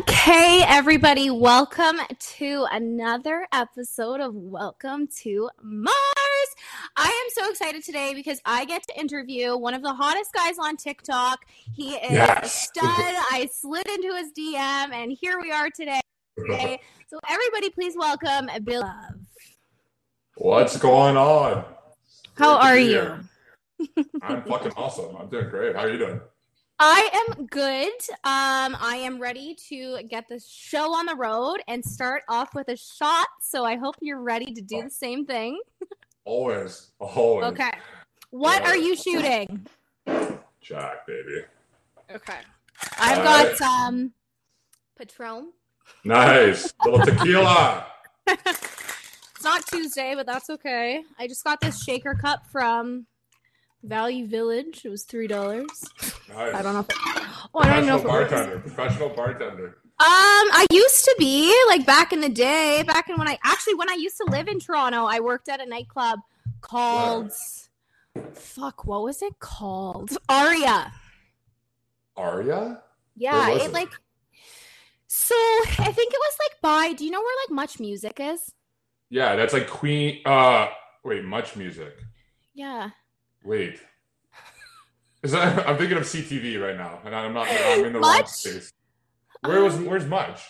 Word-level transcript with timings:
Okay, 0.00 0.64
everybody, 0.66 1.28
welcome 1.30 1.96
to 2.18 2.66
another 2.72 3.46
episode 3.52 4.20
of 4.20 4.34
Welcome 4.34 5.06
to 5.18 5.50
Mars. 5.62 5.94
I 6.96 7.08
am 7.08 7.30
so 7.44 7.50
excited 7.50 7.84
today 7.84 8.14
because 8.14 8.40
I 8.46 8.64
get 8.64 8.82
to 8.88 8.98
interview 8.98 9.54
one 9.56 9.74
of 9.74 9.82
the 9.82 9.92
hottest 9.92 10.32
guys 10.32 10.58
on 10.58 10.76
TikTok. 10.78 11.40
He 11.74 11.94
is 11.96 12.12
Yes. 12.12 12.44
a 12.46 12.48
stud. 12.48 12.84
I 12.86 13.48
slid 13.52 13.86
into 13.86 14.14
his 14.16 14.32
DM, 14.32 14.92
and 14.92 15.12
here 15.12 15.38
we 15.40 15.52
are 15.52 15.68
today. 15.68 16.00
Okay, 16.40 16.80
So, 17.10 17.18
everybody, 17.28 17.68
please 17.68 17.94
welcome 17.94 18.48
Bill. 18.64 18.80
Love. 18.80 19.14
What's 20.36 20.78
going 20.78 21.18
on? 21.18 21.64
How 22.34 22.56
are 22.56 22.78
you? 22.78 23.18
I'm 24.22 24.42
fucking 24.44 24.72
awesome. 24.74 25.14
I'm 25.16 25.28
doing 25.28 25.50
great. 25.50 25.76
How 25.76 25.82
are 25.82 25.90
you 25.90 25.98
doing? 25.98 26.20
I 26.84 27.08
am 27.28 27.46
good. 27.46 27.92
Um, 28.24 28.76
I 28.80 29.00
am 29.04 29.20
ready 29.20 29.54
to 29.68 30.02
get 30.02 30.28
the 30.28 30.40
show 30.44 30.92
on 30.92 31.06
the 31.06 31.14
road 31.14 31.58
and 31.68 31.84
start 31.84 32.24
off 32.28 32.56
with 32.56 32.68
a 32.68 32.76
shot. 32.76 33.28
So 33.40 33.64
I 33.64 33.76
hope 33.76 33.94
you're 34.00 34.20
ready 34.20 34.52
to 34.52 34.60
do 34.60 34.82
the 34.82 34.90
same 34.90 35.24
thing. 35.24 35.60
Always, 36.24 36.90
always. 36.98 37.52
Okay. 37.52 37.70
What 38.30 38.64
are 38.64 38.76
you 38.76 38.96
shooting? 38.96 39.66
Jack, 40.60 41.06
baby. 41.06 41.44
Okay. 42.10 42.38
I've 42.98 43.18
All 43.18 43.24
got 43.24 43.60
right. 43.60 43.86
um 43.86 44.12
Patron. 44.98 45.52
Nice. 46.04 46.72
Little 46.84 47.04
tequila. 47.06 47.86
It's 49.42 49.44
not 49.44 49.66
Tuesday, 49.66 50.14
but 50.14 50.24
that's 50.24 50.48
okay. 50.50 51.02
I 51.18 51.26
just 51.26 51.42
got 51.42 51.60
this 51.60 51.82
shaker 51.82 52.14
cup 52.14 52.46
from 52.46 53.06
Value 53.82 54.26
Village. 54.26 54.82
It 54.84 54.88
was 54.88 55.04
three 55.04 55.26
dollars. 55.26 55.66
Nice. 56.28 56.54
I 56.54 56.62
don't 56.62 56.74
know. 56.74 56.80
If 56.80 56.86
oh, 57.54 57.60
I 57.60 57.66
don't 57.66 57.84
even 57.84 57.86
know. 57.88 57.98
Professional 57.98 57.98
If 57.98 58.04
it 58.04 58.08
works. 58.08 58.30
bartender. 58.30 58.58
Professional 58.60 59.08
bartender. 59.10 59.78
Um, 60.00 60.08
I 60.08 60.66
used 60.72 61.04
to 61.04 61.14
be 61.18 61.54
like 61.68 61.86
back 61.86 62.12
in 62.12 62.20
the 62.20 62.28
day, 62.28 62.82
back 62.86 63.08
in 63.08 63.16
when 63.18 63.28
I 63.28 63.38
actually 63.44 63.74
when 63.74 63.90
I 63.90 63.94
used 63.94 64.16
to 64.16 64.24
live 64.30 64.48
in 64.48 64.58
Toronto, 64.58 65.04
I 65.04 65.20
worked 65.20 65.48
at 65.48 65.60
a 65.60 65.66
nightclub 65.66 66.20
called 66.60 67.32
fuck, 68.34 68.84
what 68.84 69.02
was 69.02 69.22
it 69.22 69.38
called? 69.38 70.16
Aria. 70.28 70.92
Aria? 72.16 72.82
Yeah, 73.16 73.50
it, 73.50 73.62
it? 73.62 73.72
like 73.72 73.90
so 75.06 75.34
I 75.34 75.92
think 75.92 76.12
it 76.12 76.18
was 76.18 76.38
like 76.40 76.60
by 76.62 76.92
do 76.94 77.04
you 77.04 77.10
know 77.10 77.20
where 77.20 77.36
like 77.48 77.68
MuchMusic 77.68 78.34
is? 78.34 78.52
Yeah, 79.10 79.36
that's 79.36 79.52
like 79.52 79.68
Queen. 79.68 80.20
Uh, 80.24 80.68
wait, 81.04 81.22
MuchMusic. 81.22 81.92
Yeah. 82.54 82.90
Wait. 83.44 83.80
Is 85.22 85.32
that? 85.32 85.66
I'm 85.68 85.76
thinking 85.78 85.96
of 85.98 86.04
CTV 86.04 86.60
right 86.62 86.76
now, 86.76 87.00
and 87.04 87.14
I'm 87.14 87.32
not. 87.32 87.46
I'm 87.50 87.84
in 87.84 87.92
the 87.92 88.00
wrong 88.00 88.26
space. 88.26 88.72
Where 89.44 89.62
was? 89.62 89.76
Where's 89.76 90.06
Much? 90.06 90.40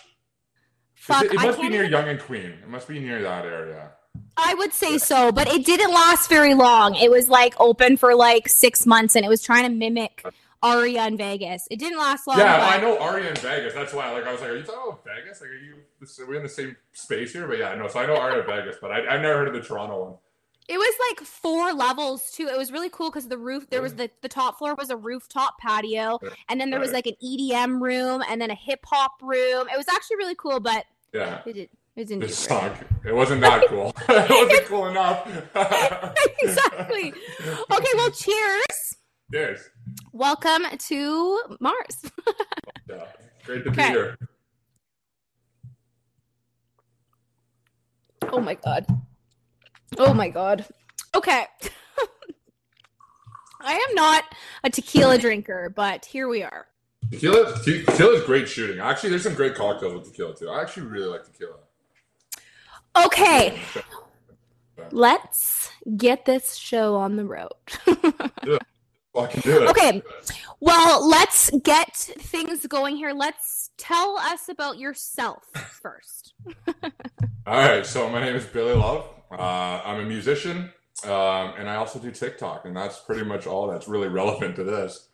Fuck, 0.95 1.25
it, 1.25 1.33
it 1.33 1.39
must 1.41 1.59
be 1.59 1.67
near 1.69 1.83
Yonge 1.83 2.07
and 2.07 2.19
Queen. 2.19 2.45
It 2.63 2.69
must 2.69 2.87
be 2.87 2.99
near 2.99 3.21
that 3.21 3.43
area. 3.45 3.91
I 4.37 4.53
would 4.53 4.71
say 4.73 4.97
so, 4.97 5.31
but 5.31 5.47
it 5.47 5.65
didn't 5.65 5.91
last 5.91 6.29
very 6.29 6.53
long. 6.53 6.95
It 6.95 7.11
was 7.11 7.27
like 7.27 7.55
open 7.59 7.97
for 7.97 8.15
like 8.15 8.47
six 8.47 8.85
months 8.85 9.15
and 9.15 9.25
it 9.25 9.27
was 9.27 9.41
trying 9.43 9.63
to 9.63 9.69
mimic 9.69 10.25
Aria 10.61 11.05
in 11.07 11.17
Vegas. 11.17 11.67
It 11.69 11.79
didn't 11.79 11.97
last 11.97 12.25
long. 12.25 12.37
Yeah, 12.37 12.57
but- 12.57 12.73
I 12.73 12.81
know 12.81 12.97
Aria 12.99 13.31
in 13.31 13.35
Vegas. 13.35 13.73
That's 13.73 13.93
why, 13.93 14.11
like, 14.11 14.23
I 14.25 14.31
was 14.31 14.39
like, 14.39 14.51
"Are 14.51 14.55
you 14.57 14.63
talking 14.63 14.81
about 14.93 15.03
Vegas? 15.03 15.41
Like, 15.41 15.49
are 15.49 15.55
you? 15.55 15.75
Are 16.19 16.25
we 16.29 16.37
in 16.37 16.43
the 16.43 16.49
same 16.49 16.77
space 16.93 17.33
here?" 17.33 17.47
But 17.47 17.57
yeah, 17.57 17.75
no. 17.75 17.87
So 17.89 17.99
I 17.99 18.05
know 18.05 18.15
Aria 18.15 18.43
Vegas, 18.43 18.77
but 18.79 18.91
I, 18.91 18.99
I've 18.99 19.21
never 19.21 19.39
heard 19.39 19.47
of 19.49 19.53
the 19.55 19.61
Toronto 19.61 20.03
one. 20.03 20.13
It 20.69 20.77
was 20.77 20.95
like 21.09 21.27
four 21.27 21.73
levels 21.73 22.31
too. 22.31 22.47
It 22.47 22.57
was 22.57 22.71
really 22.71 22.89
cool 22.89 23.09
because 23.09 23.27
the 23.27 23.37
roof 23.37 23.69
there 23.69 23.81
was 23.81 23.93
mm. 23.93 23.97
the 23.97 24.11
the 24.21 24.29
top 24.29 24.57
floor 24.57 24.75
was 24.75 24.89
a 24.89 24.97
rooftop 24.97 25.57
patio, 25.59 26.19
and 26.49 26.59
then 26.59 26.69
there 26.69 26.79
was 26.79 26.91
like 26.91 27.05
an 27.05 27.15
EDM 27.23 27.81
room 27.81 28.23
and 28.29 28.41
then 28.41 28.49
a 28.49 28.55
hip 28.55 28.79
hop 28.85 29.13
room. 29.21 29.67
It 29.71 29.77
was 29.77 29.87
actually 29.89 30.17
really 30.17 30.35
cool, 30.35 30.59
but 30.59 30.85
Yeah, 31.13 31.41
it 31.45 31.53
did 31.53 31.69
it 31.95 32.07
didn't 32.07 32.23
it. 32.23 32.87
It 33.05 33.13
wasn't 33.13 33.41
that 33.41 33.67
cool. 33.67 33.93
it 34.09 34.29
wasn't 34.29 34.65
cool 34.65 34.87
enough. 34.87 35.27
exactly. 36.41 37.13
Okay, 37.71 37.87
well, 37.95 38.09
cheers. 38.09 38.97
Cheers. 39.31 39.69
Welcome 40.11 40.65
to 40.75 41.39
Mars. 41.59 42.11
Yeah. 42.89 43.05
Great 43.45 43.63
to 43.65 43.71
be 43.71 43.81
here. 43.83 44.17
Oh 48.23 48.39
my 48.39 48.55
god. 48.55 48.87
Oh 49.97 50.13
my 50.13 50.29
god. 50.29 50.65
Okay. 51.15 51.45
I 53.61 53.73
am 53.73 53.95
not 53.95 54.25
a 54.63 54.69
tequila 54.69 55.17
drinker, 55.17 55.71
but 55.73 56.05
here 56.05 56.27
we 56.27 56.43
are. 56.43 56.67
Tequila, 57.11 57.57
te- 57.63 57.83
tequila 57.83 58.15
is 58.15 58.23
great 58.23 58.49
shooting. 58.49 58.79
Actually, 58.79 59.11
there's 59.11 59.23
some 59.23 59.35
great 59.35 59.55
cocktails 59.55 59.93
with 59.93 60.05
tequila 60.05 60.35
too. 60.35 60.49
I 60.49 60.61
actually 60.61 60.87
really 60.87 61.07
like 61.07 61.23
tequila. 61.23 61.55
Okay, 63.05 63.59
let's 64.91 65.69
get 65.97 66.25
this 66.25 66.55
show 66.55 66.95
on 66.95 67.15
the 67.15 67.25
road. 67.25 67.51
Fucking 69.13 69.41
do 69.41 69.63
it. 69.63 69.69
okay, 69.69 70.01
well, 70.59 71.07
let's 71.07 71.51
get 71.63 71.95
things 71.95 72.65
going 72.65 72.97
here. 72.97 73.11
Let's 73.11 73.69
tell 73.77 74.17
us 74.17 74.49
about 74.49 74.79
yourself 74.79 75.43
first. 75.53 76.33
All 77.45 77.57
right. 77.57 77.85
So 77.85 78.09
my 78.09 78.23
name 78.23 78.35
is 78.35 78.45
Billy 78.45 78.73
Love. 78.73 79.05
Uh, 79.39 79.81
I'm 79.85 79.99
a 79.99 80.05
musician, 80.05 80.71
um, 81.05 81.53
and 81.57 81.69
I 81.69 81.75
also 81.75 81.99
do 81.99 82.11
TikTok, 82.11 82.65
and 82.65 82.75
that's 82.75 82.99
pretty 82.99 83.23
much 83.23 83.47
all 83.47 83.67
that's 83.67 83.87
really 83.87 84.07
relevant 84.07 84.55
to 84.57 84.63
this. 84.63 85.07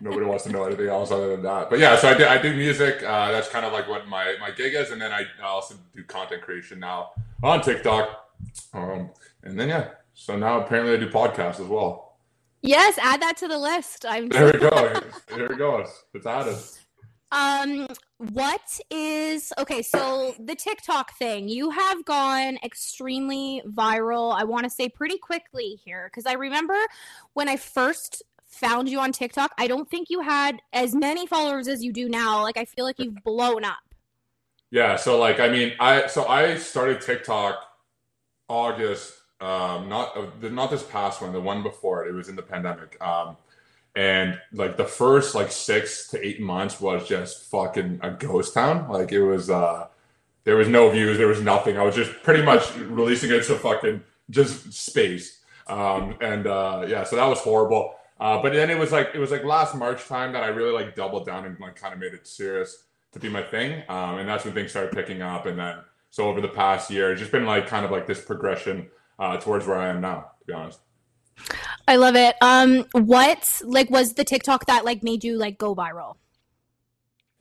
Nobody 0.00 0.26
wants 0.26 0.44
to 0.44 0.50
know 0.50 0.64
anything 0.64 0.88
else 0.88 1.10
other 1.10 1.28
than 1.28 1.42
that. 1.42 1.70
But 1.70 1.78
yeah, 1.78 1.96
so 1.96 2.08
I 2.08 2.14
do, 2.18 2.26
I 2.26 2.40
do 2.40 2.54
music. 2.54 3.02
Uh, 3.02 3.30
that's 3.30 3.48
kind 3.48 3.64
of 3.64 3.72
like 3.72 3.88
what 3.88 4.08
my, 4.08 4.34
my 4.40 4.50
gig 4.50 4.74
is, 4.74 4.90
and 4.90 5.00
then 5.00 5.12
I 5.12 5.26
also 5.42 5.76
do 5.94 6.02
content 6.04 6.42
creation 6.42 6.80
now 6.80 7.10
on 7.42 7.60
TikTok. 7.60 8.28
Um, 8.72 9.10
and 9.44 9.58
then 9.58 9.68
yeah, 9.68 9.90
so 10.14 10.36
now 10.36 10.60
apparently 10.60 10.94
I 10.94 10.96
do 10.96 11.08
podcasts 11.08 11.60
as 11.60 11.66
well. 11.66 12.16
Yes, 12.62 12.98
add 12.98 13.20
that 13.20 13.36
to 13.38 13.48
the 13.48 13.58
list. 13.58 14.06
I'm 14.08 14.28
There 14.30 14.46
we 14.46 14.58
go. 14.58 15.00
Here 15.34 15.48
we 15.48 15.56
go. 15.56 15.78
It's, 15.78 16.04
it's 16.14 16.26
added. 16.26 16.56
Um, 17.30 17.88
what 18.32 18.80
is 18.90 19.52
okay? 19.58 19.82
So 19.82 20.34
the 20.38 20.54
TikTok 20.54 21.16
thing, 21.16 21.48
you 21.48 21.70
have 21.70 22.04
gone 22.04 22.58
extremely 22.64 23.62
viral. 23.66 24.34
I 24.34 24.44
want 24.44 24.64
to 24.64 24.70
say 24.70 24.88
pretty 24.88 25.18
quickly 25.18 25.80
here 25.84 26.10
because 26.10 26.26
I 26.26 26.34
remember 26.34 26.76
when 27.34 27.48
I 27.48 27.56
first 27.56 28.22
found 28.46 28.88
you 28.88 29.00
on 29.00 29.12
TikTok. 29.12 29.52
I 29.58 29.66
don't 29.66 29.90
think 29.90 30.08
you 30.10 30.20
had 30.20 30.60
as 30.72 30.94
many 30.94 31.26
followers 31.26 31.68
as 31.68 31.82
you 31.82 31.92
do 31.92 32.08
now. 32.08 32.42
Like 32.42 32.56
I 32.56 32.64
feel 32.64 32.84
like 32.84 32.98
you've 32.98 33.22
blown 33.24 33.64
up. 33.64 33.78
Yeah, 34.70 34.96
so 34.96 35.18
like 35.18 35.40
I 35.40 35.48
mean, 35.48 35.74
I 35.78 36.06
so 36.06 36.26
I 36.26 36.56
started 36.56 37.00
TikTok 37.00 37.62
August, 38.48 39.14
um, 39.40 39.88
not 39.88 40.16
uh, 40.16 40.48
not 40.48 40.70
this 40.70 40.82
past 40.82 41.20
one, 41.20 41.32
the 41.32 41.40
one 41.40 41.62
before 41.62 42.04
it. 42.04 42.10
It 42.10 42.12
was 42.12 42.28
in 42.28 42.36
the 42.36 42.42
pandemic, 42.42 43.00
um, 43.02 43.36
and 43.96 44.40
like 44.52 44.76
the 44.76 44.84
first 44.84 45.34
like 45.34 45.52
six 45.52 46.08
to 46.08 46.24
eight 46.24 46.40
months 46.40 46.80
was 46.80 47.06
just 47.06 47.50
fucking 47.50 48.00
a 48.02 48.10
ghost 48.10 48.54
town. 48.54 48.88
Like 48.88 49.12
it 49.12 49.22
was, 49.22 49.50
uh, 49.50 49.86
there 50.44 50.56
was 50.56 50.68
no 50.68 50.90
views, 50.90 51.18
there 51.18 51.28
was 51.28 51.40
nothing. 51.40 51.78
I 51.78 51.82
was 51.82 51.94
just 51.94 52.10
pretty 52.22 52.42
much 52.42 52.74
releasing 52.76 53.30
it 53.30 53.44
to 53.44 53.54
fucking 53.54 54.02
just 54.30 54.72
space, 54.72 55.40
um, 55.66 56.16
and 56.20 56.46
uh, 56.46 56.84
yeah, 56.88 57.04
so 57.04 57.16
that 57.16 57.26
was 57.26 57.38
horrible. 57.38 57.94
Uh, 58.20 58.40
but 58.40 58.52
then 58.52 58.70
it 58.70 58.78
was 58.78 58.92
like 58.92 59.10
it 59.14 59.18
was 59.18 59.30
like 59.30 59.44
last 59.44 59.74
March 59.74 60.06
time 60.06 60.32
that 60.32 60.42
I 60.42 60.48
really 60.48 60.72
like 60.72 60.94
doubled 60.94 61.26
down 61.26 61.44
and 61.44 61.58
like 61.60 61.76
kind 61.76 61.92
of 61.92 62.00
made 62.00 62.14
it 62.14 62.26
serious 62.26 62.84
to 63.12 63.18
be 63.18 63.28
my 63.28 63.42
thing. 63.42 63.82
Um, 63.88 64.18
and 64.18 64.28
that's 64.28 64.44
when 64.44 64.54
things 64.54 64.70
started 64.70 64.92
picking 64.92 65.22
up. 65.22 65.46
And 65.46 65.58
then, 65.58 65.78
so 66.10 66.28
over 66.28 66.40
the 66.40 66.48
past 66.48 66.90
year, 66.90 67.12
it's 67.12 67.20
just 67.20 67.32
been 67.32 67.46
like 67.46 67.66
kind 67.66 67.84
of 67.84 67.90
like 67.90 68.06
this 68.06 68.20
progression 68.20 68.88
uh, 69.18 69.36
towards 69.38 69.66
where 69.66 69.78
I 69.78 69.88
am 69.88 70.00
now. 70.00 70.30
To 70.40 70.46
be 70.46 70.52
honest. 70.52 70.80
I 71.86 71.96
love 71.96 72.16
it. 72.16 72.36
Um, 72.40 72.86
what 72.92 73.60
like 73.64 73.90
was 73.90 74.14
the 74.14 74.24
TikTok 74.24 74.66
that 74.66 74.84
like 74.84 75.02
made 75.02 75.24
you 75.24 75.36
like 75.36 75.58
go 75.58 75.74
viral? 75.74 76.16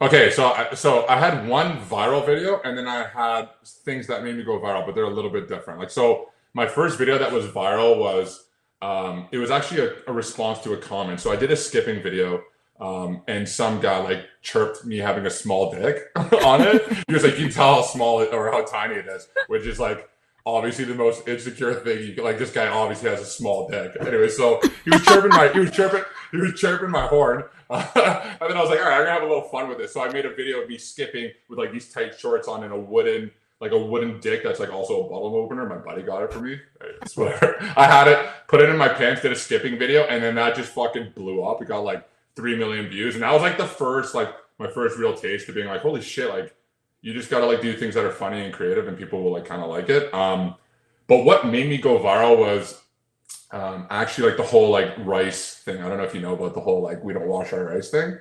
Okay, 0.01 0.31
so 0.31 0.47
I, 0.47 0.73
so 0.73 1.07
I 1.07 1.17
had 1.17 1.47
one 1.47 1.77
viral 1.79 2.25
video, 2.25 2.59
and 2.65 2.77
then 2.77 2.87
I 2.87 3.07
had 3.07 3.49
things 3.63 4.05
that 4.07 4.23
made 4.23 4.35
me 4.35 4.43
go 4.43 4.59
viral, 4.59 4.85
but 4.85 4.95
they're 4.95 5.05
a 5.05 5.09
little 5.09 5.31
bit 5.31 5.47
different. 5.47 5.79
Like 5.79 5.89
so, 5.89 6.29
my 6.53 6.67
first 6.67 6.97
video 6.97 7.17
that 7.17 7.31
was 7.31 7.45
viral 7.45 7.97
was 7.97 8.47
um, 8.81 9.29
it 9.31 9.37
was 9.37 9.49
actually 9.49 9.81
a, 9.81 9.93
a 10.07 10.13
response 10.13 10.59
to 10.59 10.73
a 10.73 10.77
comment. 10.77 11.21
So 11.21 11.31
I 11.31 11.37
did 11.37 11.51
a 11.51 11.55
skipping 11.55 12.01
video. 12.01 12.41
Um, 12.79 13.21
and 13.27 13.47
some 13.47 13.79
guy 13.79 13.99
like 13.99 14.25
chirped 14.41 14.83
me 14.83 14.97
having 14.97 15.25
a 15.27 15.29
small 15.29 15.71
dick 15.71 15.99
on 16.43 16.61
it. 16.61 16.81
He 17.07 17.13
was 17.13 17.23
like, 17.23 17.37
"You 17.37 17.45
can 17.45 17.53
tell 17.53 17.75
how 17.75 17.81
small 17.83 18.19
it, 18.21 18.33
or 18.33 18.51
how 18.51 18.65
tiny 18.65 18.95
it 18.95 19.05
is," 19.07 19.27
which 19.47 19.65
is 19.65 19.79
like 19.79 20.09
obviously 20.45 20.85
the 20.85 20.95
most 20.95 21.27
insecure 21.27 21.73
thing. 21.75 22.15
You 22.15 22.23
like 22.23 22.37
this 22.37 22.51
guy 22.51 22.67
obviously 22.67 23.09
has 23.09 23.21
a 23.21 23.25
small 23.25 23.67
dick. 23.69 23.95
Anyway, 23.99 24.29
so 24.29 24.61
he 24.83 24.91
was 24.91 25.03
chirping 25.03 25.29
my 25.29 25.49
he 25.49 25.59
was 25.59 25.71
chirping 25.71 26.03
he 26.31 26.37
was 26.37 26.59
chirping 26.59 26.89
my 26.89 27.07
horn, 27.07 27.43
uh, 27.69 27.85
and 28.41 28.49
then 28.49 28.57
I 28.57 28.61
was 28.61 28.69
like, 28.69 28.79
all 28.79 28.85
right, 28.85 28.99
I'm 28.99 29.05
gonna 29.05 29.11
have 29.11 29.23
a 29.23 29.27
little 29.27 29.49
fun 29.49 29.69
with 29.69 29.77
this. 29.77 29.93
So 29.93 30.01
I 30.01 30.11
made 30.11 30.25
a 30.25 30.33
video 30.33 30.61
of 30.61 30.69
me 30.69 30.77
skipping 30.77 31.31
with 31.49 31.59
like 31.59 31.71
these 31.71 31.91
tight 31.91 32.19
shorts 32.19 32.47
on 32.47 32.63
and 32.63 32.73
a 32.73 32.79
wooden 32.79 33.31
like 33.63 33.71
a 33.71 33.77
wooden 33.77 34.19
dick 34.19 34.43
that's 34.43 34.59
like 34.59 34.73
also 34.73 35.05
a 35.05 35.09
bottle 35.09 35.35
opener. 35.35 35.65
My 35.65 35.77
buddy 35.77 36.01
got 36.01 36.21
it 36.23 36.33
for 36.33 36.39
me. 36.39 36.59
It's 37.01 37.15
whatever. 37.15 37.55
I 37.77 37.85
had 37.85 38.09
it, 38.09 38.19
put 38.49 38.59
it 38.59 38.69
in 38.69 38.77
my 38.77 38.89
pants, 38.89 39.21
did 39.21 39.31
a 39.31 39.37
skipping 39.37 39.79
video, 39.79 40.03
and 40.03 40.21
then 40.21 40.35
that 40.35 40.55
just 40.55 40.73
fucking 40.73 41.13
blew 41.15 41.41
up. 41.43 41.61
It 41.61 41.69
got 41.69 41.79
like 41.79 42.05
three 42.35 42.57
million 42.57 42.89
views, 42.89 43.15
and 43.15 43.23
that 43.23 43.31
was 43.31 43.41
like 43.41 43.57
the 43.57 43.65
first 43.65 44.13
like 44.13 44.35
my 44.59 44.69
first 44.69 44.97
real 44.97 45.13
taste 45.13 45.47
of 45.47 45.55
being 45.55 45.67
like, 45.67 45.81
holy 45.81 46.01
shit, 46.01 46.29
like 46.29 46.53
you 47.03 47.13
just 47.13 47.29
gotta 47.29 47.45
like 47.45 47.61
do 47.61 47.75
things 47.75 47.94
that 47.95 48.05
are 48.05 48.11
funny 48.11 48.45
and 48.45 48.53
creative, 48.53 48.88
and 48.88 48.97
people 48.97 49.21
will 49.21 49.33
like 49.33 49.45
kind 49.45 49.61
of 49.61 49.69
like 49.69 49.89
it. 49.89 50.11
Um, 50.13 50.55
but 51.05 51.25
what 51.25 51.45
made 51.45 51.69
me 51.69 51.77
go 51.77 52.00
viral 52.00 52.39
was 52.39 52.81
um, 53.51 53.88
actually 53.89 54.29
like 54.29 54.38
the 54.38 54.44
whole 54.44 54.69
like 54.69 54.94
rice 55.00 55.55
thing. 55.55 55.83
I 55.83 55.89
don't 55.89 55.97
know 55.97 56.05
if 56.05 56.15
you 56.15 56.21
know 56.21 56.33
about 56.33 56.55
the 56.55 56.61
whole 56.61 56.81
like 56.81 57.03
we 57.03 57.13
don't 57.13 57.27
wash 57.27 57.51
our 57.51 57.65
rice 57.65 57.89
thing. 57.89 58.17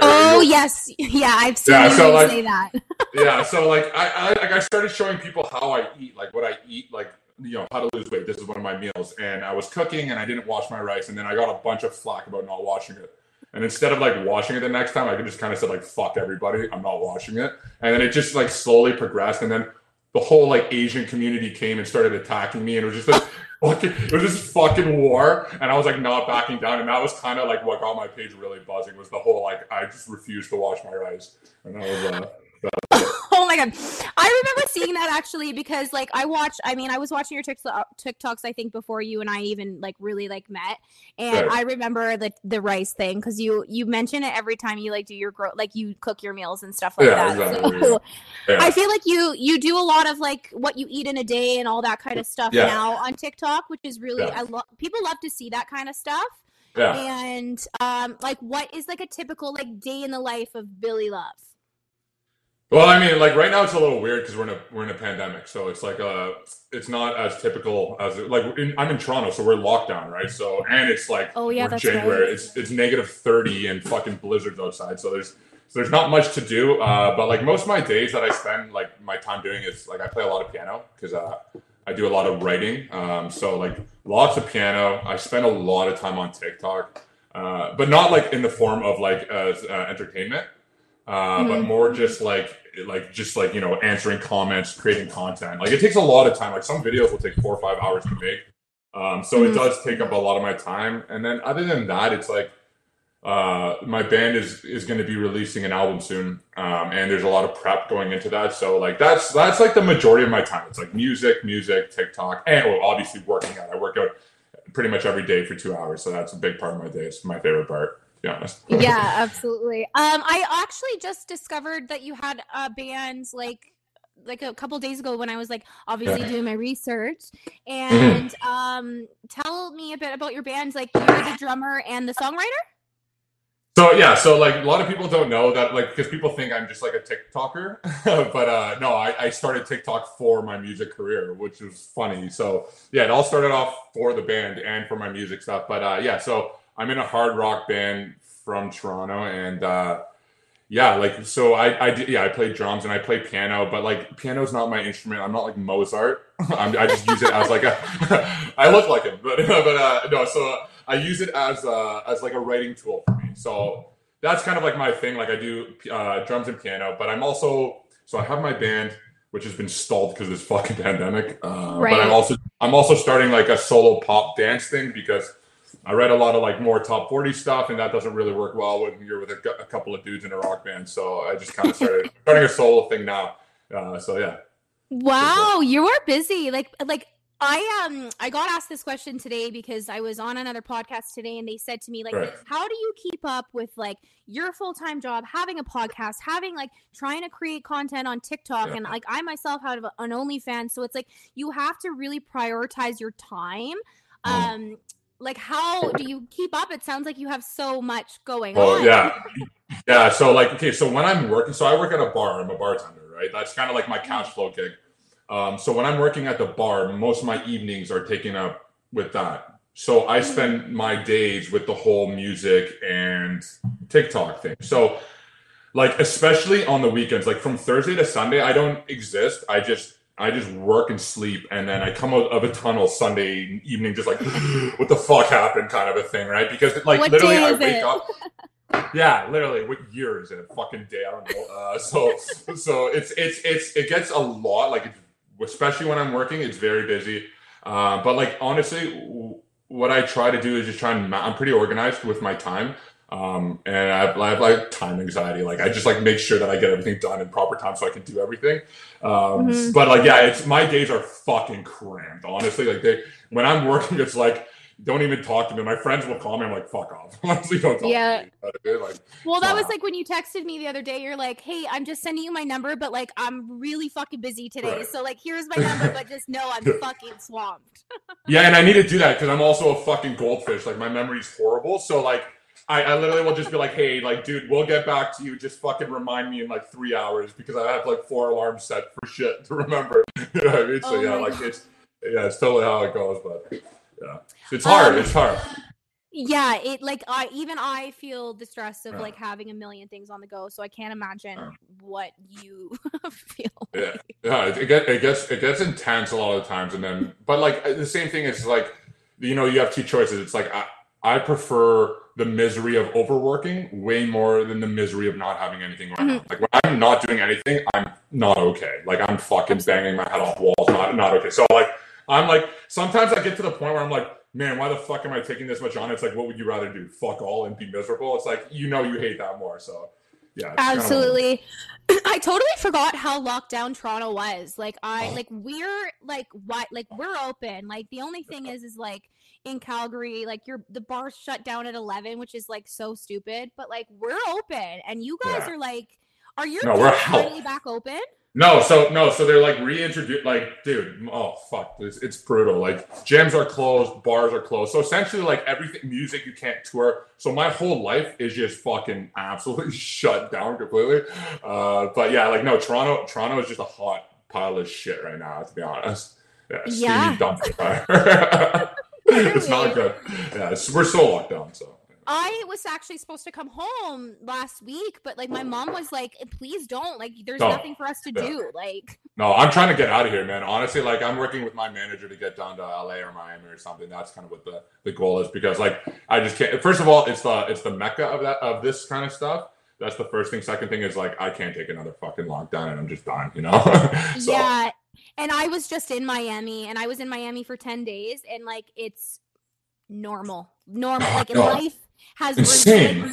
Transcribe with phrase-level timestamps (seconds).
[0.00, 2.72] oh yes, yeah, I've seen yeah, so, like, say that.
[3.14, 6.44] yeah, so like I, I like I started showing people how I eat, like what
[6.44, 8.26] I eat, like you know how to lose weight.
[8.26, 10.80] This is one of my meals, and I was cooking and I didn't wash my
[10.80, 13.14] rice, and then I got a bunch of flack about not washing it.
[13.54, 15.68] And instead of like washing it the next time, I could just kind of say
[15.68, 17.52] like "fuck everybody," I'm not washing it.
[17.80, 19.68] And then it just like slowly progressed, and then
[20.12, 23.22] the whole like Asian community came and started attacking me, and it was just like
[23.60, 27.00] fucking, it was just fucking war, and I was like not backing down, and that
[27.00, 29.86] was kind of like what got my page really buzzing was the whole like I
[29.86, 32.28] just refused to wash my rice, and that was uh,
[32.90, 33.72] oh my god,
[34.16, 36.60] I remember seeing that actually because like I watched.
[36.64, 39.96] I mean, I was watching your TikToks I think before you and I even like
[39.98, 40.78] really like met,
[41.18, 41.58] and right.
[41.58, 45.06] I remember the the rice thing because you you mention it every time you like
[45.06, 47.50] do your grow like you cook your meals and stuff like yeah, that.
[47.50, 47.80] Exactly.
[47.80, 48.02] So,
[48.48, 48.58] yeah.
[48.60, 51.24] I feel like you you do a lot of like what you eat in a
[51.24, 54.64] day and all that kind of stuff now on TikTok, which is really I love.
[54.78, 56.24] People love to see that kind of stuff.
[56.76, 56.96] Yeah.
[56.96, 61.10] And um, like, what is like a typical like day in the life of Billy
[61.10, 61.34] Love?
[62.74, 64.82] Well, I mean, like right now it's a little weird because we're in a we're
[64.82, 66.32] in a pandemic, so it's like uh
[66.72, 70.28] it's not as typical as like in, I'm in Toronto, so we're locked down, right?
[70.28, 72.30] So and it's like oh yeah, that's January, right.
[72.30, 75.36] it's it's negative thirty and fucking blizzards outside, so there's
[75.68, 76.82] so there's not much to do.
[76.82, 79.86] Uh, but like most of my days that I spend like my time doing is
[79.86, 81.38] like I play a lot of piano because uh,
[81.86, 82.88] I do a lot of writing.
[82.90, 85.00] Um, so like lots of piano.
[85.04, 87.02] I spend a lot of time on TikTok,
[87.36, 90.48] uh, but not like in the form of like as uh, entertainment
[91.06, 91.48] uh, mm-hmm.
[91.48, 92.56] but more just like
[92.86, 95.60] like just like you know answering comments, creating content.
[95.60, 96.52] Like it takes a lot of time.
[96.52, 98.40] Like some videos will take four or five hours to make.
[98.94, 99.52] Um, so mm-hmm.
[99.52, 101.02] it does take up a lot of my time.
[101.08, 102.50] And then other than that, it's like
[103.22, 107.22] uh, my band is is going to be releasing an album soon, um, and there's
[107.22, 108.52] a lot of prep going into that.
[108.52, 110.66] So like that's that's like the majority of my time.
[110.68, 113.70] It's like music, music, TikTok, and well, obviously working out.
[113.70, 114.10] I work out
[114.72, 117.04] pretty much every day for two hours, so that's a big part of my day.
[117.04, 118.62] It's my favorite part be honest.
[118.68, 119.84] yeah, absolutely.
[119.84, 123.70] Um, I actually just discovered that you had a band like
[124.24, 126.28] like a couple days ago when I was like obviously yeah.
[126.28, 127.20] doing my research.
[127.68, 127.72] Mm-hmm.
[127.72, 128.48] And mm-hmm.
[128.48, 130.74] um, tell me a bit about your band.
[130.74, 132.62] Like you're the drummer and the songwriter.
[133.76, 136.52] So yeah, so like a lot of people don't know that like because people think
[136.52, 137.78] I'm just like a TikToker,
[138.32, 142.30] but uh, no, I, I started TikTok for my music career, which was funny.
[142.30, 145.64] So yeah, it all started off for the band and for my music stuff.
[145.66, 148.14] But uh, yeah, so I'm in a hard rock band
[148.44, 150.02] from Toronto, and uh,
[150.68, 153.84] yeah, like so I I did, yeah I play drums and I play piano, but
[153.84, 155.22] like piano's not my instrument.
[155.22, 156.22] I'm not like Mozart.
[156.40, 157.76] i just use it as like a
[158.58, 160.24] I look like him, but but uh, no.
[160.24, 163.30] So I use it as uh, as like a writing tool for me.
[163.34, 163.86] So
[164.20, 165.16] that's kind of like my thing.
[165.16, 168.96] Like I do uh, drums and piano, but I'm also so I have my band
[169.34, 171.40] which has been stalled because of this fucking pandemic.
[171.42, 171.90] Uh, right.
[171.90, 175.34] But I'm also I'm also starting like a solo pop dance thing because
[175.86, 178.54] I read a lot of like more top 40 stuff, and that doesn't really work
[178.54, 180.88] well when you're with a, a couple of dudes in a rock band.
[180.88, 183.36] So I just kind of started starting a solo thing now.
[183.74, 184.36] Uh, so yeah.
[184.90, 186.50] Wow, you are busy.
[186.50, 187.06] Like like
[187.40, 191.38] I um I got asked this question today because I was on another podcast today
[191.38, 192.32] and they said to me like right.
[192.46, 196.70] how do you keep up with like your full-time job, having a podcast, having like
[196.94, 198.76] trying to create content on TikTok yeah.
[198.76, 203.00] and like I myself have an OnlyFans so it's like you have to really prioritize
[203.00, 203.76] your time.
[204.24, 204.30] Mm.
[204.30, 204.76] Um
[205.24, 206.70] like how do you keep up?
[206.70, 208.84] It sounds like you have so much going on.
[208.84, 209.18] yeah.
[209.88, 212.50] Yeah so like okay so when i'm working so i work at a bar i'm
[212.50, 213.30] a bartender right?
[213.32, 214.72] That's kind of like my cash flow gig.
[215.28, 218.70] Um, so when i'm working at the bar most of my evenings are taken up
[218.92, 219.58] with that.
[219.74, 220.32] So i mm-hmm.
[220.32, 223.42] spend my days with the whole music and
[223.88, 224.56] tiktok thing.
[224.60, 224.98] So
[225.72, 229.44] like especially on the weekends like from thursday to sunday i don't exist.
[229.48, 232.86] I just I just work and sleep, and then I come out of a tunnel
[232.86, 234.20] Sunday evening, just like,
[234.78, 236.48] what the fuck happened, kind of a thing, right?
[236.50, 237.84] Because like What literally, I wake it?
[237.84, 238.06] up.
[238.92, 240.46] Yeah, literally, what year is it?
[240.50, 241.04] A fucking day?
[241.06, 241.46] I don't know.
[241.46, 242.16] Uh, so,
[242.56, 244.70] so it's it's it's it gets a lot.
[244.70, 244.98] Like, it's,
[245.52, 247.26] especially when I'm working, it's very busy.
[247.62, 248.92] Uh, but like honestly,
[249.68, 252.74] what I try to do is just try and I'm pretty organized with my time.
[253.14, 255.42] Um, and I have, I have like time anxiety.
[255.42, 257.86] Like I just like make sure that I get everything done in proper time so
[257.86, 258.60] I can do everything.
[259.02, 259.72] Um, Mhm.
[259.72, 262.24] but like, yeah, it's my days are fucking crammed.
[262.24, 264.48] Honestly, like they, when I'm working, it's like,
[264.82, 265.62] don't even talk to me.
[265.62, 266.46] My friends will call me.
[266.46, 267.16] I'm like, fuck off.
[267.22, 268.16] Honestly, don't talk Yeah.
[268.18, 268.30] to me.
[268.32, 268.82] You know what I mean?
[268.82, 270.98] Like, Well, that was like when you texted me the other day.
[271.00, 274.48] You're like, "Hey, I'm just sending you my number, but like I'm really fucking busy
[274.48, 274.78] today.
[274.78, 274.86] Right.
[274.88, 277.84] So like, here's my number, but just know I'm fucking swamped."
[278.26, 280.64] Yeah, and I need to do that because I'm also a fucking goldfish.
[280.66, 281.78] Like my memory's horrible.
[281.78, 282.24] So like
[282.68, 285.36] I, I literally will just be like, hey, like, dude, we'll get back to you.
[285.36, 288.84] Just fucking remind me in like three hours because I have like four alarms set
[288.94, 290.02] for shit to remember.
[290.16, 290.82] you know what I mean?
[290.82, 291.42] So Oh yeah, like God.
[291.42, 291.66] it's
[292.02, 293.46] yeah, it's totally how it goes, but
[294.02, 294.16] yeah.
[294.50, 294.94] It's hard.
[294.94, 295.38] Um, it's hard.
[296.16, 299.00] Yeah, it like I even I feel the stress of Yeah.
[299.00, 300.48] like having a million things on the go.
[300.48, 301.50] So I can't imagine Yeah.
[301.82, 302.70] what you
[303.10, 303.50] feel.
[303.74, 303.80] Yeah.
[303.90, 304.16] like.
[304.22, 307.12] Yeah, it, it, get, it gets it gets intense a lot of times, and then
[307.26, 308.72] but like the same thing is like
[309.18, 310.18] you know you have two choices.
[310.20, 310.66] It's like I
[311.04, 315.94] I prefer the misery of overworking way more than the misery of not having anything
[315.94, 316.18] going on.
[316.20, 316.26] Mm-hmm.
[316.30, 318.80] Like when I'm not doing anything, I'm not okay.
[318.86, 321.30] Like I'm fucking banging my head off walls, not not okay.
[321.30, 321.68] So like
[322.08, 325.04] I'm like sometimes I get to the point where I'm like, man, why the fuck
[325.04, 325.90] am I taking this much on?
[325.90, 326.88] It's like, what would you rather do?
[326.88, 328.16] Fuck all and be miserable?
[328.16, 329.60] It's like you know you hate that more.
[329.60, 329.90] So
[330.36, 331.42] yeah, it's kinda one of those- Absolutely.
[332.06, 334.56] I totally forgot how locked down Toronto was.
[334.56, 335.14] Like I uh-huh.
[335.16, 337.68] like we're like what like we're open.
[337.68, 339.02] Like the only thing is is like
[339.44, 343.50] in Calgary, like your the bars shut down at eleven, which is like so stupid.
[343.56, 345.52] But like we're open and you guys Yeah.
[345.54, 345.88] are like
[346.36, 348.00] are your No, we're finally back open?
[348.36, 352.58] No, so no, so they're like reintroduce, like, dude, oh fuck, it's, it's brutal.
[352.58, 354.72] Like, gyms are closed, bars are closed.
[354.72, 357.06] So essentially, like everything, music you can't tour.
[357.16, 361.02] So my whole life is just fucking absolutely shut down completely.
[361.44, 365.18] Uh, but yeah, like no, Toronto, Toronto is just a hot pile of shit right
[365.18, 365.44] now.
[365.44, 366.14] To be honest,
[366.66, 368.68] yeah, Yeah.
[369.34, 369.94] it's not good.
[370.34, 371.54] Yeah, it's, we're so locked down.
[371.54, 375.90] So I was actually supposed to come home last week, but like my mom was
[375.92, 376.98] like, please don't.
[376.98, 377.50] Like there's Don't.
[377.50, 378.22] nothing for us to Yeah.
[378.26, 378.50] do.
[378.54, 380.42] Like No, I'm trying to get out of here, man.
[380.42, 383.56] Honestly, like I'm working with my manager to get down to LA or Miami or
[383.56, 383.88] something.
[383.88, 386.88] That's kind of what the, the goal is because like I just can't first of
[386.88, 389.48] all, it's the it's the mecca of that of this kind of stuff.
[389.80, 390.42] That's the first thing.
[390.42, 393.42] Second thing is like I can't take another fucking lockdown and I'm just done, you
[393.42, 393.60] know?
[394.18, 394.70] so Yeah.
[395.18, 398.44] And I was just in Miami and I was in Miami for 10 days and
[398.44, 399.20] like it's
[399.88, 400.50] normal.
[400.66, 401.08] Normal.
[401.12, 401.40] Like No.
[401.46, 401.76] life
[402.16, 403.12] has Insane.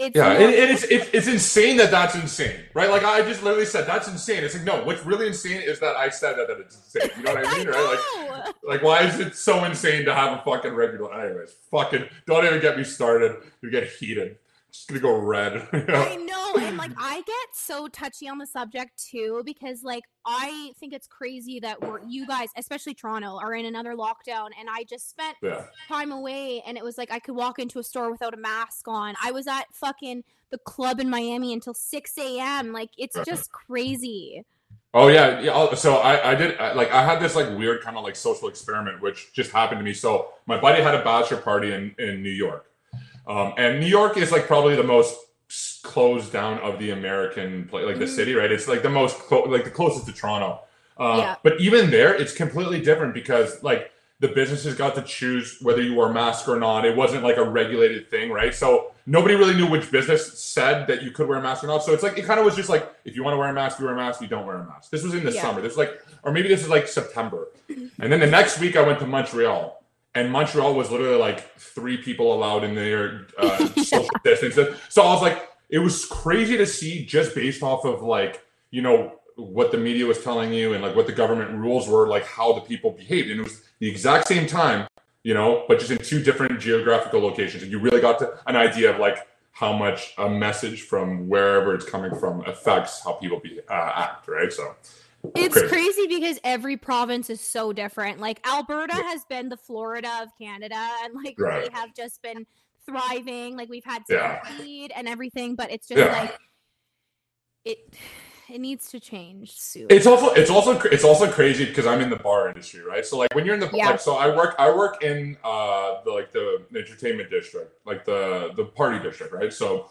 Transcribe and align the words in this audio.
It's 0.00 0.14
yeah, 0.14 0.28
normal. 0.28 0.42
and, 0.46 0.54
and 0.54 0.70
it's, 0.70 0.84
it's 0.84 1.10
it's 1.12 1.26
insane 1.26 1.76
that 1.78 1.90
that's 1.90 2.14
insane, 2.14 2.60
right? 2.72 2.88
Like 2.88 3.02
I 3.02 3.20
just 3.22 3.42
literally 3.42 3.66
said 3.66 3.84
that's 3.84 4.06
insane. 4.06 4.44
It's 4.44 4.54
like 4.54 4.62
no, 4.62 4.84
what's 4.84 5.04
really 5.04 5.26
insane 5.26 5.60
is 5.60 5.80
that 5.80 5.96
I 5.96 6.08
said 6.08 6.36
that 6.36 6.46
that 6.46 6.60
it's 6.60 6.76
insane. 6.76 7.10
You 7.16 7.24
know 7.24 7.34
what 7.34 7.44
I 7.46 7.58
mean, 7.58 7.66
right? 7.66 7.84
Like. 7.84 8.54
Like, 8.62 8.82
why 8.82 9.02
is 9.02 9.18
it 9.18 9.34
so 9.34 9.64
insane 9.64 10.04
to 10.04 10.14
have 10.14 10.38
a 10.38 10.42
fucking 10.44 10.72
regular? 10.74 11.12
Anyways, 11.12 11.52
fucking, 11.70 12.04
don't 12.26 12.44
even 12.44 12.60
get 12.60 12.76
me 12.76 12.84
started. 12.84 13.36
You 13.62 13.70
get 13.70 13.88
heated. 13.88 14.36
Just 14.72 14.88
gonna 14.88 15.00
go 15.00 15.16
red. 15.18 15.66
I 15.72 16.16
know, 16.16 16.54
and 16.60 16.76
like 16.76 16.90
I 16.98 17.16
get 17.22 17.48
so 17.54 17.88
touchy 17.88 18.28
on 18.28 18.36
the 18.38 18.46
subject 18.46 19.02
too 19.10 19.42
because 19.46 19.82
like 19.82 20.04
I 20.26 20.72
think 20.78 20.92
it's 20.92 21.06
crazy 21.06 21.58
that 21.60 21.80
we're 21.80 22.00
you 22.06 22.26
guys, 22.26 22.48
especially 22.56 22.92
Toronto, 22.94 23.38
are 23.38 23.54
in 23.54 23.64
another 23.64 23.94
lockdown, 23.94 24.48
and 24.58 24.68
I 24.70 24.84
just 24.84 25.08
spent 25.08 25.36
Yeah. 25.42 25.64
time 25.88 26.12
away, 26.12 26.62
and 26.66 26.76
it 26.76 26.84
was 26.84 26.98
like 26.98 27.10
I 27.10 27.18
could 27.18 27.34
walk 27.34 27.58
into 27.58 27.78
a 27.78 27.82
store 27.82 28.10
without 28.10 28.34
a 28.34 28.36
mask 28.36 28.86
on. 28.88 29.14
I 29.22 29.30
was 29.30 29.46
at 29.46 29.64
fucking 29.72 30.24
the 30.50 30.58
club 30.58 31.00
in 31.00 31.08
Miami 31.08 31.52
until 31.54 31.72
six 31.74 32.16
a.m. 32.18 32.72
Like 32.72 32.90
it's 32.98 33.16
just 33.24 33.50
crazy. 33.50 34.44
Oh 34.94 35.08
yeah, 35.08 35.40
yeah. 35.40 35.52
Oh, 35.54 35.74
so 35.74 35.96
I, 35.96 36.32
I 36.32 36.34
did 36.34 36.58
I- 36.58 36.72
like 36.72 36.90
I 36.90 37.04
had 37.04 37.20
this 37.20 37.34
like 37.36 37.48
weird 37.56 37.82
kind 37.82 37.96
of 37.96 38.04
like 38.04 38.16
social 38.16 38.48
experiment 38.48 39.00
which 39.02 39.32
just 39.32 39.50
happened 39.52 39.78
to 39.80 39.84
me. 39.84 39.94
So 39.94 40.28
my 40.46 40.60
buddy 40.60 40.82
had 40.82 40.94
a 40.94 41.02
bachelor 41.02 41.38
party 41.38 41.72
in 41.72 41.94
in 41.98 42.22
New 42.22 42.30
York, 42.30 42.67
um, 43.28 43.52
and 43.56 43.78
New 43.80 43.86
York 43.86 44.16
is 44.16 44.32
like 44.32 44.46
probably 44.46 44.74
the 44.76 44.82
most 44.82 45.16
closed 45.82 46.32
down 46.32 46.58
of 46.60 46.78
the 46.78 46.90
American 46.90 47.66
play, 47.68 47.82
like 47.84 47.98
the 47.98 48.04
Mhm. 48.04 48.16
city, 48.16 48.34
right? 48.34 48.50
It's 48.50 48.68
like 48.68 48.82
the 48.82 48.90
most 48.90 49.18
clo- 49.18 49.44
like 49.44 49.64
the 49.64 49.70
closest 49.70 50.06
to 50.06 50.12
Toronto. 50.12 50.60
Uh, 50.98 51.16
Yeah. 51.18 51.34
But 51.42 51.60
even 51.60 51.90
there, 51.90 52.12
it's 52.14 52.34
completely 52.34 52.80
different 52.80 53.14
because 53.14 53.62
like 53.62 53.90
the 54.20 54.28
businesses 54.28 54.74
got 54.74 54.96
to 54.96 55.02
choose 55.02 55.58
whether 55.62 55.80
you 55.80 55.94
wore 55.94 56.10
a 56.10 56.12
mask 56.12 56.48
or 56.48 56.58
not. 56.58 56.84
It 56.84 56.96
wasn't 56.96 57.22
like 57.22 57.36
a 57.36 57.44
regulated 57.44 58.10
thing, 58.10 58.32
right? 58.32 58.52
So 58.52 58.90
nobody 59.06 59.36
really 59.36 59.54
knew 59.54 59.66
which 59.68 59.92
business 59.92 60.38
said 60.40 60.88
that 60.88 61.02
you 61.04 61.12
could 61.12 61.28
wear 61.28 61.38
a 61.38 61.42
mask 61.42 61.62
or 61.62 61.68
not. 61.68 61.84
So 61.84 61.92
it's 61.92 62.02
like 62.02 62.18
it 62.18 62.24
kind 62.24 62.40
of 62.40 62.44
was 62.44 62.56
just 62.56 62.68
like 62.68 62.90
if 63.04 63.14
you 63.14 63.22
want 63.22 63.34
to 63.34 63.38
wear 63.38 63.48
a 63.48 63.52
mask, 63.52 63.78
you 63.78 63.84
wear 63.86 63.94
a 63.94 63.96
mask. 63.96 64.20
You 64.20 64.26
don't 64.26 64.44
wear 64.44 64.56
a 64.56 64.64
mask. 64.64 64.90
This 64.90 65.02
was 65.04 65.14
in 65.14 65.24
the 65.24 65.30
Yeah. 65.32 65.42
summer. 65.42 65.60
This 65.62 65.70
was 65.76 65.78
like, 65.78 66.00
or 66.24 66.32
maybe 66.32 66.48
this 66.48 66.62
is 66.62 66.68
like 66.68 66.88
September. 66.88 67.46
And 68.00 68.12
then 68.12 68.20
the 68.20 68.26
next 68.26 68.58
week, 68.58 68.76
I 68.76 68.82
went 68.82 68.98
to 69.00 69.06
Montreal, 69.06 69.77
and 70.18 70.32
Montreal 70.32 70.74
was 70.74 70.90
literally 70.90 71.18
like 71.18 71.56
three 71.56 71.96
people 71.96 72.34
allowed 72.34 72.64
in 72.64 72.74
there, 72.74 73.28
uh, 73.38 73.66
social 73.82 74.08
distance. 74.24 74.56
So 74.88 75.02
I 75.02 75.12
was 75.12 75.22
like, 75.22 75.48
it 75.68 75.78
was 75.78 76.04
crazy 76.06 76.56
to 76.56 76.66
see 76.66 77.04
just 77.04 77.34
based 77.34 77.62
off 77.62 77.84
of 77.84 78.02
like 78.02 78.44
you 78.70 78.82
know 78.82 79.14
what 79.36 79.70
the 79.70 79.78
media 79.78 80.04
was 80.04 80.22
telling 80.22 80.52
you 80.52 80.74
and 80.74 80.82
like 80.82 80.96
what 80.96 81.06
the 81.06 81.12
government 81.12 81.50
rules 81.52 81.88
were, 81.88 82.08
like 82.08 82.24
how 82.24 82.52
the 82.52 82.60
people 82.60 82.90
behaved, 82.90 83.30
and 83.30 83.40
it 83.40 83.44
was 83.44 83.62
the 83.78 83.88
exact 83.88 84.26
same 84.26 84.46
time, 84.46 84.88
you 85.22 85.34
know, 85.34 85.64
but 85.68 85.78
just 85.78 85.92
in 85.92 85.98
two 85.98 86.20
different 86.20 86.58
geographical 86.60 87.20
locations, 87.20 87.62
and 87.62 87.70
you 87.70 87.78
really 87.78 88.00
got 88.00 88.18
to 88.18 88.38
an 88.46 88.56
idea 88.56 88.92
of 88.92 88.98
like 88.98 89.26
how 89.52 89.72
much 89.72 90.14
a 90.18 90.28
message 90.28 90.82
from 90.82 91.28
wherever 91.28 91.74
it's 91.74 91.84
coming 91.84 92.14
from 92.14 92.44
affects 92.46 93.02
how 93.02 93.12
people 93.12 93.38
be 93.40 93.60
uh, 93.68 93.92
act, 93.94 94.26
right? 94.28 94.52
So 94.52 94.74
It's 95.34 95.54
Crazy. 95.54 95.68
crazy 95.68 96.06
because 96.06 96.38
every 96.44 96.76
province 96.76 97.30
is 97.30 97.40
so 97.40 97.72
different. 97.72 98.20
Like 98.20 98.46
Alberta 98.46 98.94
has 98.94 99.24
been 99.28 99.48
the 99.48 99.56
Florida 99.56 100.10
of 100.22 100.28
Canada, 100.40 100.76
and 101.02 101.14
like 101.14 101.36
we 101.38 101.68
have 101.72 101.94
just 101.94 102.22
been 102.22 102.46
thriving. 102.86 103.56
Like 103.56 103.68
we've 103.68 103.84
had 103.84 104.02
Yeah. 104.08 104.40
speed 104.44 104.92
and 104.94 105.08
everything, 105.08 105.54
but 105.56 105.70
it's 105.70 105.88
just 105.88 105.98
Yeah. 105.98 106.12
like 106.12 106.38
it. 107.64 107.94
It 108.48 108.62
needs 108.62 108.88
to 108.92 109.00
change 109.00 109.58
soon. 109.60 109.88
It's 109.90 110.06
also 110.06 110.30
it's 110.32 110.48
also 110.50 110.80
it's 110.88 111.04
also 111.04 111.30
crazy 111.30 111.66
because 111.66 111.86
I'm 111.86 112.00
in 112.00 112.08
the 112.08 112.16
bar 112.16 112.48
industry, 112.48 112.82
right? 112.82 113.04
So 113.04 113.18
like 113.18 113.34
when 113.34 113.44
you're 113.44 113.54
in 113.54 113.60
the 113.60 113.70
Yeah. 113.74 113.90
like 113.90 114.00
so 114.00 114.14
I 114.16 114.34
work 114.34 114.54
I 114.58 114.70
work 114.74 115.02
in 115.04 115.36
uh 115.44 116.02
the 116.04 116.10
like 116.10 116.32
the 116.32 116.62
entertainment 116.74 117.28
district, 117.28 117.74
like 117.84 118.06
the 118.06 118.52
the 118.56 118.64
party 118.64 118.98
district, 119.00 119.34
right? 119.34 119.52
So 119.52 119.90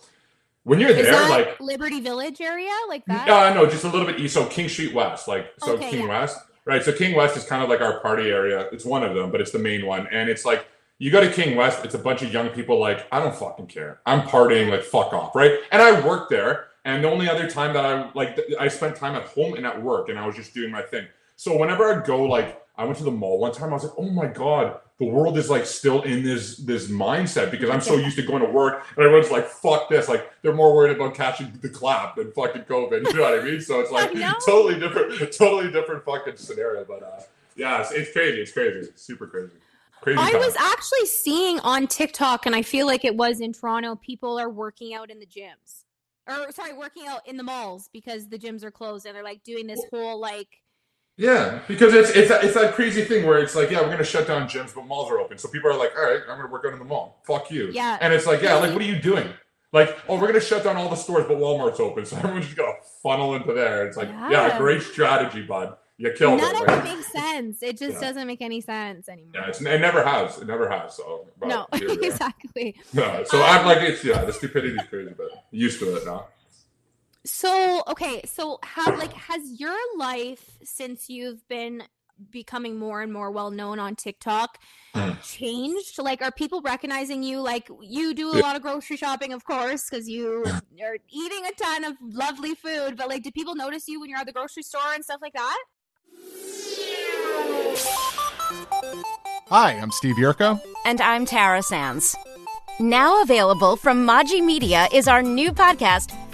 when 0.68 0.82
you're 0.82 0.90
Is 0.90 1.06
there, 1.06 1.14
that 1.14 1.30
like 1.30 1.60
Liberty 1.62 2.02
Village 2.02 2.42
area, 2.42 2.70
like 2.90 3.06
that? 3.06 3.30
uh, 3.30 3.54
no, 3.54 3.66
just 3.68 3.86
a 3.86 3.88
little 3.88 4.06
bit 4.06 4.20
east. 4.20 4.34
So 4.34 4.46
King 4.48 4.68
Street 4.68 4.94
West, 4.94 5.26
like 5.26 5.54
so 5.64 5.76
Okay, 5.76 5.92
King 5.92 6.02
yeah. 6.02 6.20
West, 6.20 6.38
right? 6.66 6.84
So 6.84 6.92
King 6.92 7.16
West 7.16 7.38
is 7.38 7.46
kind 7.46 7.64
of 7.64 7.70
like 7.70 7.80
our 7.80 8.02
party 8.02 8.30
area. 8.30 8.68
It's 8.74 8.84
one 8.84 9.02
of 9.02 9.16
them, 9.16 9.32
but 9.32 9.40
it's 9.40 9.52
the 9.52 9.60
main 9.60 9.86
one, 9.86 10.08
and 10.12 10.30
it's 10.30 10.44
like 10.44 10.68
you 11.00 11.10
go 11.10 11.22
to 11.22 11.32
King 11.32 11.56
West, 11.56 11.86
it's 11.86 11.94
a 11.94 11.98
bunch 11.98 12.22
of 12.22 12.34
young 12.34 12.50
people. 12.50 12.80
Like 12.80 13.08
I 13.14 13.20
don't 13.22 13.34
fucking 13.34 13.68
care. 13.68 14.02
I'm 14.06 14.28
partying. 14.28 14.70
Like 14.70 14.84
fuck 14.84 15.14
off, 15.14 15.34
right? 15.36 15.58
And 15.72 15.82
I 15.82 16.06
work 16.06 16.30
there, 16.30 16.68
and 16.84 17.02
the 17.02 17.10
only 17.10 17.30
other 17.30 17.50
time 17.50 17.72
that 17.74 17.86
I 17.86 18.12
like 18.14 18.38
I 18.60 18.68
spent 18.68 18.98
time 18.98 19.16
at 19.16 19.24
home 19.24 19.54
and 19.54 19.66
at 19.66 19.82
work, 19.82 20.10
and 20.10 20.20
I 20.20 20.28
was 20.28 20.36
just 20.36 20.54
doing 20.54 20.70
my 20.70 20.82
thing. 20.82 21.08
So 21.38 21.58
whenever 21.58 21.86
I 21.94 22.06
go, 22.06 22.24
like 22.24 22.62
I 22.78 22.84
went 22.84 22.98
to 22.98 23.06
the 23.06 23.12
mall 23.12 23.40
one 23.40 23.54
time, 23.54 23.70
I 23.70 23.74
was 23.74 23.84
like, 23.86 23.94
oh 23.98 24.10
my 24.10 24.26
god, 24.26 24.82
the 25.00 25.06
world 25.06 25.38
is 25.38 25.50
like 25.50 25.66
still 25.66 26.02
in 26.02 26.24
this 26.24 26.58
this 26.58 26.90
mindset 26.90 27.52
because 27.52 27.70
I'm 27.70 27.82
so 27.82 27.98
used 27.98 28.16
to 28.16 28.24
going 28.24 28.42
to 28.42 28.50
work, 28.50 28.86
and 28.96 29.06
everyone's 29.06 29.30
like, 29.30 29.48
fuck 29.48 29.90
this, 29.90 30.10
like 30.10 30.32
they're 30.42 30.56
more 30.56 30.76
worried 30.76 30.96
about 30.96 31.14
catching 31.14 31.52
the 31.62 31.70
clap 31.70 32.16
than 32.16 32.32
fucking 32.32 32.64
COVID. 32.64 33.06
You 33.08 33.14
know 33.14 33.22
what 33.22 33.40
I 33.40 33.44
mean? 33.44 33.62
So 33.62 33.80
it's 33.80 33.92
like 33.92 34.12
totally 34.46 34.80
different, 34.80 35.32
totally 35.32 35.72
different 35.72 36.04
fucking 36.04 36.38
scenario. 36.38 36.84
But 36.84 37.04
uh, 37.04 37.22
yeah, 37.56 37.82
it's, 37.82 37.92
it's 37.92 38.12
crazy. 38.12 38.42
It's 38.42 38.52
crazy. 38.52 38.80
It's 38.80 39.02
super 39.02 39.28
crazy. 39.28 39.54
Crazy. 40.02 40.20
I 40.20 40.32
time. 40.32 40.42
was 40.42 40.56
actually 40.56 41.06
seeing 41.06 41.60
on 41.60 41.88
TikTok, 41.88 42.46
and 42.46 42.56
I 42.56 42.64
feel 42.64 42.86
like 42.88 43.06
it 43.06 43.16
was 43.16 43.40
in 43.40 43.54
Toronto, 43.54 43.96
people 43.96 44.40
are 44.40 44.50
working 44.50 44.94
out 44.94 45.12
in 45.12 45.20
the 45.20 45.26
gyms. 45.26 45.84
Or 46.28 46.52
sorry, 46.52 46.74
working 46.74 47.08
out 47.08 47.28
in 47.28 47.38
the 47.38 47.44
malls 47.44 47.90
because 47.94 48.28
the 48.28 48.38
gyms 48.38 48.64
are 48.64 48.72
closed 48.72 49.06
and 49.06 49.16
they're 49.16 49.24
like 49.24 49.44
doing 49.44 49.66
this 49.66 49.82
whole 49.92 50.20
like 50.20 50.62
Yeah, 51.20 51.60
because 51.68 51.94
it's 51.96 52.12
it's 52.12 52.30
that, 52.30 52.44
it's 52.44 52.54
that 52.54 52.76
crazy 52.76 53.04
thing 53.04 53.26
where 53.26 53.40
it's 53.40 53.56
like, 53.56 53.72
yeah, 53.72 53.82
we're 53.82 53.90
gonna 53.90 54.04
shut 54.04 54.28
down 54.28 54.48
gyms, 54.48 54.74
but 54.76 54.86
malls 54.86 55.10
are 55.12 55.20
open. 55.20 55.38
So 55.40 55.50
people 55.50 55.72
are 55.72 55.78
like, 55.78 55.92
all 55.98 56.04
right, 56.04 56.22
I'm 56.30 56.38
gonna 56.38 56.52
work 56.52 56.64
out 56.68 56.74
in 56.74 56.80
the 56.80 56.86
mall. 56.86 57.22
Fuck 57.26 57.50
you. 57.50 57.70
Yeah. 57.72 57.98
And 58.00 58.14
it's 58.14 58.28
like, 58.28 58.42
yeah, 58.44 58.56
like 58.56 58.72
what 58.72 58.82
are 58.82 58.86
you 58.86 59.00
doing? 59.00 59.28
Like, 59.74 59.98
oh, 60.08 60.20
we're 60.20 60.28
gonna 60.28 60.40
shut 60.40 60.64
down 60.64 60.78
all 60.78 60.90
the 60.90 60.96
stores, 60.96 61.26
but 61.28 61.38
Walmart's 61.38 61.80
open, 61.80 62.06
so 62.06 62.18
everyone's 62.18 62.46
just 62.46 62.58
gonna 62.58 62.74
funnel 63.02 63.34
into 63.36 63.52
there. 63.54 63.88
It's 63.88 63.98
like, 63.98 64.10
yeah, 64.10 64.30
Yeah. 64.30 64.58
great 64.60 64.84
strategy, 64.84 65.42
bud. 65.42 65.76
You 66.00 66.12
killed 66.12 66.40
none 66.40 66.56
it. 66.56 66.62
of 66.62 66.68
Like, 66.68 66.86
it 66.86 66.96
makes 66.96 67.12
sense. 67.12 67.64
It 67.64 67.76
just 67.80 67.94
Yeah. 67.96 68.02
doesn't 68.10 68.28
make 68.28 68.42
any 68.44 68.62
sense 68.62 69.10
anymore. 69.10 69.32
yeah, 69.34 69.48
it's, 69.48 69.60
it 69.60 69.80
never 69.82 70.04
has. 70.04 70.38
It 70.38 70.46
never 70.46 70.70
has. 70.70 70.96
So 70.96 71.26
no, 71.44 71.66
here 71.74 71.88
we 71.90 71.98
are. 71.98 72.04
exactly. 72.12 72.76
No, 72.94 73.24
so 73.24 73.42
I'm 73.42 73.62
um, 73.62 73.66
like, 73.66 73.80
it's 73.80 74.04
yeah, 74.04 74.24
the 74.24 74.32
stupidity's 74.32 74.86
crazy, 74.88 75.16
but 75.18 75.30
used 75.50 75.80
to 75.80 75.96
it 75.98 76.06
now. 76.06 76.28
So 77.28 77.84
okay, 77.90 78.22
so 78.26 78.58
how 78.64 78.98
like 78.98 79.14
has 79.14 79.60
your 79.60 79.76
life 79.98 80.58
since 80.64 81.10
you've 81.10 81.48
been 81.50 81.84
becoming 82.32 82.80
more 82.80 83.02
and 83.02 83.14
more 83.14 83.30
well 83.30 83.52
known 83.52 83.80
on 83.80 83.96
TikTok 83.96 84.58
Mm. 84.96 85.22
changed? 85.22 86.02
Like, 86.02 86.24
are 86.24 86.32
people 86.32 86.62
recognizing 86.62 87.22
you? 87.22 87.40
Like, 87.40 87.70
you 87.82 88.16
do 88.16 88.32
a 88.32 88.40
lot 88.40 88.56
of 88.56 88.64
grocery 88.64 88.98
shopping, 88.98 89.32
of 89.32 89.46
course, 89.46 89.88
because 89.88 90.10
you 90.10 90.44
are 90.82 90.98
eating 91.10 91.46
a 91.46 91.52
ton 91.52 91.84
of 91.84 91.94
lovely 92.02 92.56
food. 92.56 92.98
But 92.98 93.08
like, 93.10 93.22
do 93.22 93.30
people 93.32 93.54
notice 93.54 93.88
you 93.88 94.00
when 94.00 94.10
you're 94.10 94.18
at 94.18 94.26
the 94.26 94.32
grocery 94.34 94.64
store 94.64 94.94
and 94.96 95.04
stuff 95.04 95.20
like 95.22 95.34
that? 95.34 95.64
Hi, 99.50 99.74
I'm 99.74 99.92
Steve 99.92 100.16
Yurko. 100.16 100.60
And 100.86 101.00
I'm 101.02 101.26
Tara 101.26 101.62
Sands. 101.62 102.16
Now 102.80 103.22
available 103.22 103.76
from 103.76 104.06
Maji 104.08 104.44
Media 104.44 104.88
is 104.92 105.08
our 105.08 105.22
new 105.22 105.52
podcast, 105.52 106.14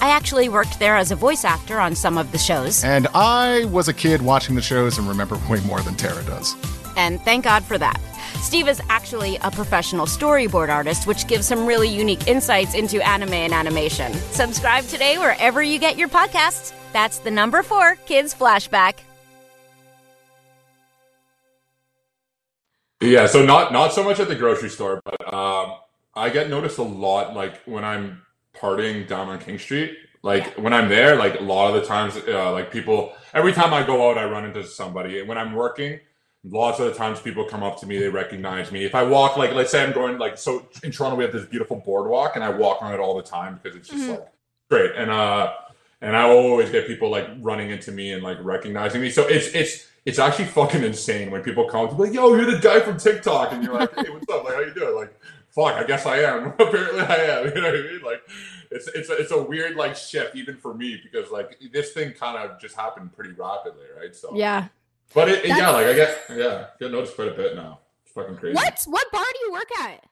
I 0.00 0.10
actually 0.10 0.48
worked 0.48 0.78
there 0.78 0.96
as 0.96 1.10
a 1.10 1.16
voice 1.16 1.44
actor 1.44 1.80
on 1.80 1.94
some 1.94 2.18
of 2.18 2.30
the 2.32 2.38
shows, 2.38 2.84
And 2.84 3.08
I 3.14 3.64
was 3.66 3.88
a 3.88 3.92
kid 3.94 4.22
watching 4.22 4.54
the 4.54 4.62
shows 4.62 4.98
and 4.98 5.08
remember 5.08 5.36
way 5.50 5.60
more 5.66 5.80
than 5.80 5.96
Tara 5.96 6.22
does. 6.24 6.54
and 6.96 7.20
thank 7.22 7.44
God 7.44 7.64
for 7.64 7.78
that. 7.78 8.00
Steve 8.40 8.68
is 8.68 8.80
actually 8.88 9.36
a 9.42 9.50
professional 9.50 10.06
storyboard 10.06 10.68
artist, 10.68 11.06
which 11.08 11.26
gives 11.26 11.46
some 11.46 11.66
really 11.66 11.88
unique 11.88 12.28
insights 12.28 12.74
into 12.74 13.04
anime 13.06 13.32
and 13.32 13.52
animation. 13.52 14.12
Subscribe 14.32 14.84
today 14.86 15.18
wherever 15.18 15.62
you 15.62 15.78
get 15.80 15.96
your 15.96 16.08
podcasts. 16.08 16.72
That's 16.92 17.18
the 17.18 17.30
number 17.30 17.62
four 17.64 17.96
Kids 18.06 18.32
Flashback. 18.34 18.94
Yeah, 23.00 23.26
so 23.26 23.44
not 23.44 23.72
not 23.72 23.92
so 23.92 24.02
much 24.02 24.18
at 24.20 24.28
the 24.28 24.34
grocery 24.34 24.70
store, 24.70 25.00
but 25.04 25.32
um, 25.32 25.74
I 26.14 26.30
get 26.30 26.50
noticed 26.50 26.78
a 26.78 26.82
lot 26.82 27.34
like 27.34 27.62
when 27.64 27.84
I'm 27.84 28.22
partying 28.58 29.06
down 29.06 29.28
on 29.28 29.38
King 29.38 29.58
Street. 29.58 29.96
Like 30.22 30.54
when 30.56 30.72
I'm 30.72 30.88
there, 30.88 31.16
like 31.16 31.38
a 31.38 31.42
lot 31.42 31.74
of 31.74 31.80
the 31.80 31.86
times, 31.86 32.16
uh, 32.16 32.52
like 32.52 32.72
people. 32.72 33.12
Every 33.34 33.52
time 33.52 33.72
I 33.74 33.84
go 33.86 34.10
out, 34.10 34.18
I 34.18 34.24
run 34.24 34.44
into 34.44 34.64
somebody. 34.64 35.20
And 35.20 35.28
when 35.28 35.38
I'm 35.38 35.52
working, 35.54 36.00
lots 36.44 36.80
of 36.80 36.86
the 36.86 36.94
times 36.94 37.20
people 37.20 37.44
come 37.44 37.62
up 37.62 37.78
to 37.80 37.86
me, 37.86 37.98
they 37.98 38.08
recognize 38.08 38.72
me. 38.72 38.84
If 38.84 38.94
I 38.94 39.02
walk, 39.04 39.36
like 39.36 39.52
let's 39.54 39.70
say 39.70 39.84
I'm 39.84 39.92
going, 39.92 40.18
like 40.18 40.36
so 40.38 40.66
in 40.82 40.90
Toronto, 40.90 41.16
we 41.16 41.24
have 41.24 41.32
this 41.32 41.46
beautiful 41.46 41.76
boardwalk, 41.84 42.32
and 42.34 42.42
I 42.42 42.50
walk 42.50 42.82
on 42.82 42.92
it 42.92 43.00
all 43.00 43.16
the 43.16 43.22
time 43.22 43.60
because 43.62 43.76
it's 43.76 43.88
just 43.88 44.02
Mhm. 44.04 44.10
like 44.10 44.28
great. 44.70 44.90
And 44.96 45.10
uh, 45.10 45.52
and 46.00 46.16
I 46.16 46.22
always 46.22 46.70
get 46.70 46.86
people 46.86 47.10
like 47.10 47.28
running 47.40 47.70
into 47.70 47.92
me 47.92 48.12
and 48.12 48.22
like 48.22 48.38
recognizing 48.42 49.00
me. 49.00 49.10
So 49.10 49.26
it's 49.28 49.48
it's 49.54 49.86
it's 50.04 50.18
actually 50.18 50.46
fucking 50.46 50.82
insane 50.82 51.30
when 51.30 51.42
people 51.42 51.66
come 51.68 51.86
to 51.88 51.94
me 51.94 52.00
like, 52.06 52.14
"Yo, 52.14 52.34
you're 52.34 52.50
the 52.50 52.58
guy 52.58 52.80
from 52.80 52.96
TikTok," 52.98 53.52
and 53.52 53.62
you're 53.62 53.74
like, 53.74 53.94
"Hey, 53.94 54.10
what's 54.10 54.28
up? 54.32 54.44
Like, 54.44 54.54
how 54.54 54.60
you 54.60 54.72
doing?" 54.74 54.96
Like, 54.96 55.14
fuck, 55.50 55.74
I 55.74 55.84
guess 55.84 56.06
I 56.06 56.18
am. 56.18 56.48
Apparently, 56.58 57.00
I 57.00 57.14
am. 57.16 57.46
You 57.48 57.54
know 57.54 57.62
what 57.70 57.74
I 57.78 57.82
mean? 57.82 58.00
Like, 58.04 58.22
it's 58.70 58.88
it's 58.88 59.08
a, 59.10 59.16
it's 59.16 59.30
a 59.32 59.42
weird 59.42 59.76
like 59.76 59.96
shift 59.96 60.36
even 60.36 60.56
for 60.56 60.74
me 60.74 61.00
because 61.02 61.30
like 61.30 61.58
this 61.72 61.92
thing 61.92 62.12
kind 62.12 62.36
of 62.38 62.60
just 62.60 62.74
happened 62.76 63.12
pretty 63.14 63.32
rapidly, 63.32 63.86
right? 63.98 64.14
So 64.14 64.36
Yeah. 64.36 64.68
but 65.14 65.28
it, 65.28 65.44
it- 65.44 65.48
yeah, 65.48 65.70
like 65.70 65.86
I 65.86 65.94
get 65.94 66.18
yeah 66.30 66.66
get 66.80 66.90
noticed 66.92 67.14
quite 67.16 67.28
a 67.28 67.34
bit 67.34 67.54
now. 67.56 67.80
It's 68.04 68.12
fucking 68.12 68.36
crazy. 68.36 68.54
What 68.54 68.82
what 68.86 69.10
bar 69.12 69.24
do 69.24 69.46
you 69.46 69.52
work 69.52 69.70
at? 69.80 70.04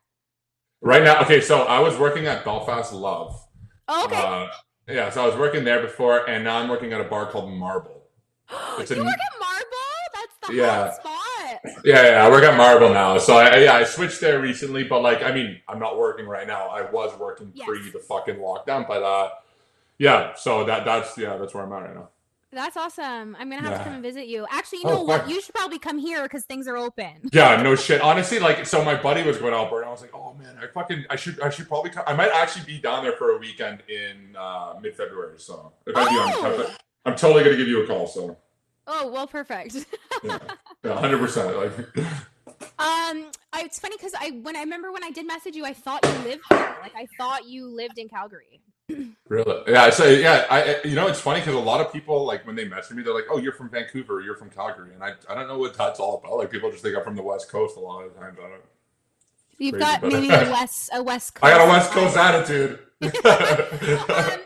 Right 0.82 1.02
now, 1.02 1.20
okay, 1.22 1.40
so 1.40 1.62
I 1.62 1.80
was 1.80 1.96
working 1.98 2.26
at 2.26 2.44
Belfast 2.44 2.92
Love. 2.92 3.42
Oh, 3.88 4.04
okay. 4.04 4.16
Uh, 4.16 4.46
yeah, 4.88 5.10
so 5.10 5.22
I 5.22 5.26
was 5.26 5.36
working 5.36 5.64
there 5.64 5.80
before, 5.80 6.28
and 6.28 6.44
now 6.44 6.58
I'm 6.58 6.68
working 6.68 6.92
at 6.92 7.00
a 7.00 7.04
bar 7.04 7.26
called 7.30 7.50
Marble. 7.52 8.04
you 8.50 8.56
a- 8.56 8.78
work 8.78 8.88
at 8.88 8.94
Marble? 8.94 9.12
That's 10.14 10.48
the 10.48 10.54
Yeah. 10.54 10.84
hot 10.90 10.94
spot. 10.96 11.12
Yeah, 11.84 12.10
yeah, 12.10 12.26
I 12.26 12.30
work 12.30 12.44
at 12.44 12.56
Marvel 12.56 12.90
now. 12.92 13.18
So 13.18 13.36
I, 13.36 13.58
yeah, 13.58 13.74
I 13.74 13.84
switched 13.84 14.20
there 14.20 14.40
recently, 14.40 14.84
but 14.84 15.00
like, 15.02 15.22
I 15.22 15.32
mean, 15.32 15.60
I'm 15.68 15.78
not 15.78 15.98
working 15.98 16.26
right 16.26 16.46
now. 16.46 16.68
I 16.68 16.82
was 16.90 17.16
working 17.18 17.52
Yes. 17.54 17.66
pre 17.66 17.90
the 17.90 17.98
fucking 17.98 18.36
lockdown, 18.36 18.86
but 18.88 19.02
uh, 19.02 19.30
yeah. 19.98 20.34
So 20.34 20.64
that 20.64 20.84
that's 20.84 21.16
yeah, 21.18 21.36
that's 21.36 21.54
where 21.54 21.64
I'm 21.64 21.72
at 21.72 21.82
right 21.82 21.94
now. 21.94 22.08
That's 22.52 22.76
awesome. 22.76 23.36
I'm 23.38 23.50
gonna 23.50 23.56
have 23.62 23.72
Yeah. 23.72 23.78
to 23.78 23.84
come 23.84 23.92
and 23.94 24.02
visit 24.02 24.28
you. 24.28 24.46
Actually, 24.50 24.78
you 24.78 24.84
Oh, 24.86 24.94
know 24.94 25.02
what? 25.02 25.22
fuck. 25.22 25.30
You 25.30 25.42
should 25.42 25.54
probably 25.54 25.78
come 25.78 25.98
here 25.98 26.22
because 26.22 26.44
things 26.44 26.66
are 26.68 26.76
open. 26.76 27.28
Yeah, 27.32 27.60
no 27.60 27.74
shit. 27.74 28.00
Honestly, 28.00 28.38
like, 28.38 28.64
so 28.64 28.82
my 28.84 28.94
buddy 28.94 29.22
was 29.24 29.36
going 29.36 29.52
to 29.52 29.58
Alberta. 29.58 29.82
And 29.82 29.88
I 29.88 29.90
was 29.92 30.00
like, 30.00 30.14
oh 30.14 30.32
man, 30.34 30.56
I 30.62 30.66
fucking, 30.68 31.04
I 31.10 31.16
should, 31.16 31.38
I 31.42 31.50
should 31.50 31.68
probably 31.68 31.90
come. 31.90 32.04
I 32.06 32.14
might 32.14 32.30
actually 32.32 32.64
be 32.64 32.78
down 32.78 33.02
there 33.04 33.12
for 33.12 33.32
a 33.32 33.38
weekend 33.38 33.82
in 33.88 34.34
uh, 34.38 34.74
mid 34.80 34.96
February. 34.96 35.34
So 35.38 35.72
if 35.86 35.96
I 35.96 36.08
do, 36.08 36.18
I'm, 36.20 36.32
Oh! 36.60 36.70
I'm 37.04 37.16
totally 37.16 37.44
gonna 37.44 37.56
give 37.56 37.68
you 37.68 37.82
a 37.84 37.86
call. 37.86 38.06
So 38.06 38.36
Oh 38.86 39.10
well, 39.10 39.26
perfect. 39.26 39.86
yeah, 40.24 40.38
hundred 40.84 41.18
percent. 41.18 41.56
Like, 41.56 42.06
Um, 42.78 43.30
I, 43.52 43.62
it's 43.64 43.78
funny 43.78 43.96
because 43.96 44.12
I 44.18 44.30
when 44.42 44.56
I 44.56 44.60
remember 44.60 44.92
when 44.92 45.04
I 45.04 45.10
did 45.10 45.26
message 45.26 45.56
you, 45.56 45.64
I 45.64 45.72
thought 45.72 46.04
you 46.04 46.12
lived 46.28 46.42
here. 46.50 46.76
Like 46.80 46.94
I 46.96 47.06
thought 47.18 47.46
you 47.46 47.68
lived 47.68 47.98
in 47.98 48.08
Calgary. 48.08 48.60
really? 49.28 49.62
Yeah. 49.66 49.90
So 49.90 50.06
yeah, 50.06 50.46
I, 50.50 50.80
you 50.84 50.94
know, 50.94 51.06
it's 51.06 51.20
funny 51.20 51.40
because 51.40 51.54
a 51.54 51.58
lot 51.58 51.80
of 51.80 51.92
people 51.92 52.24
like 52.24 52.46
when 52.46 52.54
they 52.56 52.66
message 52.66 52.96
me, 52.96 53.02
they're 53.02 53.14
like, 53.14 53.26
oh, 53.30 53.38
you're 53.38 53.52
from 53.52 53.68
Vancouver, 53.70 54.20
you're 54.20 54.36
from 54.36 54.50
Calgary, 54.50 54.94
and 54.94 55.02
I, 55.02 55.12
I 55.28 55.34
don't 55.34 55.48
know 55.48 55.58
what 55.58 55.74
that's 55.74 56.00
all 56.00 56.18
about. 56.18 56.36
Like 56.38 56.50
people 56.50 56.70
just 56.70 56.82
think 56.82 56.96
I'm 56.96 57.04
from 57.04 57.16
the 57.16 57.22
West 57.22 57.50
Coast 57.50 57.76
a 57.76 57.80
lot 57.80 58.04
of 58.04 58.14
the 58.14 58.20
times. 58.20 58.38
I 58.38 58.48
don't. 58.48 58.62
You've 59.58 59.72
Crazy, 59.74 59.84
got 59.84 60.02
maybe 60.02 60.28
a 60.28 60.50
west 60.50 60.90
a 60.94 61.02
west. 61.02 61.34
Coast 61.34 61.44
I 61.52 61.56
got 61.56 61.66
a 61.66 61.70
West 61.70 61.90
Coast 61.92 62.16
attitude. 62.16 62.78
um, 63.02 64.40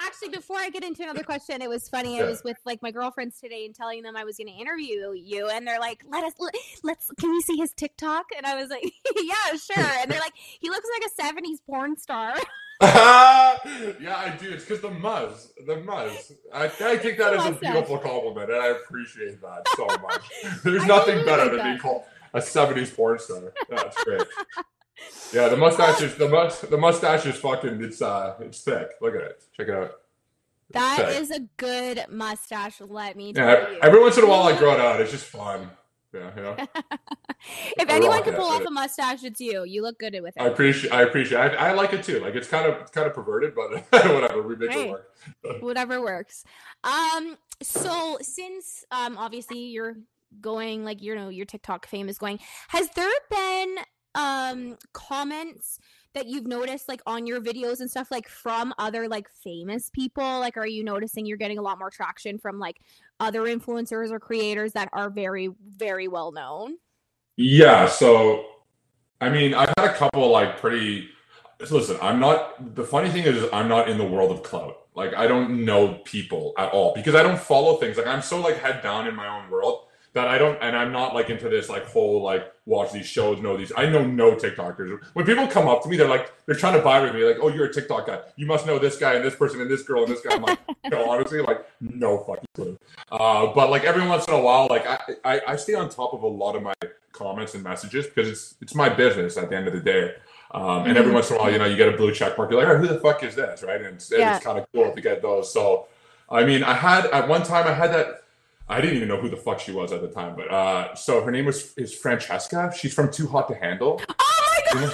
actually, 0.00 0.28
before 0.30 0.58
I 0.58 0.70
get 0.70 0.84
into 0.84 1.02
another 1.02 1.22
question, 1.22 1.62
it 1.62 1.68
was 1.68 1.88
funny. 1.88 2.20
I 2.20 2.24
was 2.24 2.42
with 2.44 2.58
like 2.64 2.82
my 2.82 2.90
girlfriends 2.90 3.40
today 3.40 3.64
and 3.66 3.74
telling 3.74 4.02
them 4.02 4.16
I 4.16 4.24
was 4.24 4.36
going 4.36 4.48
to 4.48 4.60
interview 4.60 5.12
you, 5.12 5.48
and 5.48 5.66
they're 5.66 5.80
like, 5.80 6.04
"Let 6.10 6.24
us, 6.24 6.34
let, 6.38 6.54
let's, 6.82 7.10
can 7.18 7.30
we 7.30 7.40
see 7.42 7.56
his 7.56 7.72
TikTok?" 7.72 8.26
And 8.36 8.46
I 8.46 8.54
was 8.54 8.70
like, 8.70 8.84
"Yeah, 9.16 9.56
sure." 9.56 9.92
And 10.00 10.10
they're 10.10 10.20
like, 10.20 10.34
"He 10.36 10.70
looks 10.70 10.88
like 10.98 11.10
a 11.10 11.22
'70s 11.22 11.58
porn 11.66 11.96
star." 11.96 12.34
yeah, 12.82 14.16
I 14.16 14.36
do. 14.38 14.50
It's 14.50 14.64
because 14.64 14.82
the 14.82 14.90
muzz, 14.90 15.48
the 15.66 15.76
muzz. 15.76 16.32
I, 16.52 16.66
I 16.66 16.96
take 16.98 17.16
that 17.16 17.32
as 17.32 17.46
a 17.46 17.52
beautiful 17.52 17.96
compliment, 17.96 18.50
and 18.50 18.60
I 18.60 18.66
appreciate 18.66 19.40
that 19.40 19.66
so 19.76 19.86
much. 19.86 20.62
There's 20.62 20.82
I 20.82 20.86
nothing 20.86 21.14
really 21.14 21.24
better 21.24 21.42
like 21.44 21.50
than 21.52 21.58
that. 21.58 21.64
being 21.64 21.78
called 21.78 22.02
a 22.34 22.40
'70s 22.40 22.94
porn 22.94 23.18
star. 23.18 23.54
That's 23.70 24.04
great. 24.04 24.20
Yeah, 25.32 25.48
the 25.48 25.56
mustache 25.56 26.00
is 26.02 26.14
the 26.16 26.28
must. 26.28 26.70
The 26.70 26.78
mustache 26.78 27.26
is 27.26 27.36
fucking. 27.36 27.82
It's 27.82 28.00
uh, 28.00 28.36
it's 28.40 28.60
thick. 28.62 28.88
Look 29.00 29.14
at 29.14 29.22
it. 29.22 29.42
Check 29.56 29.68
it 29.68 29.74
out. 29.74 29.92
That 30.70 30.96
Check. 30.98 31.20
is 31.22 31.30
a 31.30 31.40
good 31.56 32.04
mustache. 32.10 32.80
Let 32.80 33.16
me 33.16 33.32
Yeah, 33.36 33.70
you. 33.70 33.78
every 33.82 34.00
once 34.00 34.16
in 34.18 34.24
a 34.24 34.26
while 34.26 34.42
I 34.44 34.56
grow 34.58 34.72
it 34.74 34.80
out. 34.80 35.00
It's 35.00 35.10
just 35.12 35.26
fun. 35.26 35.70
Yeah, 36.14 36.30
you 36.36 36.42
know. 36.42 36.56
if 37.76 37.88
I 37.90 37.94
anyone 37.96 38.22
can 38.22 38.34
pull 38.34 38.46
off 38.46 38.62
It- 38.62 38.66
a 38.68 38.70
mustache, 38.70 39.22
it's 39.22 39.40
you. 39.40 39.64
You 39.64 39.82
look 39.82 39.98
good 39.98 40.16
with 40.22 40.34
it. 40.36 40.42
I 40.42 40.46
appreciate. 40.46 40.92
I 40.92 41.02
appreciate. 41.02 41.38
I, 41.38 41.68
I 41.68 41.72
like 41.72 41.92
it 41.92 42.02
too. 42.02 42.20
Like 42.20 42.34
it's 42.34 42.48
kind 42.48 42.66
of 42.66 42.80
it's 42.80 42.90
kind 42.90 43.06
of 43.06 43.12
perverted, 43.14 43.54
but 43.54 43.70
whatever. 44.12 44.42
We 44.42 44.56
make 44.56 44.70
Hey. 44.72 44.88
it 44.88 44.90
work. 44.92 45.12
whatever 45.60 46.00
works 46.00 46.44
um 46.84 47.36
so 47.60 48.16
since 48.22 48.84
um 48.92 49.16
obviously 49.18 49.58
you're 49.58 49.96
going 50.40 50.84
like 50.84 51.02
you 51.02 51.14
know 51.16 51.28
your 51.30 51.46
tiktok 51.46 51.86
fame 51.86 52.08
is 52.08 52.16
going 52.18 52.38
has 52.68 52.88
there 52.90 53.10
been 53.30 53.76
um 54.16 54.76
comments 54.92 55.78
that 56.14 56.26
you've 56.26 56.46
noticed 56.46 56.88
like 56.88 57.02
on 57.06 57.26
your 57.26 57.40
videos 57.40 57.80
and 57.80 57.90
stuff 57.90 58.10
like 58.10 58.28
from 58.28 58.74
other 58.78 59.06
like 59.06 59.28
famous 59.28 59.90
people 59.90 60.40
like 60.40 60.56
are 60.56 60.66
you 60.66 60.82
noticing 60.82 61.26
you're 61.26 61.36
getting 61.36 61.58
a 61.58 61.62
lot 61.62 61.78
more 61.78 61.90
traction 61.90 62.38
from 62.38 62.58
like 62.58 62.80
other 63.20 63.42
influencers 63.42 64.10
or 64.10 64.18
creators 64.18 64.72
that 64.72 64.88
are 64.92 65.10
very 65.10 65.50
very 65.76 66.08
well 66.08 66.32
known 66.32 66.76
Yeah. 67.36 67.86
So, 67.86 68.46
I 69.20 69.28
mean, 69.28 69.54
I've 69.54 69.72
had 69.78 69.90
a 69.90 69.94
couple 69.94 70.28
like 70.30 70.58
pretty. 70.58 71.10
Listen, 71.70 71.96
I'm 72.02 72.18
not. 72.20 72.74
The 72.74 72.84
funny 72.84 73.10
thing 73.10 73.24
is, 73.24 73.46
I'm 73.52 73.68
not 73.68 73.88
in 73.88 73.98
the 73.98 74.04
world 74.04 74.30
of 74.30 74.42
clout. 74.42 74.76
Like, 74.94 75.14
I 75.14 75.26
don't 75.26 75.64
know 75.64 76.00
people 76.04 76.54
at 76.58 76.72
all 76.72 76.94
because 76.94 77.14
I 77.14 77.22
don't 77.22 77.38
follow 77.38 77.76
things. 77.76 77.98
Like, 77.98 78.06
I'm 78.06 78.22
so 78.22 78.40
like 78.40 78.58
head 78.58 78.82
down 78.82 79.06
in 79.06 79.14
my 79.14 79.28
own 79.28 79.50
world 79.50 79.84
that 80.16 80.28
I 80.28 80.38
don't, 80.38 80.58
and 80.62 80.74
I'm 80.74 80.92
not 80.92 81.14
like 81.14 81.28
into 81.28 81.48
this 81.50 81.68
like 81.68 81.84
whole 81.86 82.22
like 82.22 82.50
watch 82.64 82.90
these 82.90 83.06
shows, 83.06 83.40
know 83.42 83.54
these. 83.56 83.70
I 83.76 83.84
know 83.86 84.02
no 84.02 84.32
TikTokers. 84.34 84.98
When 85.12 85.26
people 85.26 85.46
come 85.46 85.68
up 85.68 85.82
to 85.82 85.88
me, 85.90 85.98
they're 85.98 86.08
like, 86.08 86.32
they're 86.46 86.56
trying 86.56 86.72
to 86.72 86.80
buy 86.82 87.00
with 87.00 87.14
me. 87.14 87.22
Like, 87.22 87.36
oh, 87.40 87.48
you're 87.48 87.66
a 87.66 87.72
TikTok 87.72 88.06
guy. 88.06 88.20
You 88.36 88.46
must 88.46 88.66
know 88.66 88.78
this 88.78 88.96
guy 88.96 89.12
and 89.14 89.22
this 89.24 89.34
person 89.36 89.60
and 89.60 89.70
this 89.70 89.82
girl 89.82 90.04
and 90.04 90.10
this 90.12 90.22
guy. 90.22 90.34
I'm 90.34 90.42
like, 90.42 90.58
no, 90.90 91.08
honestly, 91.10 91.42
like, 91.42 91.66
no 91.82 92.18
fucking 92.24 92.48
clue. 92.54 92.78
Uh, 93.12 93.48
but 93.54 93.70
like 93.70 93.84
every 93.84 94.06
once 94.08 94.26
in 94.26 94.32
a 94.32 94.40
while, 94.40 94.66
like 94.70 94.86
I, 94.86 94.98
I, 95.24 95.40
I 95.48 95.56
stay 95.56 95.74
on 95.74 95.90
top 95.90 96.14
of 96.14 96.22
a 96.22 96.26
lot 96.26 96.56
of 96.56 96.62
my 96.62 96.72
comments 97.12 97.54
and 97.54 97.62
messages 97.62 98.06
because 98.06 98.26
it's 98.28 98.54
it's 98.62 98.74
my 98.74 98.88
business 98.88 99.36
at 99.36 99.50
the 99.50 99.56
end 99.56 99.68
of 99.68 99.74
the 99.74 99.80
day. 99.80 100.14
Um, 100.52 100.86
and 100.86 100.96
every 100.96 101.10
Mhm. 101.10 101.14
once 101.16 101.30
in 101.30 101.36
a 101.36 101.40
while, 101.40 101.52
you 101.52 101.58
know, 101.58 101.66
you 101.66 101.76
get 101.76 101.92
a 101.92 101.96
blue 101.96 102.12
check 102.14 102.38
mark. 102.38 102.50
You're 102.50 102.60
like, 102.64 102.72
oh, 102.72 102.78
who 102.78 102.86
the 102.86 103.00
fuck 103.00 103.22
is 103.22 103.34
this, 103.34 103.62
right? 103.62 103.80
And 103.82 103.96
it's, 103.96 104.10
Yeah. 104.10 104.36
it's 104.36 104.44
kind 104.44 104.58
of 104.58 104.66
cool 104.72 104.92
to 104.94 105.00
get 105.02 105.20
those. 105.20 105.52
So, 105.52 105.88
I 106.30 106.44
mean, 106.44 106.62
I 106.62 106.72
had 106.74 107.04
at 107.06 107.28
one 107.28 107.42
time 107.42 107.66
I 107.66 107.74
had 107.74 107.92
that. 107.92 108.22
I 108.68 108.80
didn't 108.80 108.96
even 108.96 109.08
know 109.08 109.20
who 109.20 109.28
the 109.28 109.36
fuck 109.36 109.60
she 109.60 109.72
was 109.72 109.92
at 109.92 110.02
the 110.02 110.08
time, 110.08 110.34
but 110.36 110.50
uh, 110.50 110.94
so 110.94 111.22
her 111.22 111.30
name 111.30 111.46
was 111.46 111.72
is 111.76 111.94
Francesca. 111.94 112.72
She's 112.76 112.92
from 112.92 113.12
Too 113.12 113.26
Hot 113.28 113.48
to 113.48 113.54
Handle. 113.54 114.00
oh 114.18 114.60
my 114.74 114.80
You 114.80 114.86
know, 114.86 114.92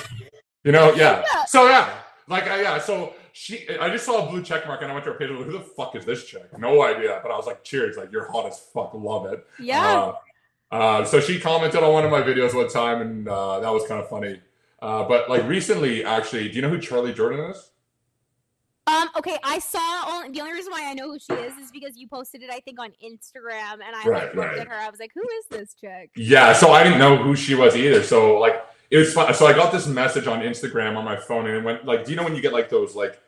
you 0.64 0.72
know 0.72 0.94
yeah. 0.94 1.22
Yeah. 1.34 1.44
So 1.46 1.68
yeah, 1.68 1.94
like 2.28 2.50
uh, 2.50 2.54
yeah. 2.54 2.78
So 2.78 3.14
she, 3.32 3.66
I 3.80 3.88
just 3.88 4.04
saw 4.04 4.26
a 4.26 4.30
blue 4.30 4.42
check 4.42 4.66
mark 4.66 4.82
and 4.82 4.90
I 4.90 4.94
went 4.94 5.06
to 5.06 5.12
her 5.12 5.18
page. 5.18 5.30
Like, 5.30 5.46
who 5.46 5.52
the 5.52 5.60
fuck 5.60 5.96
is 5.96 6.04
this 6.04 6.24
chick? 6.26 6.56
No 6.58 6.82
idea. 6.82 7.20
But 7.22 7.32
I 7.32 7.36
was 7.36 7.46
like, 7.46 7.64
cheers, 7.64 7.96
like 7.96 8.12
you're 8.12 8.30
hot 8.30 8.46
as 8.46 8.60
fuck. 8.60 8.92
Love 8.94 9.32
it. 9.32 9.46
yeah 9.58 9.82
Uh, 9.82 10.14
uh, 10.70 11.04
so 11.04 11.20
she 11.20 11.38
commented 11.38 11.82
on 11.82 11.92
one 11.92 12.04
of 12.04 12.10
my 12.10 12.22
videos 12.22 12.54
one 12.54 12.68
time, 12.68 13.02
and 13.02 13.28
uh, 13.28 13.60
that 13.60 13.70
was 13.70 13.86
kind 13.86 14.02
of 14.02 14.08
funny. 14.08 14.40
Uh, 14.80 15.04
but 15.04 15.30
like 15.30 15.46
recently, 15.46 16.04
actually, 16.04 16.48
do 16.48 16.56
you 16.56 16.62
know 16.62 16.68
who 16.68 16.78
Charly 16.78 17.14
Jordan 17.14 17.50
is? 17.50 17.70
Um. 18.86 19.08
Okay. 19.16 19.36
I 19.44 19.58
saw. 19.58 20.04
Only, 20.08 20.30
the 20.32 20.40
only 20.40 20.54
reason 20.54 20.72
why 20.72 20.88
I 20.88 20.94
know 20.94 21.12
who 21.12 21.18
she 21.18 21.32
is 21.34 21.56
is 21.56 21.70
because 21.70 21.96
you 21.96 22.08
posted 22.08 22.42
it. 22.42 22.50
I 22.50 22.60
think 22.60 22.78
on 22.80 22.90
Instagram, 23.04 23.74
and 23.74 23.94
I 23.94 24.02
Right, 24.06 24.24
like 24.24 24.34
looked 24.34 24.48
right. 24.48 24.58
at 24.58 24.68
her. 24.68 24.74
I 24.74 24.90
was 24.90 24.98
like, 25.00 25.12
"Who 25.14 25.22
is 25.22 25.46
this 25.50 25.74
chick?" 25.74 26.10
Yeah. 26.16 26.52
So 26.52 26.72
I 26.72 26.82
didn't 26.82 26.98
know 26.98 27.16
who 27.16 27.36
she 27.36 27.54
was 27.54 27.76
either. 27.76 28.02
So 28.02 28.38
like 28.38 28.64
it 28.90 28.98
was 28.98 29.12
fun. 29.14 29.32
So 29.34 29.46
I 29.46 29.52
got 29.52 29.72
this 29.72 29.86
message 29.86 30.26
on 30.26 30.40
Instagram 30.40 30.96
on 30.96 31.04
my 31.04 31.16
phone, 31.16 31.46
and 31.46 31.56
it 31.56 31.62
went 31.64 31.84
like, 31.84 32.04
do 32.04 32.10
you 32.10 32.16
know 32.16 32.24
when 32.24 32.34
you 32.34 32.42
get 32.42 32.52
like 32.52 32.68
those 32.70 32.94
like 32.96 33.20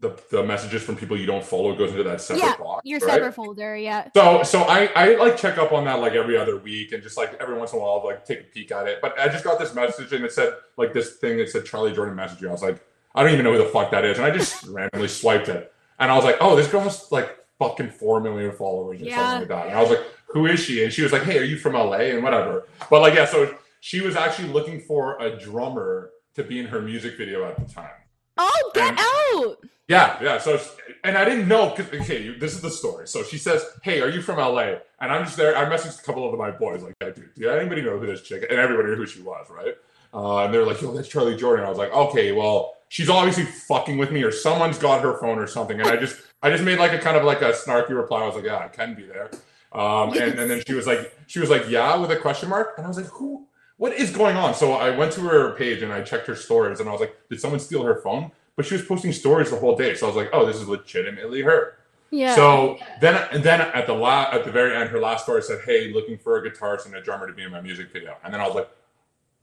the 0.00 0.18
the 0.30 0.42
messages 0.42 0.82
from 0.82 0.96
people 0.96 1.16
you 1.18 1.26
don't 1.26 1.44
follow 1.44 1.74
goes 1.74 1.90
into 1.90 2.02
that 2.04 2.20
separate 2.20 2.44
Yeah, 2.44 2.56
box? 2.56 2.82
Your 2.84 2.98
right? 3.00 3.14
separate 3.14 3.34
folder. 3.34 3.76
Yeah. 3.76 4.08
So, 4.14 4.42
so 4.42 4.62
I, 4.62 4.86
I 4.94 5.14
like 5.16 5.36
check 5.36 5.56
up 5.58 5.72
on 5.72 5.84
that 5.86 6.00
like 6.00 6.12
every 6.12 6.36
other 6.36 6.56
week 6.58 6.92
and 6.92 7.02
just 7.02 7.16
like 7.16 7.34
every 7.40 7.56
once 7.56 7.72
in 7.72 7.78
a 7.78 7.82
while, 7.82 7.98
I'll, 8.00 8.04
like 8.04 8.24
take 8.24 8.40
a 8.40 8.44
peek 8.44 8.70
at 8.72 8.86
it. 8.86 8.98
But 9.00 9.18
I 9.18 9.28
just 9.28 9.44
got 9.44 9.58
this 9.58 9.74
message 9.74 10.12
and 10.12 10.24
it 10.24 10.32
said 10.32 10.54
like 10.76 10.92
this 10.92 11.16
thing 11.16 11.38
that 11.38 11.48
said 11.48 11.64
Charly 11.64 11.92
Jordan 11.94 12.14
message 12.14 12.40
you. 12.42 12.48
I 12.48 12.52
was 12.52 12.62
like, 12.62 12.84
I 13.14 13.22
don't 13.22 13.32
even 13.32 13.44
know 13.44 13.52
who 13.52 13.58
the 13.58 13.64
fuck 13.70 13.90
that 13.92 14.04
is, 14.04 14.18
and 14.18 14.26
I 14.26 14.30
just 14.30 14.64
randomly 14.68 15.08
swiped 15.08 15.48
it, 15.48 15.72
and 15.98 16.10
I 16.10 16.16
was 16.16 16.24
like, 16.24 16.36
oh, 16.40 16.56
this 16.56 16.66
girl 16.68 16.80
has 16.82 17.10
like 17.12 17.38
fucking 17.58 17.90
four 17.90 18.20
million 18.20 18.52
followers 18.52 19.00
or 19.00 19.04
Yeah. 19.04 19.16
something 19.16 19.40
like 19.40 19.48
that. 19.48 19.66
And 19.68 19.78
I 19.78 19.80
was 19.80 19.90
like, 19.90 20.00
who 20.26 20.46
is 20.46 20.58
she? 20.60 20.82
And 20.82 20.92
she 20.92 21.02
was 21.02 21.12
like, 21.12 21.22
hey, 21.22 21.38
are 21.38 21.44
you 21.44 21.56
from 21.56 21.74
LA 21.74 22.10
and 22.14 22.22
whatever. 22.24 22.66
But 22.90 23.00
like, 23.00 23.14
yeah, 23.14 23.26
so 23.26 23.54
she 23.80 24.00
was 24.00 24.16
actually 24.16 24.48
looking 24.48 24.80
for 24.80 25.16
a 25.20 25.38
drummer 25.38 26.10
to 26.34 26.42
be 26.42 26.58
in 26.58 26.66
her 26.66 26.80
music 26.82 27.16
video 27.16 27.44
at 27.48 27.56
the 27.56 27.72
time. 27.72 27.90
Oh, 28.36 28.70
get 28.74 28.88
And- 28.88 28.98
out! 28.98 29.58
Yeah, 29.86 30.18
yeah. 30.22 30.38
So, 30.38 30.58
and 31.04 31.16
I 31.16 31.24
didn't 31.26 31.46
know 31.46 31.72
because 31.76 32.00
okay, 32.00 32.22
you- 32.22 32.36
this 32.38 32.54
is 32.54 32.62
the 32.62 32.70
story. 32.70 33.06
So 33.06 33.22
she 33.22 33.36
says, 33.38 33.64
"Hey, 33.82 34.00
are 34.00 34.08
you 34.08 34.22
from 34.22 34.38
LA?" 34.38 34.76
And 35.00 35.12
I'm 35.12 35.24
just 35.26 35.36
there. 35.36 35.54
I 35.56 35.66
messaged 35.66 36.00
a 36.00 36.02
couple 36.02 36.28
of 36.32 36.36
my 36.38 36.50
boys, 36.50 36.82
like, 36.82 36.94
"Hey, 37.00 37.12
dude, 37.14 37.34
do 37.36 37.50
anybody 37.50 37.82
know 37.82 37.98
who 37.98 38.06
this 38.06 38.22
chick?" 38.22 38.46
And 38.50 38.58
everybody 38.58 38.88
knew 38.88 38.96
who 38.96 39.06
she 39.06 39.20
was, 39.20 39.46
right? 39.50 39.74
Uh, 40.14 40.44
and 40.44 40.54
they're 40.54 40.64
like, 40.64 40.80
"Yo, 40.80 40.90
that's 40.92 41.06
Charly 41.08 41.36
Jordan." 41.36 41.66
I 41.66 41.68
was 41.68 41.76
like, 41.78 41.92
"Okay, 41.92 42.32
well, 42.32 42.74
she's 42.94 43.10
obviously 43.10 43.42
fucking 43.42 43.98
with 43.98 44.12
me, 44.12 44.22
or 44.22 44.30
someone's 44.30 44.78
got 44.78 45.02
her 45.02 45.18
phone 45.18 45.40
or 45.40 45.48
something." 45.48 45.80
And 45.80 45.88
I 45.88 45.96
just, 45.96 46.16
I 46.44 46.50
just 46.50 46.62
made 46.62 46.78
like 46.78 46.92
a 46.92 46.98
kind 46.98 47.16
of 47.16 47.24
like 47.24 47.42
a 47.42 47.50
snarky 47.50 47.90
reply. 47.90 48.22
I 48.22 48.26
was 48.26 48.36
like, 48.36 48.44
"Yeah, 48.44 48.58
I 48.58 48.68
can 48.68 48.94
be 48.94 49.02
there." 49.02 49.30
Um, 49.72 50.10
and, 50.10 50.38
and 50.38 50.48
then 50.48 50.62
she 50.64 50.74
was 50.74 50.86
like, 50.86 51.12
she 51.26 51.40
was 51.40 51.50
like, 51.50 51.68
"Yeah," 51.68 51.96
with 51.96 52.12
a 52.12 52.16
question 52.16 52.48
mark, 52.48 52.74
and 52.76 52.86
I 52.86 52.88
was 52.88 52.96
like, 52.96 53.08
"Who?" 53.18 53.46
What 53.78 53.92
is 53.94 54.12
going 54.12 54.36
on? 54.36 54.54
So 54.54 54.74
I 54.74 54.96
went 54.96 55.10
to 55.14 55.22
her 55.22 55.56
page 55.56 55.82
and 55.82 55.92
I 55.92 56.02
checked 56.02 56.28
her 56.28 56.36
stories, 56.36 56.78
and 56.78 56.88
I 56.88 56.92
was 56.92 57.00
like, 57.00 57.16
"Did 57.28 57.40
someone 57.40 57.58
steal 57.58 57.82
her 57.82 57.96
phone?" 57.96 58.30
But 58.54 58.64
she 58.64 58.74
was 58.74 58.84
posting 58.84 59.12
stories 59.12 59.50
the 59.50 59.56
whole 59.56 59.76
day, 59.76 59.96
so 59.96 60.06
I 60.06 60.08
was 60.10 60.16
like, 60.16 60.30
"Oh, 60.32 60.46
this 60.46 60.56
is 60.56 60.68
legitimately 60.68 61.42
her." 61.42 61.76
Yeah. 62.12 62.36
So 62.36 62.78
then, 63.00 63.16
and 63.32 63.42
then 63.42 63.60
at 63.60 63.88
the 63.88 63.94
la- 63.94 64.30
at 64.30 64.44
the 64.44 64.52
very 64.52 64.76
end, 64.76 64.90
her 64.90 65.00
last 65.00 65.24
story 65.24 65.42
said, 65.42 65.62
"Hey, 65.64 65.92
looking 65.92 66.16
for 66.16 66.36
a 66.36 66.48
guitarist 66.48 66.86
and 66.86 66.94
a 66.94 67.02
drummer 67.02 67.26
to 67.26 67.32
be 67.32 67.42
in 67.42 67.50
my 67.50 67.60
music 67.60 67.92
video." 67.92 68.16
And 68.22 68.32
then 68.32 68.40
I 68.40 68.46
was 68.46 68.54
like, 68.54 68.70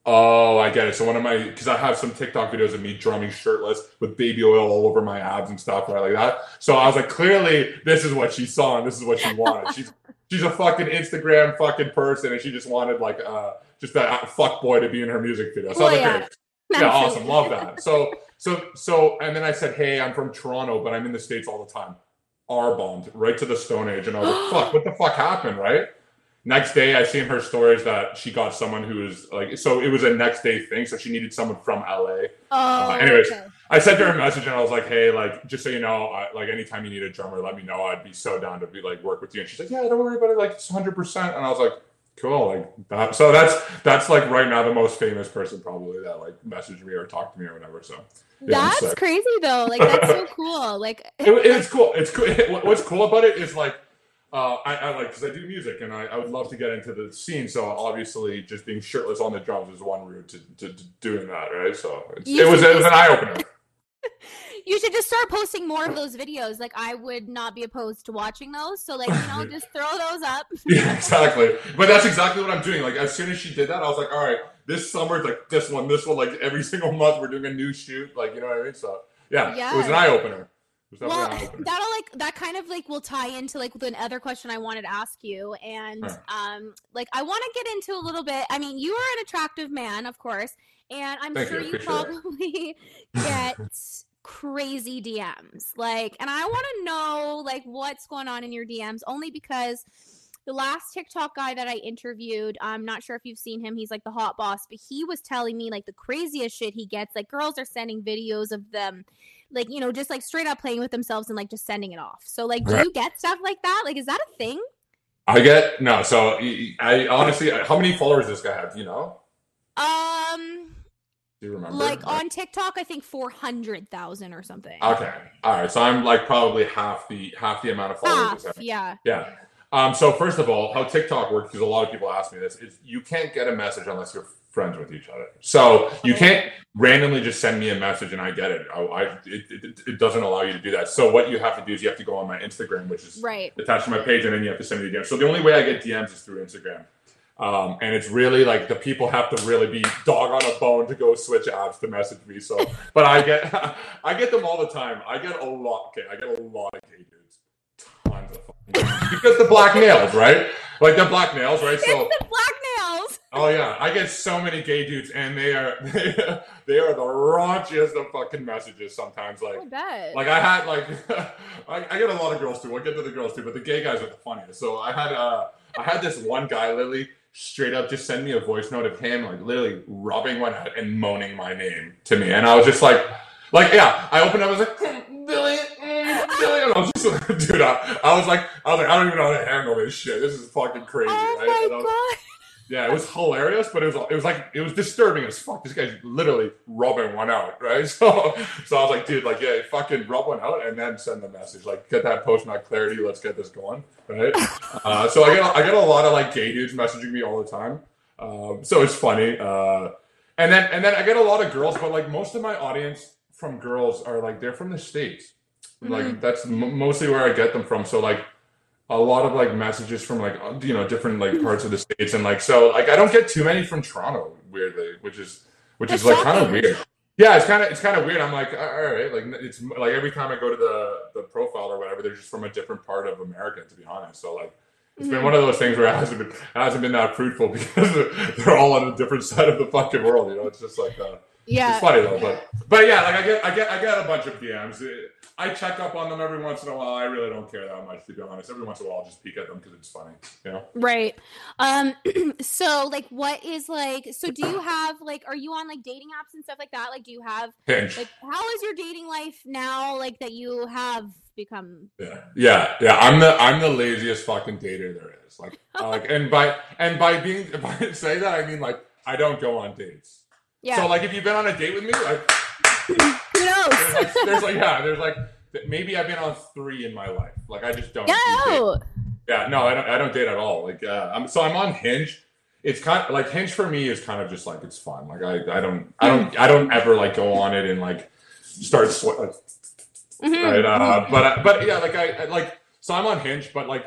"Oh, 0.06 0.58
I 0.58 0.70
get 0.70 0.88
it." 0.88 0.96
So 0.96 1.06
one 1.06 1.16
of 1.16 1.24
my 1.24 1.38
because 1.38 1.68
I 1.68 1.78
have 1.78 1.98
some 1.98 2.12
TikTok 2.12 2.52
videos 2.52 2.74
of 2.74 2.82
me 2.82 2.98
drumming 2.98 3.32
shirtless 3.32 3.82
with 4.00 4.18
baby 4.18 4.44
oil 4.44 4.70
all 4.70 4.88
over 4.88 5.02
my 5.02 5.20
abs 5.20 5.50
and 5.50 5.60
stuff, 5.60 5.88
right 5.90 6.00
like 6.02 6.14
that. 6.14 6.40
So 6.60 6.76
I 6.76 6.88
was 6.88 6.96
like, 6.96 7.10
clearly, 7.10 7.76
this 7.86 8.06
is 8.06 8.14
what 8.14 8.34
she 8.34 8.46
saw 8.46 8.78
and 8.78 8.88
this 8.88 8.98
is 8.98 9.04
what 9.06 9.20
she 9.20 9.34
wanted. 9.36 9.74
She's 9.76 9.94
she's 10.32 10.44
a 10.44 10.50
fucking 10.52 10.88
Instagram 10.88 11.58
fucking 11.58 11.92
person, 11.92 12.32
and 12.34 12.42
she 12.42 12.52
just 12.52 12.68
wanted 12.70 13.00
like 13.02 13.20
uh 13.26 13.54
just 13.80 13.94
that 13.94 14.30
fuck 14.30 14.62
boy 14.62 14.80
to 14.80 14.90
be 14.90 15.02
in 15.02 15.10
her 15.10 15.20
music 15.22 15.54
video. 15.56 15.74
So 15.74 15.82
I 15.86 15.92
was 15.92 15.92
Well, 15.92 15.92
like, 15.92 16.02
yeah. 16.02 16.28
"Great." 16.70 16.82
yeah, 16.82 16.90
awesome, 16.90 17.28
love 17.28 17.50
that. 17.50 17.82
So, 17.84 18.14
so, 18.38 18.70
so, 18.76 19.18
and 19.20 19.36
then 19.36 19.44
I 19.44 19.52
said, 19.52 19.76
hey, 19.76 20.00
I'm 20.00 20.14
from 20.14 20.32
Toronto, 20.34 20.84
but 20.84 20.94
I'm 20.94 21.06
in 21.06 21.12
the 21.12 21.20
states 21.20 21.48
all 21.48 21.64
the 21.66 21.72
time. 21.72 21.96
R 22.48 22.76
bombed 22.76 23.12
right 23.14 23.38
to 23.38 23.46
the 23.46 23.56
Stone 23.58 23.90
Age, 23.90 24.08
and 24.08 24.16
I 24.16 24.22
was 24.22 24.30
like, 24.30 24.52
fuck, 24.52 24.74
what 24.74 24.84
the 24.86 24.92
fuck 24.94 25.14
happened, 25.16 25.58
right? 25.58 25.88
Next 26.44 26.74
day, 26.74 26.96
I 26.96 27.04
seen 27.04 27.26
her 27.26 27.40
stories 27.40 27.84
that 27.84 28.18
she 28.18 28.32
got 28.32 28.54
someone 28.56 28.84
who 28.84 28.96
was 29.04 29.32
like, 29.32 29.58
so 29.60 29.80
it 29.80 29.90
was 29.90 30.04
a 30.04 30.10
next 30.16 30.42
day 30.42 30.66
thing, 30.66 30.88
so 30.88 30.98
she 30.98 31.12
needed 31.12 31.32
someone 31.34 31.58
from 31.62 31.82
LA. 31.82 32.16
Uh, 32.50 32.88
oh, 32.90 32.92
anyways, 32.94 33.32
okay. 33.32 33.46
I 33.70 33.78
sent 33.78 34.00
her 34.00 34.08
a 34.08 34.18
message, 34.18 34.46
and 34.48 34.56
I 34.56 34.62
was 34.62 34.72
like, 34.72 34.88
hey, 34.88 35.12
like, 35.12 35.46
just 35.48 35.64
so 35.64 35.70
you 35.70 35.80
know, 35.80 36.08
I, 36.08 36.30
like, 36.34 36.50
anytime 36.50 36.84
you 36.84 36.90
need 36.90 37.04
a 37.04 37.12
drummer, 37.12 37.40
let 37.40 37.56
me 37.56 37.62
know. 37.62 37.84
I'd 37.84 38.04
be 38.04 38.12
so 38.12 38.40
down 38.40 38.60
to 38.62 38.68
be 38.68 38.82
like 38.82 39.04
work 39.04 39.22
with 39.22 39.36
you. 39.36 39.42
And 39.42 39.50
she's 39.50 39.60
like, 39.60 39.70
yeah, 39.70 39.82
don't 39.84 40.00
worry 40.00 40.18
about 40.18 40.32
it, 40.32 40.38
like, 40.38 40.52
it's 40.54 40.70
100. 40.72 40.96
percent 40.96 41.36
And 41.36 41.46
I 41.46 41.50
was 41.50 41.60
like, 41.60 41.74
cool, 42.20 42.48
like 42.48 42.88
that. 42.90 43.16
So 43.16 43.32
that's 43.32 43.56
that's 43.84 44.10
like 44.10 44.30
right 44.30 44.48
now 44.48 44.64
the 44.64 44.74
most 44.74 45.00
famous 45.00 45.28
person 45.28 45.60
probably 45.62 46.00
that 46.04 46.20
like 46.20 46.36
messaged 46.48 46.84
me 46.84 46.94
or 46.94 47.06
talked 47.08 47.36
to 47.36 47.42
me 47.42 47.48
or 47.48 47.54
whatever. 47.54 47.82
So 47.82 47.96
yeah, 48.46 48.72
That's 48.82 48.96
crazy 48.96 49.24
though. 49.42 49.66
Like 49.70 49.80
that's 49.80 50.08
so 50.08 50.26
cool. 50.36 50.80
Like 50.80 51.02
It- 51.20 51.46
it's 51.46 51.70
cool. 51.70 51.94
It's 51.96 52.12
cool. 52.12 52.28
What's 52.64 52.82
cool 52.84 53.04
about 53.06 53.24
it 53.24 53.38
is 53.38 53.56
like, 53.56 53.76
uh, 54.34 54.58
I, 54.66 54.76
I 54.76 54.96
like 54.96 55.08
because 55.10 55.24
I 55.24 55.34
do 55.34 55.46
music 55.46 55.82
and 55.82 55.94
I, 55.94 56.06
I 56.06 56.18
would 56.18 56.30
love 56.30 56.50
to 56.50 56.56
get 56.56 56.70
into 56.70 56.94
the 56.94 57.12
scene. 57.12 57.48
So 57.48 57.66
obviously, 57.66 58.42
just 58.42 58.66
being 58.66 58.80
shirtless 58.80 59.20
on 59.20 59.34
the 59.34 59.40
drums 59.40 59.74
is 59.76 59.82
one 59.82 60.06
route 60.06 60.30
to, 60.30 60.40
to, 60.58 60.74
to 60.74 60.84
doing 61.02 61.28
that, 61.28 61.50
right? 61.50 61.76
So 61.76 62.04
it's, 62.16 62.30
it 62.30 62.48
was 62.48 62.62
it 62.64 62.76
was 62.76 62.86
an 62.86 62.94
eye 62.94 63.10
opener. 63.10 63.44
you 64.66 64.80
should 64.80 64.94
just 64.94 65.08
start 65.08 65.30
posting 65.30 65.68
more 65.68 65.86
of 65.86 65.96
those 65.96 66.16
videos. 66.16 66.60
Like 66.60 66.72
I 66.76 66.96
would 66.96 67.28
not 67.28 67.56
be 67.56 67.64
opposed 67.64 68.06
to 68.06 68.14
watching 68.14 68.54
those. 68.54 68.82
So 68.82 68.96
like 68.96 69.10
you 69.10 69.28
know, 69.28 69.46
just 69.52 69.68
throw 69.74 69.98
those 69.98 70.22
up. 70.24 70.48
Yeah, 70.66 70.96
exactly. 70.96 71.56
But 71.76 71.90
that's 71.90 72.06
exactly 72.06 72.42
what 72.42 72.52
I'm 72.52 72.64
doing. 72.64 72.84
Like 72.84 72.96
as 72.96 73.14
soon 73.14 73.30
as 73.30 73.38
she 73.38 73.54
did 73.54 73.70
that, 73.70 73.84
I 73.84 73.90
was 73.90 73.98
like, 73.98 74.14
all 74.14 74.24
right, 74.24 74.40
this 74.66 74.90
summer 74.90 75.18
it's 75.18 75.26
like 75.26 75.50
this 75.50 75.70
one, 75.70 75.90
this 75.90 76.08
one, 76.08 76.16
like 76.16 76.40
every 76.40 76.64
single 76.64 76.94
month 76.94 77.20
we're 77.20 77.28
doing 77.28 77.46
a 77.48 77.54
new 77.54 77.74
shoot. 77.74 78.16
Like 78.16 78.34
you 78.36 78.40
know 78.40 78.48
what 78.48 78.60
I 78.60 78.64
mean? 78.64 78.74
So 78.76 79.02
yeah, 79.30 79.74
it 79.74 79.78
was 79.78 79.88
an 79.88 79.94
eye 79.94 80.08
opener. 80.08 80.51
Well, 81.00 81.10
definitely 81.10 81.38
an 81.38 81.42
eye 81.44 81.48
opener. 81.48 81.64
that'll 81.66 81.92
like 81.92 82.12
that 82.14 82.36
kind 82.36 82.58
of 82.58 82.68
like 82.68 82.90
will 82.90 83.02
tie 83.02 83.28
into 83.30 83.58
like 83.60 83.74
the 83.74 83.94
other 84.02 84.20
question 84.20 84.52
I 84.52 84.58
wanted 84.58 84.82
to 84.84 84.92
ask 84.92 85.20
you, 85.24 85.54
and 85.56 86.02
Right. 86.04 86.18
um, 86.28 86.74
like 86.94 87.08
I 87.14 87.22
want 87.24 87.44
to 87.44 87.52
get 87.64 87.74
into 87.74 87.94
a 87.94 88.04
little 88.04 88.24
bit. 88.24 88.46
I 88.50 88.60
mean, 88.60 88.78
you 88.78 88.94
are 88.94 89.18
an 89.18 89.24
attractive 89.24 89.72
man, 89.72 90.06
of 90.06 90.18
course, 90.20 90.56
and 90.90 91.18
I'm 91.22 91.34
Thank 91.34 91.50
sure 91.50 91.62
you, 91.62 91.72
that. 91.74 91.82
probably 91.86 92.76
get 93.16 93.58
crazy 94.24 95.02
DMs. 95.02 95.72
Like, 95.78 96.16
and 96.20 96.30
I 96.30 96.46
want 96.46 96.66
to 96.78 96.84
know 96.86 97.42
like 97.46 97.64
what's 97.64 98.08
going 98.08 98.28
on 98.28 98.44
in 98.44 98.52
your 98.52 98.66
DMs, 98.66 99.00
only 99.08 99.32
because 99.32 99.84
the 100.46 100.54
last 100.54 100.92
TikTok 100.94 101.36
guy 101.36 101.54
that 101.54 101.68
I 101.68 101.76
interviewed, 101.76 102.58
I'm 102.62 102.84
not 102.84 103.04
sure 103.04 103.16
if 103.16 103.22
you've 103.26 103.38
seen 103.38 103.64
him. 103.64 103.78
He's 103.78 103.92
like 103.92 104.04
the 104.04 104.12
hot 104.12 104.38
boss, 104.38 104.66
but 104.70 104.80
he 104.90 105.04
was 105.04 105.22
telling 105.22 105.56
me 105.58 105.70
like 105.70 105.86
the 105.86 105.94
craziest 105.94 106.56
shit 106.58 106.74
he 106.74 106.86
gets. 106.86 107.16
Like 107.16 107.30
girls 107.30 107.58
are 107.60 107.66
sending 107.66 108.02
videos 108.02 108.52
of 108.52 108.72
them, 108.72 109.06
like 109.54 109.68
you 109.70 109.80
know, 109.80 109.92
just 109.92 110.10
like 110.10 110.22
straight 110.22 110.48
up 110.48 110.60
playing 110.60 110.80
with 110.80 110.92
themselves 110.92 111.30
and 111.30 111.36
like 111.38 111.50
just 111.50 111.66
sending 111.66 111.92
it 111.92 112.00
off. 112.00 112.22
So 112.26 112.46
like, 112.46 112.66
do 112.66 112.74
Right. 112.74 112.86
you 112.86 112.92
get 112.94 113.18
stuff 113.20 113.40
like 113.44 113.62
that? 113.64 113.82
Like, 113.86 113.98
is 113.98 114.06
that 114.06 114.20
a 114.32 114.38
thing? 114.38 114.62
I 115.28 115.40
get 115.42 115.82
no. 115.82 116.04
So 116.04 116.38
I 116.80 117.08
honestly, 117.10 117.52
how 117.52 117.78
many 117.78 117.96
followers 117.96 118.28
does 118.28 118.42
this 118.42 118.52
guy 118.52 118.60
have? 118.60 118.74
Do 118.74 118.80
you 118.80 118.86
know? 118.86 119.18
Um, 119.78 120.76
Do 121.40 121.48
you 121.48 121.54
remember? 121.54 121.76
like 121.78 122.06
on 122.06 122.30
TikTok, 122.30 122.74
I 122.78 122.84
think 122.84 123.04
four 123.04 123.30
hundred 123.30 123.90
thousand 123.90 124.34
or 124.34 124.44
something. 124.44 124.78
Okay. 124.82 125.14
All 125.44 125.54
right. 125.62 125.72
So 125.72 125.82
I'm 125.82 126.04
like 126.04 126.26
probably 126.26 126.66
half 126.66 127.08
the 127.08 127.34
half 127.38 127.62
the 127.62 127.72
amount 127.72 127.94
of 127.94 128.00
followers. 128.00 128.46
Half, 128.46 128.62
yeah. 128.62 128.96
Yeah. 129.06 129.30
Um, 129.72 129.94
so 129.94 130.12
first 130.12 130.38
of 130.38 130.50
all, 130.50 130.74
how 130.74 130.84
TikTok 130.84 131.32
works, 131.32 131.48
because 131.48 131.62
a 131.62 131.66
lot 131.66 131.86
of 131.86 131.92
people 131.92 132.12
ask 132.12 132.34
me 132.34 132.40
this, 132.40 132.58
is 132.58 132.78
you 132.84 133.00
can't 133.02 133.34
get 133.34 133.48
a 133.48 133.56
message 133.56 133.88
unless 133.88 134.14
you're 134.14 134.28
friends 134.50 134.78
with 134.78 134.94
each 134.94 135.08
other. 135.08 135.28
So 135.40 135.90
you 136.04 136.14
can't 136.14 136.52
randomly 136.76 137.22
just 137.22 137.40
send 137.40 137.58
me 137.58 137.70
a 137.70 137.76
message 137.76 138.12
and 138.12 138.22
I 138.22 138.32
get 138.32 138.52
it. 138.52 138.68
I, 138.74 138.82
I 138.82 139.02
it, 139.26 139.46
it, 139.50 139.82
it 139.88 139.98
doesn't 139.98 140.22
allow 140.22 140.42
you 140.42 140.52
to 140.52 140.60
do 140.60 140.72
that. 140.72 140.90
So 140.90 141.10
what 141.10 141.30
you 141.30 141.40
have 141.40 141.58
to 141.58 141.66
do 141.66 141.74
is 141.74 141.82
you 141.82 141.88
have 141.88 141.98
to 142.00 142.04
go 142.04 142.18
on 142.18 142.28
my 142.28 142.38
Instagram, 142.40 142.90
which 142.90 143.04
is 143.04 143.22
Right. 143.24 143.54
attached 143.58 143.86
to 143.86 143.92
my 143.92 144.00
page, 144.00 144.26
and 144.26 144.34
then 144.34 144.44
you 144.44 144.50
have 144.50 144.58
to 144.58 144.64
send 144.66 144.84
me 144.84 144.90
the 144.90 144.98
DM. 144.98 145.06
So 145.06 145.16
the 145.16 145.26
only 145.28 145.42
way 145.42 145.54
I 145.54 145.64
get 145.64 145.82
DMs 145.82 146.12
is 146.12 146.22
through 146.22 146.44
Instagram. 146.44 146.84
Um, 147.40 147.78
and 147.82 147.96
it's 147.96 148.10
really 148.10 148.44
like 148.44 148.68
the 148.68 148.76
people 148.76 149.10
have 149.10 149.30
to 149.36 149.46
really 149.46 149.68
be 149.68 149.84
dog 150.06 150.32
on 150.32 150.52
a 150.52 150.60
bone 150.60 150.86
to 150.88 150.96
go 150.96 151.16
switch 151.16 151.46
apps 151.48 151.80
to 151.80 151.88
message 151.88 152.20
me. 152.28 152.40
So, 152.42 152.60
but 152.94 153.06
I 153.06 153.22
get, 153.22 153.78
I 154.04 154.14
get 154.14 154.32
them 154.32 154.44
all 154.46 154.60
the 154.60 154.68
time. 154.68 155.02
I 155.08 155.18
get 155.18 155.40
a 155.40 155.46
lot. 155.46 155.94
Okay, 155.98 156.08
I 156.12 156.16
get 156.18 156.38
a 156.38 156.42
lot 156.42 156.74
of 156.76 156.82
gay 156.82 157.06
because 158.68 159.38
the 159.38 159.48
black 159.50 159.76
nails, 159.76 160.14
right? 160.14 160.48
Like 160.80 160.96
the 160.96 161.06
black 161.06 161.36
nails, 161.36 161.62
right? 161.62 161.80
So, 161.80 162.10
the 162.20 162.26
black 162.26 162.54
nails. 162.80 163.20
oh 163.34 163.50
yeah, 163.50 163.78
I 163.80 163.94
get 163.94 164.10
so 164.10 164.42
many 164.42 164.64
gay 164.64 164.88
dudes, 164.88 165.12
and 165.12 165.38
they 165.38 165.54
are 165.54 165.78
they, 166.66 166.80
are 166.80 166.94
the 166.94 167.02
raunchiest 167.02 167.96
of 168.00 168.10
fucking 168.12 168.44
messages. 168.44 168.96
Sometimes, 168.96 169.44
like 169.44 169.60
I 169.72 170.12
like 170.14 170.28
I 170.28 170.40
had 170.40 170.66
like 170.66 170.88
I, 171.70 171.86
I 171.90 172.00
get 172.00 172.10
a 172.10 172.14
lot 172.14 172.34
of 172.34 172.40
girls 172.40 172.64
too. 172.64 172.72
We'll 172.72 172.84
get 172.84 172.96
to 172.96 173.04
the 173.04 173.12
girls 173.12 173.36
too, 173.36 173.44
but 173.44 173.54
the 173.54 173.60
gay 173.60 173.84
guys 173.84 174.02
are 174.02 174.08
the 174.08 174.16
funniest. 174.16 174.60
So 174.60 174.80
I 174.80 174.92
had 174.92 175.14
uh 175.14 175.50
I 175.78 175.84
had 175.84 176.02
this 176.02 176.18
one 176.18 176.48
guy 176.48 176.74
literally 176.74 177.10
straight 177.34 177.74
up 177.74 177.90
just 177.90 178.06
send 178.08 178.26
me 178.26 178.32
a 178.32 178.40
voice 178.40 178.72
note 178.72 178.86
of 178.86 179.00
him 179.00 179.24
like 179.24 179.42
literally 179.42 179.84
rubbing 179.88 180.40
one 180.40 180.54
out 180.54 180.78
and 180.78 181.00
moaning 181.00 181.36
my 181.36 181.54
name 181.54 181.94
to 182.06 182.18
me, 182.18 182.34
and 182.34 182.48
I 182.48 182.56
was 182.56 182.66
just 182.66 182.82
like. 182.82 183.06
Like 183.54 183.74
yeah, 183.74 184.08
I 184.14 184.22
opened 184.22 184.44
up. 184.44 184.48
I 184.48 184.52
was 184.52 184.60
like, 184.60 184.78
"Mm, 184.78 185.28
Billy, 185.28 185.58
I 186.22 186.74
was 186.76 186.92
just 186.96 187.48
dude, 187.50 187.62
I, 187.62 187.98
I 188.04 188.18
was 188.18 188.28
like, 188.28 188.48
I 188.66 188.72
was 188.72 188.80
like, 188.80 188.90
I 188.90 188.98
don't 188.98 189.08
even 189.08 189.18
know 189.18 189.34
how 189.34 189.40
to 189.40 189.46
handle 189.46 189.76
this 189.76 189.94
shit. 189.94 190.22
This 190.22 190.34
is 190.34 190.50
fucking 190.50 190.86
crazy, 190.86 191.12
oh 191.12 191.38
right? 191.40 191.70
my 191.70 191.76
was- 191.76 191.84
god. 191.84 192.18
yeah, 192.70 192.86
it 192.86 192.94
was 192.94 193.10
hilarious, 193.10 193.70
but 193.74 193.84
it 193.84 193.88
was 193.88 193.96
it 194.10 194.16
was 194.16 194.24
like 194.24 194.48
it 194.54 194.62
was 194.62 194.74
disturbing 194.74 195.24
as 195.26 195.40
fuck. 195.40 195.64
This 195.64 195.74
guy's 195.74 195.96
literally 196.04 196.52
rubbing 196.68 197.16
one 197.16 197.30
out, 197.30 197.62
right? 197.62 197.86
So 197.88 198.34
so 198.66 198.78
I 198.78 198.82
was 198.82 198.92
like, 198.92 199.06
dude, 199.06 199.24
like 199.24 199.42
yeah, 199.42 199.60
fucking 199.70 200.08
rub 200.08 200.28
one 200.28 200.40
out 200.40 200.66
and 200.66 200.78
then 200.78 200.98
send 200.98 201.22
the 201.24 201.30
message. 201.30 201.66
Like 201.66 201.90
get 201.90 202.04
that 202.04 202.24
post 202.24 202.46
not 202.46 202.64
clarity, 202.66 203.02
let's 203.02 203.20
get 203.20 203.36
this 203.36 203.50
going, 203.50 203.84
right? 204.08 204.34
uh, 204.86 205.10
so 205.10 205.24
I 205.24 205.36
get 205.36 205.44
I 205.44 205.62
get 205.64 205.74
a 205.74 205.80
lot 205.80 206.06
of 206.06 206.14
like 206.14 206.34
gay 206.34 206.54
dudes 206.54 206.74
messaging 206.74 207.12
me 207.12 207.24
all 207.24 207.44
the 207.44 207.50
time. 207.50 207.80
Um, 208.20 208.60
so 208.64 208.84
it's 208.84 208.96
funny. 208.96 209.38
Uh, 209.38 209.90
and 210.38 210.52
then 210.52 210.70
and 210.72 210.84
then 210.84 210.96
I 210.96 211.04
get 211.04 211.18
a 211.18 211.22
lot 211.22 211.44
of 211.46 211.52
girls, 211.52 211.78
but 211.78 211.92
like 211.92 212.10
most 212.10 212.36
of 212.36 212.42
my 212.42 212.56
audience 212.56 213.16
from 213.34 213.58
girls 213.58 214.04
are 214.04 214.22
like 214.22 214.40
they're 214.40 214.54
from 214.54 214.70
the 214.70 214.78
states. 214.78 215.34
Like 215.82 216.22
that's 216.22 216.46
m- 216.46 216.78
mostly 216.78 217.10
where 217.10 217.24
I 217.24 217.34
get 217.34 217.54
them 217.54 217.64
from. 217.64 217.86
So 217.86 218.00
like 218.00 218.24
a 218.90 218.98
lot 218.98 219.26
of 219.26 219.34
like 219.34 219.56
messages 219.56 220.04
from 220.04 220.20
like 220.20 220.40
uh, 220.42 220.54
you 220.62 220.74
know 220.74 220.88
different 220.88 221.20
like 221.20 221.42
parts 221.42 221.64
of 221.64 221.72
the 221.72 221.78
states 221.78 222.14
and 222.14 222.24
like 222.24 222.42
so 222.42 222.70
like 222.70 222.90
I 222.90 222.96
don't 222.96 223.12
get 223.12 223.28
too 223.28 223.44
many 223.44 223.64
from 223.66 223.82
Toronto 223.82 224.38
weirdly, 224.52 224.94
which 225.02 225.18
is 225.18 225.46
which 225.78 225.90
That's 225.90 226.04
is 226.04 226.08
like 226.08 226.24
kind 226.24 226.38
of 226.46 226.52
weird. 226.52 226.78
Yeah, 227.18 227.36
it's 227.36 227.46
kind 227.46 227.64
of 227.64 227.72
it's 227.72 227.82
kind 227.82 227.98
of 228.00 228.06
weird. 228.06 228.22
I'm 228.22 228.32
like, 228.34 228.50
all 228.54 228.84
right, 228.84 229.12
like 229.14 229.26
it's 229.42 229.62
like 229.62 229.94
every 229.94 230.12
time 230.12 230.32
I 230.32 230.40
go 230.40 230.50
to 230.50 230.56
the 230.56 231.22
the 231.22 231.24
profile 231.24 231.72
or 231.72 231.80
whatever, 231.80 232.02
they're 232.02 232.16
just 232.16 232.30
from 232.30 232.44
a 232.44 232.50
different 232.50 232.86
part 232.86 233.08
of 233.08 233.20
America, 233.20 233.62
to 233.68 233.76
be 233.76 233.84
honest. 233.86 234.22
So 234.22 234.36
like, 234.36 234.56
it's 234.98 235.08
been 235.08 235.24
one 235.24 235.34
of 235.34 235.42
those 235.42 235.58
things 235.58 235.78
where 235.78 235.88
it 235.88 235.96
hasn't 235.96 236.20
been 236.20 236.28
it 236.30 236.36
hasn't 236.54 236.82
been 236.82 236.92
that 236.94 237.16
fruitful 237.16 237.48
because 237.58 237.94
they're 238.38 238.58
all 238.58 238.74
on 238.74 238.94
a 238.94 238.96
different 238.96 239.24
side 239.24 239.50
of 239.50 239.58
the 239.60 239.66
fucking 239.66 240.04
world. 240.04 240.30
You 240.30 240.38
know, 240.38 240.48
it's 240.48 240.60
just 240.60 240.78
like 240.80 241.00
uh, 241.00 241.16
Yeah. 241.46 241.72
it's 241.72 241.80
funny 241.80 242.02
though, 242.02 242.20
but 242.20 242.48
but 242.68 242.88
yeah, 242.88 243.02
like 243.04 243.16
I 243.16 243.22
get 243.24 243.46
I 243.46 243.56
get 243.56 243.72
I 243.72 243.82
get 243.82 243.98
a 244.00 244.04
bunch 244.08 244.26
of 244.28 244.40
DMs. 244.40 244.82
I 245.42 245.54
check 245.54 245.80
up 245.80 245.96
on 245.96 246.10
them 246.10 246.22
every 246.22 246.42
once 246.42 246.64
in 246.64 246.70
a 246.70 246.76
while. 246.76 246.94
I 246.94 247.06
really 247.06 247.30
don't 247.30 247.50
care 247.52 247.68
that 247.68 247.86
much 247.86 248.06
to 248.06 248.14
be 248.14 248.22
honest. 248.22 248.50
Every 248.50 248.64
once 248.64 248.80
in 248.80 248.86
a 248.86 248.90
while, 248.90 249.00
I'll 249.00 249.06
just 249.06 249.24
peek 249.24 249.38
at 249.38 249.48
them 249.48 249.58
because 249.58 249.74
it's 249.74 249.90
funny. 249.90 250.14
You 250.46 250.52
know. 250.52 250.64
Right. 250.76 251.16
Um 251.60 251.94
so 252.42 252.90
like 252.92 253.08
what 253.10 253.44
is 253.44 253.68
like 253.68 254.10
so 254.12 254.30
do 254.30 254.48
you 254.48 254.60
have 254.60 255.02
like 255.02 255.24
are 255.28 255.36
you 255.36 255.52
on 255.54 255.68
like 255.68 255.84
dating 255.84 256.10
apps 256.10 256.34
and 256.34 256.44
stuff 256.44 256.58
like 256.60 256.72
that? 256.72 256.90
Like 256.92 257.04
do 257.04 257.12
you 257.12 257.22
have 257.26 257.52
Hinge. 257.66 257.98
like 257.98 258.10
how 258.22 258.50
is 258.56 258.62
your 258.62 258.74
dating 258.74 259.08
life 259.08 259.42
now 259.46 259.98
like 259.98 260.20
that 260.20 260.32
you 260.32 260.68
have 260.68 261.10
become 261.36 261.90
Yeah, 262.00 262.22
yeah, 262.36 262.76
yeah. 262.80 262.98
I'm 262.98 263.20
the 263.20 263.36
I'm 263.42 263.60
the 263.60 263.70
laziest 263.70 264.26
fucking 264.26 264.60
dater 264.60 264.94
there 264.94 265.16
is. 265.28 265.40
Like, 265.40 265.60
like, 265.80 266.10
and 266.10 266.30
by 266.30 266.56
and 266.78 267.00
by 267.00 267.20
being 267.20 267.48
by 267.62 267.76
say 267.94 268.20
that 268.20 268.44
I 268.44 268.48
mean 268.48 268.60
like 268.60 268.86
I 269.06 269.16
don't 269.16 269.40
go 269.40 269.58
on 269.58 269.76
dates. 269.76 270.20
Yeah. 270.62 270.76
So 270.78 270.88
like, 270.88 271.04
if 271.04 271.14
you've 271.14 271.24
been 271.24 271.36
on 271.36 271.48
a 271.48 271.58
date 271.58 271.74
with 271.74 271.84
me, 271.84 271.92
like, 271.92 272.32
who 272.88 272.96
there's 272.96 273.46
knows? 273.46 273.94
like, 273.94 274.14
there's 274.26 274.44
like 274.44 274.56
yeah, 274.56 274.82
there's 274.82 275.00
like 275.00 275.18
maybe 275.68 275.98
I've 275.98 276.08
been 276.08 276.18
on 276.20 276.36
three 276.54 276.86
in 276.86 276.94
my 276.94 277.08
life. 277.10 277.34
Like, 277.48 277.64
I 277.64 277.72
just 277.72 277.94
don't. 277.94 278.08
do 278.08 278.14
no. 278.48 278.80
Yeah, 279.28 279.48
no, 279.48 279.64
I 279.68 279.74
don't. 279.74 279.88
I 279.90 279.98
don't 279.98 280.14
date 280.14 280.28
at 280.28 280.38
all. 280.38 280.64
Like, 280.64 280.84
uh, 280.84 281.12
I'm 281.14 281.28
so 281.28 281.42
I'm 281.42 281.56
on 281.56 281.74
Hinge. 281.74 282.24
It's 282.64 282.82
kind 282.82 283.04
of 283.06 283.12
like 283.12 283.30
Hinge 283.32 283.54
for 283.54 283.68
me 283.68 283.88
is 283.88 284.00
kind 284.04 284.22
of 284.22 284.30
just 284.30 284.46
like 284.46 284.64
it's 284.64 284.78
fun. 284.78 285.08
Like 285.08 285.24
I, 285.24 285.58
I 285.58 285.62
don't, 285.62 285.94
I 286.00 286.08
don't, 286.10 286.40
I 286.40 286.48
don't 286.48 286.72
ever 286.72 286.96
like 286.96 287.16
go 287.16 287.34
on 287.34 287.56
it 287.56 287.66
and 287.70 287.80
like 287.82 288.12
start 288.44 288.90
sweat. 288.92 289.20
Like, 289.20 289.34
Mhm. 290.24 290.44
right? 290.44 290.64
Uh, 290.66 291.08
but 291.10 291.44
but 291.44 291.66
yeah, 291.66 291.80
like 291.80 291.96
I, 291.96 292.10
I 292.12 292.26
like 292.26 292.60
so 292.80 292.94
I'm 292.94 293.08
on 293.08 293.20
Hinge, 293.22 293.52
but 293.54 293.68
like 293.68 293.86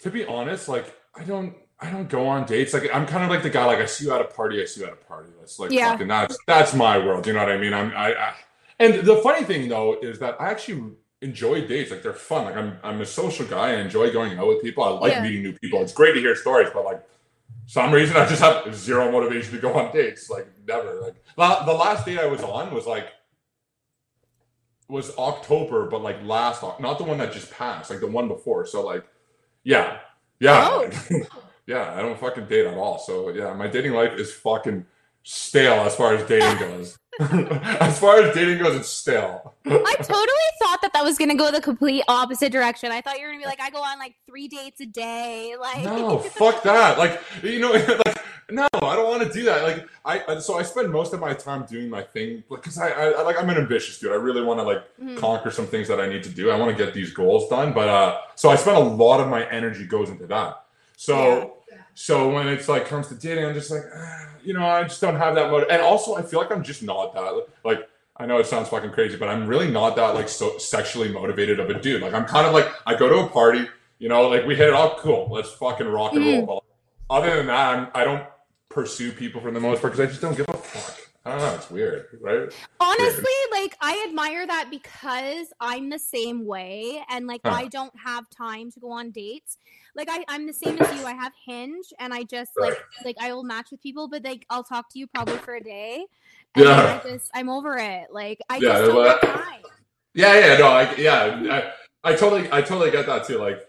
to 0.00 0.10
be 0.10 0.24
honest, 0.26 0.68
like 0.68 0.94
I 1.14 1.24
don't 1.24 1.54
I 1.80 1.90
don't 1.90 2.08
go 2.08 2.26
on 2.26 2.44
dates. 2.44 2.74
Like 2.74 2.90
I'm 2.94 3.06
kind 3.06 3.24
of 3.24 3.30
like 3.30 3.42
the 3.42 3.48
guy 3.50 3.64
like 3.64 3.78
I 3.78 3.86
see 3.86 4.04
you 4.06 4.12
at 4.12 4.20
a 4.20 4.24
party, 4.24 4.60
I 4.60 4.66
see 4.66 4.80
you 4.80 4.86
at 4.86 4.92
a 4.92 4.96
party. 4.96 5.30
That's 5.38 5.58
like 5.58 5.70
Yeah. 5.70 5.92
fucking 5.92 6.08
that's 6.08 6.36
that's 6.46 6.74
my 6.74 6.98
world. 6.98 7.26
You 7.26 7.32
know 7.32 7.38
what 7.40 7.50
I 7.50 7.56
mean? 7.56 7.72
I'm 7.72 7.92
I, 7.96 8.14
I 8.14 8.34
and 8.78 8.94
the 9.06 9.16
funny 9.16 9.44
thing 9.44 9.68
though 9.68 9.98
is 10.00 10.18
that 10.20 10.40
I 10.40 10.50
actually 10.50 10.92
enjoy 11.20 11.66
dates. 11.66 11.90
Like 11.90 12.02
they're 12.02 12.12
fun. 12.12 12.44
Like 12.44 12.56
I'm 12.56 12.78
I'm 12.82 13.00
a 13.00 13.06
social 13.06 13.46
guy. 13.46 13.70
I 13.72 13.74
enjoy 13.76 14.12
going 14.12 14.38
out 14.38 14.46
with 14.48 14.62
people. 14.62 14.84
I 14.84 14.90
like 14.90 15.12
Yeah. 15.12 15.22
meeting 15.22 15.42
new 15.42 15.52
people. 15.52 15.82
It's 15.82 15.92
great 15.92 16.14
to 16.14 16.20
hear 16.20 16.34
stories, 16.36 16.68
but 16.72 16.84
like 16.84 17.04
some 17.66 17.92
reason 17.92 18.16
I 18.16 18.26
just 18.26 18.40
have 18.40 18.74
zero 18.74 19.10
motivation 19.10 19.52
to 19.54 19.60
go 19.60 19.74
on 19.74 19.92
dates. 19.92 20.30
Like 20.30 20.46
never. 20.66 21.00
Like 21.00 21.16
la- 21.36 21.64
the 21.64 21.72
last 21.72 22.06
date 22.06 22.18
I 22.18 22.26
was 22.26 22.42
on 22.42 22.72
was 22.72 22.86
like 22.86 23.08
was 24.88 25.14
October, 25.18 25.86
but 25.88 26.02
like 26.02 26.22
last 26.24 26.62
not 26.80 26.98
the 26.98 27.04
one 27.04 27.18
that 27.18 27.32
just 27.32 27.50
passed, 27.50 27.90
like 27.90 28.00
the 28.00 28.06
one 28.06 28.28
before. 28.28 28.64
So 28.66 28.84
like, 28.84 29.04
yeah, 29.64 29.98
yeah, 30.40 30.68
Oh. 30.70 30.90
yeah. 31.66 31.94
I 31.94 32.00
don't 32.00 32.18
fucking 32.18 32.46
date 32.46 32.66
at 32.66 32.74
all. 32.78 32.98
So 32.98 33.30
yeah, 33.30 33.52
my 33.52 33.66
dating 33.68 33.92
life 33.92 34.14
is 34.14 34.32
fucking 34.32 34.86
stale 35.32 35.74
as 35.84 35.94
far 35.94 36.14
as 36.14 36.26
dating 36.26 36.58
goes. 36.68 36.98
as 37.20 37.98
far 37.98 38.22
as 38.22 38.34
dating 38.34 38.58
goes, 38.58 38.76
it's 38.76 38.88
stale. 38.88 39.54
I 39.66 39.94
totally 39.98 40.48
thought 40.60 40.80
that 40.82 40.92
that 40.94 41.02
was 41.04 41.18
gonna 41.18 41.34
go 41.34 41.50
the 41.50 41.60
complete 41.60 42.02
opposite 42.08 42.50
direction. 42.52 42.92
I 42.92 43.00
thought 43.00 43.18
you 43.18 43.24
were 43.26 43.32
gonna 43.32 43.42
be 43.42 43.46
like, 43.46 43.60
I 43.60 43.70
go 43.70 43.82
on 43.82 43.98
like 43.98 44.14
three 44.26 44.48
dates 44.48 44.80
a 44.80 44.86
day. 44.86 45.54
Like, 45.60 45.84
No, 45.84 46.18
fuck 46.38 46.62
that. 46.62 46.96
Like, 46.96 47.20
you 47.42 47.58
know, 47.58 47.72
like, 47.72 48.18
no, 48.50 48.66
I 48.72 48.96
don't 48.96 49.08
want 49.08 49.24
to 49.24 49.32
do 49.32 49.42
that. 49.44 49.64
Like, 49.64 49.86
I 50.04 50.38
so 50.38 50.58
I 50.58 50.62
spend 50.62 50.90
most 50.90 51.12
of 51.12 51.20
my 51.20 51.34
time 51.34 51.66
doing 51.66 51.90
my 51.90 52.02
thing 52.02 52.44
because 52.48 52.78
I, 52.78 52.88
I, 52.88 53.22
like 53.22 53.36
I'm 53.38 53.50
an 53.50 53.58
ambitious 53.58 53.98
dude. 53.98 54.12
I 54.12 54.14
really 54.14 54.42
want 54.42 54.60
to 54.60 54.64
like 54.64 54.82
Mhm. 54.98 55.18
conquer 55.18 55.50
some 55.50 55.66
things 55.66 55.88
that 55.88 56.00
I 56.00 56.08
need 56.08 56.22
to 56.22 56.30
do. 56.30 56.50
I 56.50 56.56
want 56.56 56.74
to 56.74 56.84
get 56.84 56.94
these 56.94 57.12
goals 57.12 57.48
done, 57.50 57.72
but 57.74 57.88
uh, 57.88 58.20
so 58.36 58.48
I 58.48 58.56
spend 58.56 58.76
a 58.78 58.80
lot 58.80 59.20
of 59.20 59.28
my 59.28 59.44
energy 59.50 59.84
goes 59.86 60.08
into 60.08 60.26
that. 60.28 60.64
So, 60.96 61.57
so 62.00 62.30
when 62.32 62.46
it's 62.46 62.68
like 62.68 62.86
comes 62.86 63.08
to 63.08 63.16
dating, 63.16 63.44
I'm 63.44 63.54
just 63.54 63.72
like, 63.72 63.82
ah, 63.92 64.28
you 64.44 64.54
know, 64.54 64.64
I 64.64 64.84
just 64.84 65.00
don't 65.00 65.16
have 65.16 65.34
that 65.34 65.50
motive. 65.50 65.66
And 65.68 65.82
also, 65.82 66.14
I 66.14 66.22
feel 66.22 66.38
like 66.38 66.52
I'm 66.52 66.62
just 66.62 66.80
not 66.80 67.12
that 67.14 67.46
like. 67.64 67.88
I 68.16 68.24
know 68.24 68.38
it 68.38 68.46
sounds 68.46 68.68
fucking 68.68 68.92
crazy, 68.92 69.16
but 69.16 69.28
I'm 69.28 69.48
really 69.48 69.68
not 69.68 69.96
that 69.96 70.14
like 70.14 70.28
so 70.28 70.58
sexually 70.58 71.08
motivated 71.08 71.58
of 71.58 71.70
a 71.70 71.80
dude. 71.80 72.00
Like 72.00 72.14
I'm 72.14 72.24
kind 72.24 72.46
of 72.46 72.52
like 72.52 72.68
I 72.86 72.94
go 72.94 73.08
to 73.08 73.26
a 73.26 73.28
party, 73.28 73.68
you 73.98 74.08
know, 74.08 74.28
like 74.28 74.46
we 74.46 74.54
hit 74.54 74.68
it 74.68 74.74
off, 74.74 74.98
cool, 74.98 75.28
let's 75.28 75.50
fucking 75.50 75.88
rock 75.88 76.12
and 76.12 76.24
roll. 76.24 76.64
But 77.10 77.16
other 77.16 77.36
than 77.36 77.46
that, 77.48 77.76
I'm, 77.76 77.88
I 77.94 78.04
don't 78.04 78.24
pursue 78.68 79.10
people 79.10 79.40
for 79.40 79.50
the 79.50 79.58
most 79.58 79.80
part 79.80 79.92
because 79.92 80.06
I 80.06 80.08
just 80.08 80.20
don't 80.20 80.36
give 80.36 80.48
a 80.48 80.52
fuck. 80.52 80.98
I 81.24 81.30
don't 81.32 81.40
know, 81.40 81.54
it's 81.56 81.70
weird, 81.70 82.06
right? 82.20 82.52
Honestly, 82.80 83.32
like 83.50 83.76
I 83.80 84.06
admire 84.08 84.46
that 84.46 84.68
because 84.70 85.48
I'm 85.60 85.90
the 85.90 85.98
same 85.98 86.46
way 86.46 87.02
and 87.10 87.26
like 87.26 87.40
Huh. 87.44 87.54
I 87.54 87.66
don't 87.66 87.92
have 88.04 88.30
time 88.30 88.70
to 88.70 88.80
go 88.80 88.92
on 88.92 89.10
dates. 89.10 89.58
Like 89.98 90.08
I, 90.10 90.24
I'm 90.28 90.46
the 90.46 90.52
same 90.52 90.78
as 90.78 90.98
you. 90.98 91.04
I 91.04 91.12
have 91.12 91.32
Hinge 91.44 91.86
and 91.98 92.14
I 92.14 92.22
just 92.22 92.52
like 92.56 92.78
like 93.04 93.16
I 93.20 93.32
will 93.34 93.42
match 93.42 93.72
with 93.72 93.82
people, 93.82 94.08
but 94.08 94.24
like 94.24 94.46
I'll 94.48 94.62
talk 94.62 94.88
to 94.92 94.98
you 94.98 95.08
probably 95.08 95.36
for 95.38 95.56
a 95.56 95.60
day. 95.60 96.06
And 96.54 96.64
Yeah. 96.64 97.00
I 97.04 97.08
just 97.08 97.30
I'm 97.34 97.48
over 97.50 97.76
it. 97.76 98.06
Like 98.12 98.38
I 98.48 98.58
Yeah, 98.58 98.68
just 98.68 98.84
don't 98.84 98.94
well. 98.94 99.18
Yeah, 100.14 100.38
yeah, 100.38 100.56
no, 100.56 100.68
I, 100.68 100.94
yeah, 100.96 101.72
I, 102.04 102.10
I 102.10 102.14
totally, 102.16 102.48
I 102.50 102.62
totally 102.62 102.90
get 102.90 103.06
that 103.06 103.26
too. 103.26 103.38
Like, 103.38 103.60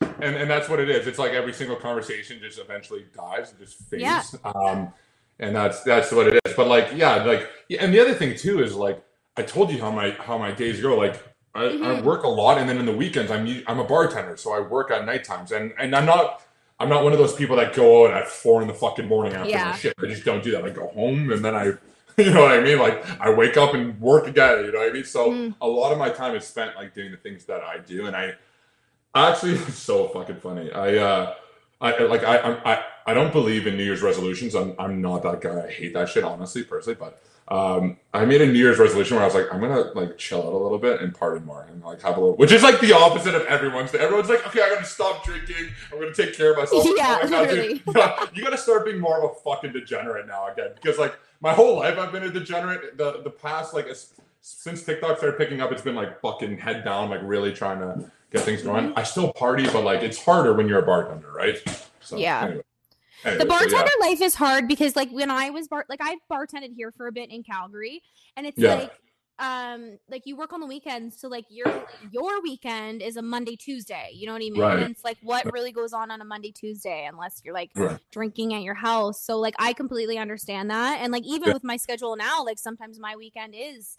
and 0.00 0.36
and 0.36 0.50
that's 0.50 0.68
what 0.68 0.80
it 0.80 0.88
is. 0.88 1.06
It's 1.06 1.18
like 1.18 1.32
every 1.32 1.52
single 1.52 1.76
conversation 1.76 2.38
just 2.40 2.58
eventually 2.58 3.06
dies 3.14 3.50
and 3.50 3.58
just 3.58 3.78
fades. 3.88 4.02
Yeah. 4.02 4.22
Um, 4.44 4.92
and 5.38 5.56
that's 5.56 5.82
that's 5.82 6.12
what 6.12 6.26
it 6.28 6.40
is. 6.44 6.54
But 6.54 6.68
like, 6.68 6.90
yeah, 6.94 7.24
like, 7.24 7.48
and 7.78 7.92
the 7.92 8.00
other 8.00 8.14
thing 8.14 8.36
too 8.36 8.62
is 8.62 8.74
like, 8.74 9.02
I 9.36 9.42
told 9.42 9.70
you 9.70 9.80
how 9.80 9.90
my 9.90 10.10
how 10.12 10.38
my 10.38 10.52
days 10.52 10.80
go. 10.80 10.96
Like, 10.96 11.22
I, 11.54 11.64
I 11.64 11.68
Mhm. 11.68 12.02
work 12.04 12.22
a 12.22 12.28
lot, 12.28 12.58
and 12.58 12.68
then 12.68 12.78
in 12.78 12.86
the 12.86 12.94
weekends, 12.94 13.30
I'm 13.30 13.62
I'm 13.66 13.78
a 13.80 13.84
bartender, 13.84 14.36
so 14.36 14.52
I 14.52 14.60
work 14.60 14.90
at 14.90 15.04
night 15.04 15.24
times, 15.24 15.50
and 15.52 15.72
and 15.78 15.94
I'm 15.96 16.06
not. 16.06 16.42
I'm 16.78 16.88
not 16.88 17.04
one 17.04 17.12
of 17.12 17.18
those 17.18 17.34
people 17.34 17.56
that 17.56 17.74
go 17.74 18.06
out 18.06 18.14
at 18.14 18.26
four 18.26 18.62
in 18.62 18.66
the 18.68 18.72
fucking 18.72 19.06
morning 19.06 19.34
after 19.34 19.50
Yeah. 19.50 19.72
shit. 19.74 19.94
I 20.02 20.06
just 20.06 20.24
don't 20.24 20.42
do 20.42 20.50
that. 20.52 20.64
I 20.64 20.70
go 20.70 20.86
home 20.86 21.30
and 21.30 21.44
then 21.44 21.54
I, 21.54 21.64
you 22.16 22.30
know 22.32 22.40
what 22.40 22.52
I 22.52 22.60
mean? 22.60 22.78
Like 22.78 23.04
I 23.20 23.28
wake 23.28 23.58
up 23.58 23.74
and 23.74 24.00
work 24.00 24.26
again. 24.26 24.64
You 24.64 24.72
know 24.72 24.78
what 24.78 24.88
I 24.88 24.92
mean? 24.92 25.04
So 25.04 25.30
Mm. 25.30 25.54
a 25.60 25.66
lot 25.68 25.92
of 25.92 25.98
my 25.98 26.08
time 26.08 26.34
is 26.34 26.46
spent 26.46 26.76
like 26.76 26.94
doing 26.94 27.10
the 27.10 27.18
things 27.18 27.44
that 27.44 27.62
I 27.62 27.76
do, 27.80 28.06
and 28.06 28.16
I 28.16 28.32
actually 29.14 29.52
it's 29.68 29.74
so 29.78 30.08
fucking 30.08 30.36
funny. 30.36 30.72
I 30.72 30.96
uh, 30.96 31.34
I 31.82 31.98
like 32.04 32.24
I 32.24 32.36
I 32.64 32.84
I 33.06 33.12
don't 33.12 33.32
believe 33.32 33.66
in 33.66 33.76
New 33.76 33.84
Year's 33.84 34.00
resolutions. 34.00 34.54
I'm 34.54 34.74
I'm 34.78 35.02
not 35.02 35.22
that 35.24 35.42
guy. 35.42 35.66
I 35.66 35.70
hate 35.70 35.92
that 35.92 36.08
shit 36.08 36.24
honestly, 36.24 36.62
personally. 36.64 36.96
But 36.98 37.20
um, 37.50 37.96
I 38.14 38.24
made 38.24 38.40
a 38.40 38.46
New 38.46 38.58
Year's 38.58 38.78
resolution 38.78 39.16
where 39.16 39.24
I 39.24 39.26
was 39.26 39.34
like, 39.34 39.52
I'm 39.52 39.60
gonna 39.60 39.90
like 39.94 40.16
chill 40.16 40.38
out 40.38 40.52
a 40.52 40.56
little 40.56 40.78
bit 40.78 41.00
and 41.00 41.12
party 41.12 41.44
more 41.44 41.64
and 41.64 41.82
like 41.82 42.00
have 42.02 42.16
a 42.16 42.20
little, 42.20 42.36
which 42.36 42.52
is 42.52 42.62
like 42.62 42.78
the 42.80 42.92
opposite 42.92 43.34
of 43.34 43.42
everyone's. 43.46 43.90
Day. 43.90 43.98
Everyone's 43.98 44.28
like, 44.28 44.46
okay, 44.46 44.62
I'm 44.62 44.74
gonna 44.74 44.86
stop 44.86 45.24
drinking. 45.24 45.68
I'm 45.92 45.98
gonna 45.98 46.14
take 46.14 46.34
care 46.36 46.52
of 46.52 46.58
myself. 46.58 46.86
Yeah, 46.96 47.18
I'm 47.22 47.30
like, 47.30 47.50
"No, 47.50 47.54
dude, 47.54 47.82
you 48.34 48.42
gotta 48.44 48.58
start 48.58 48.84
being 48.84 49.00
more 49.00 49.18
of 49.22 49.30
a 49.30 49.34
fucking 49.40 49.72
degenerate 49.72 50.26
now 50.28 50.48
again 50.48 50.70
because 50.74 50.98
like 50.98 51.18
my 51.40 51.52
whole 51.52 51.76
life 51.76 51.98
I've 51.98 52.12
been 52.12 52.24
a 52.24 52.30
degenerate. 52.30 52.96
The 52.96 53.20
the 53.22 53.30
past 53.30 53.74
like 53.74 53.88
since 54.40 54.84
TikTok 54.84 55.18
started 55.18 55.36
picking 55.36 55.60
up, 55.60 55.72
it's 55.72 55.82
been 55.82 55.96
like 55.96 56.20
fucking 56.20 56.58
head 56.58 56.84
down, 56.84 57.10
like 57.10 57.20
really 57.24 57.52
trying 57.52 57.80
to 57.80 58.10
get 58.30 58.42
things 58.42 58.62
going. 58.62 58.92
I 58.96 59.02
still 59.02 59.32
party, 59.32 59.64
but 59.64 59.82
like 59.82 60.02
it's 60.02 60.22
harder 60.22 60.52
when 60.54 60.68
you're 60.68 60.80
a 60.80 60.86
bartender, 60.86 61.32
right? 61.32 61.58
So, 62.00 62.16
Yeah. 62.16 62.44
Anyway. 62.44 62.62
The 63.24 63.44
bartender 63.46 63.76
yeah. 64.00 64.06
life 64.08 64.20
is 64.20 64.34
hard 64.34 64.66
because 64.68 64.96
like 64.96 65.10
when 65.10 65.30
I 65.30 65.50
was 65.50 65.68
bar 65.68 65.84
like 65.88 66.00
I 66.02 66.16
bartended 66.30 66.74
here 66.76 66.92
for 66.96 67.06
a 67.06 67.12
bit 67.12 67.30
in 67.30 67.42
Calgary 67.42 68.02
and 68.36 68.46
it's 68.46 68.58
Yeah. 68.58 68.74
like 68.74 68.90
um 69.38 69.98
like 70.10 70.22
you 70.26 70.36
work 70.36 70.52
on 70.52 70.60
the 70.60 70.66
weekends 70.66 71.18
so 71.18 71.26
like 71.26 71.46
your 71.48 71.86
your 72.12 72.42
weekend 72.42 73.00
is 73.00 73.16
a 73.16 73.22
Monday 73.22 73.56
Tuesday 73.56 74.10
you 74.12 74.26
know 74.26 74.32
what 74.34 74.42
I 74.42 74.50
mean 74.50 74.60
Right. 74.60 74.82
and 74.82 74.90
it's 74.90 75.02
like 75.02 75.16
what 75.22 75.50
really 75.52 75.72
goes 75.72 75.92
on 75.94 76.10
on 76.10 76.20
a 76.20 76.24
Monday 76.26 76.52
Tuesday 76.52 77.06
unless 77.10 77.40
you're 77.44 77.54
like 77.54 77.70
Right. 77.74 77.98
drinking 78.12 78.52
at 78.52 78.62
your 78.62 78.74
house 78.74 79.24
so 79.24 79.38
like 79.38 79.54
I 79.58 79.72
completely 79.72 80.18
understand 80.18 80.70
that 80.70 80.98
and 81.00 81.10
like 81.10 81.24
even 81.24 81.48
Yeah. 81.48 81.54
with 81.54 81.64
my 81.64 81.78
schedule 81.78 82.16
now 82.16 82.44
like 82.44 82.58
sometimes 82.58 83.00
my 83.00 83.16
weekend 83.16 83.54
is 83.56 83.96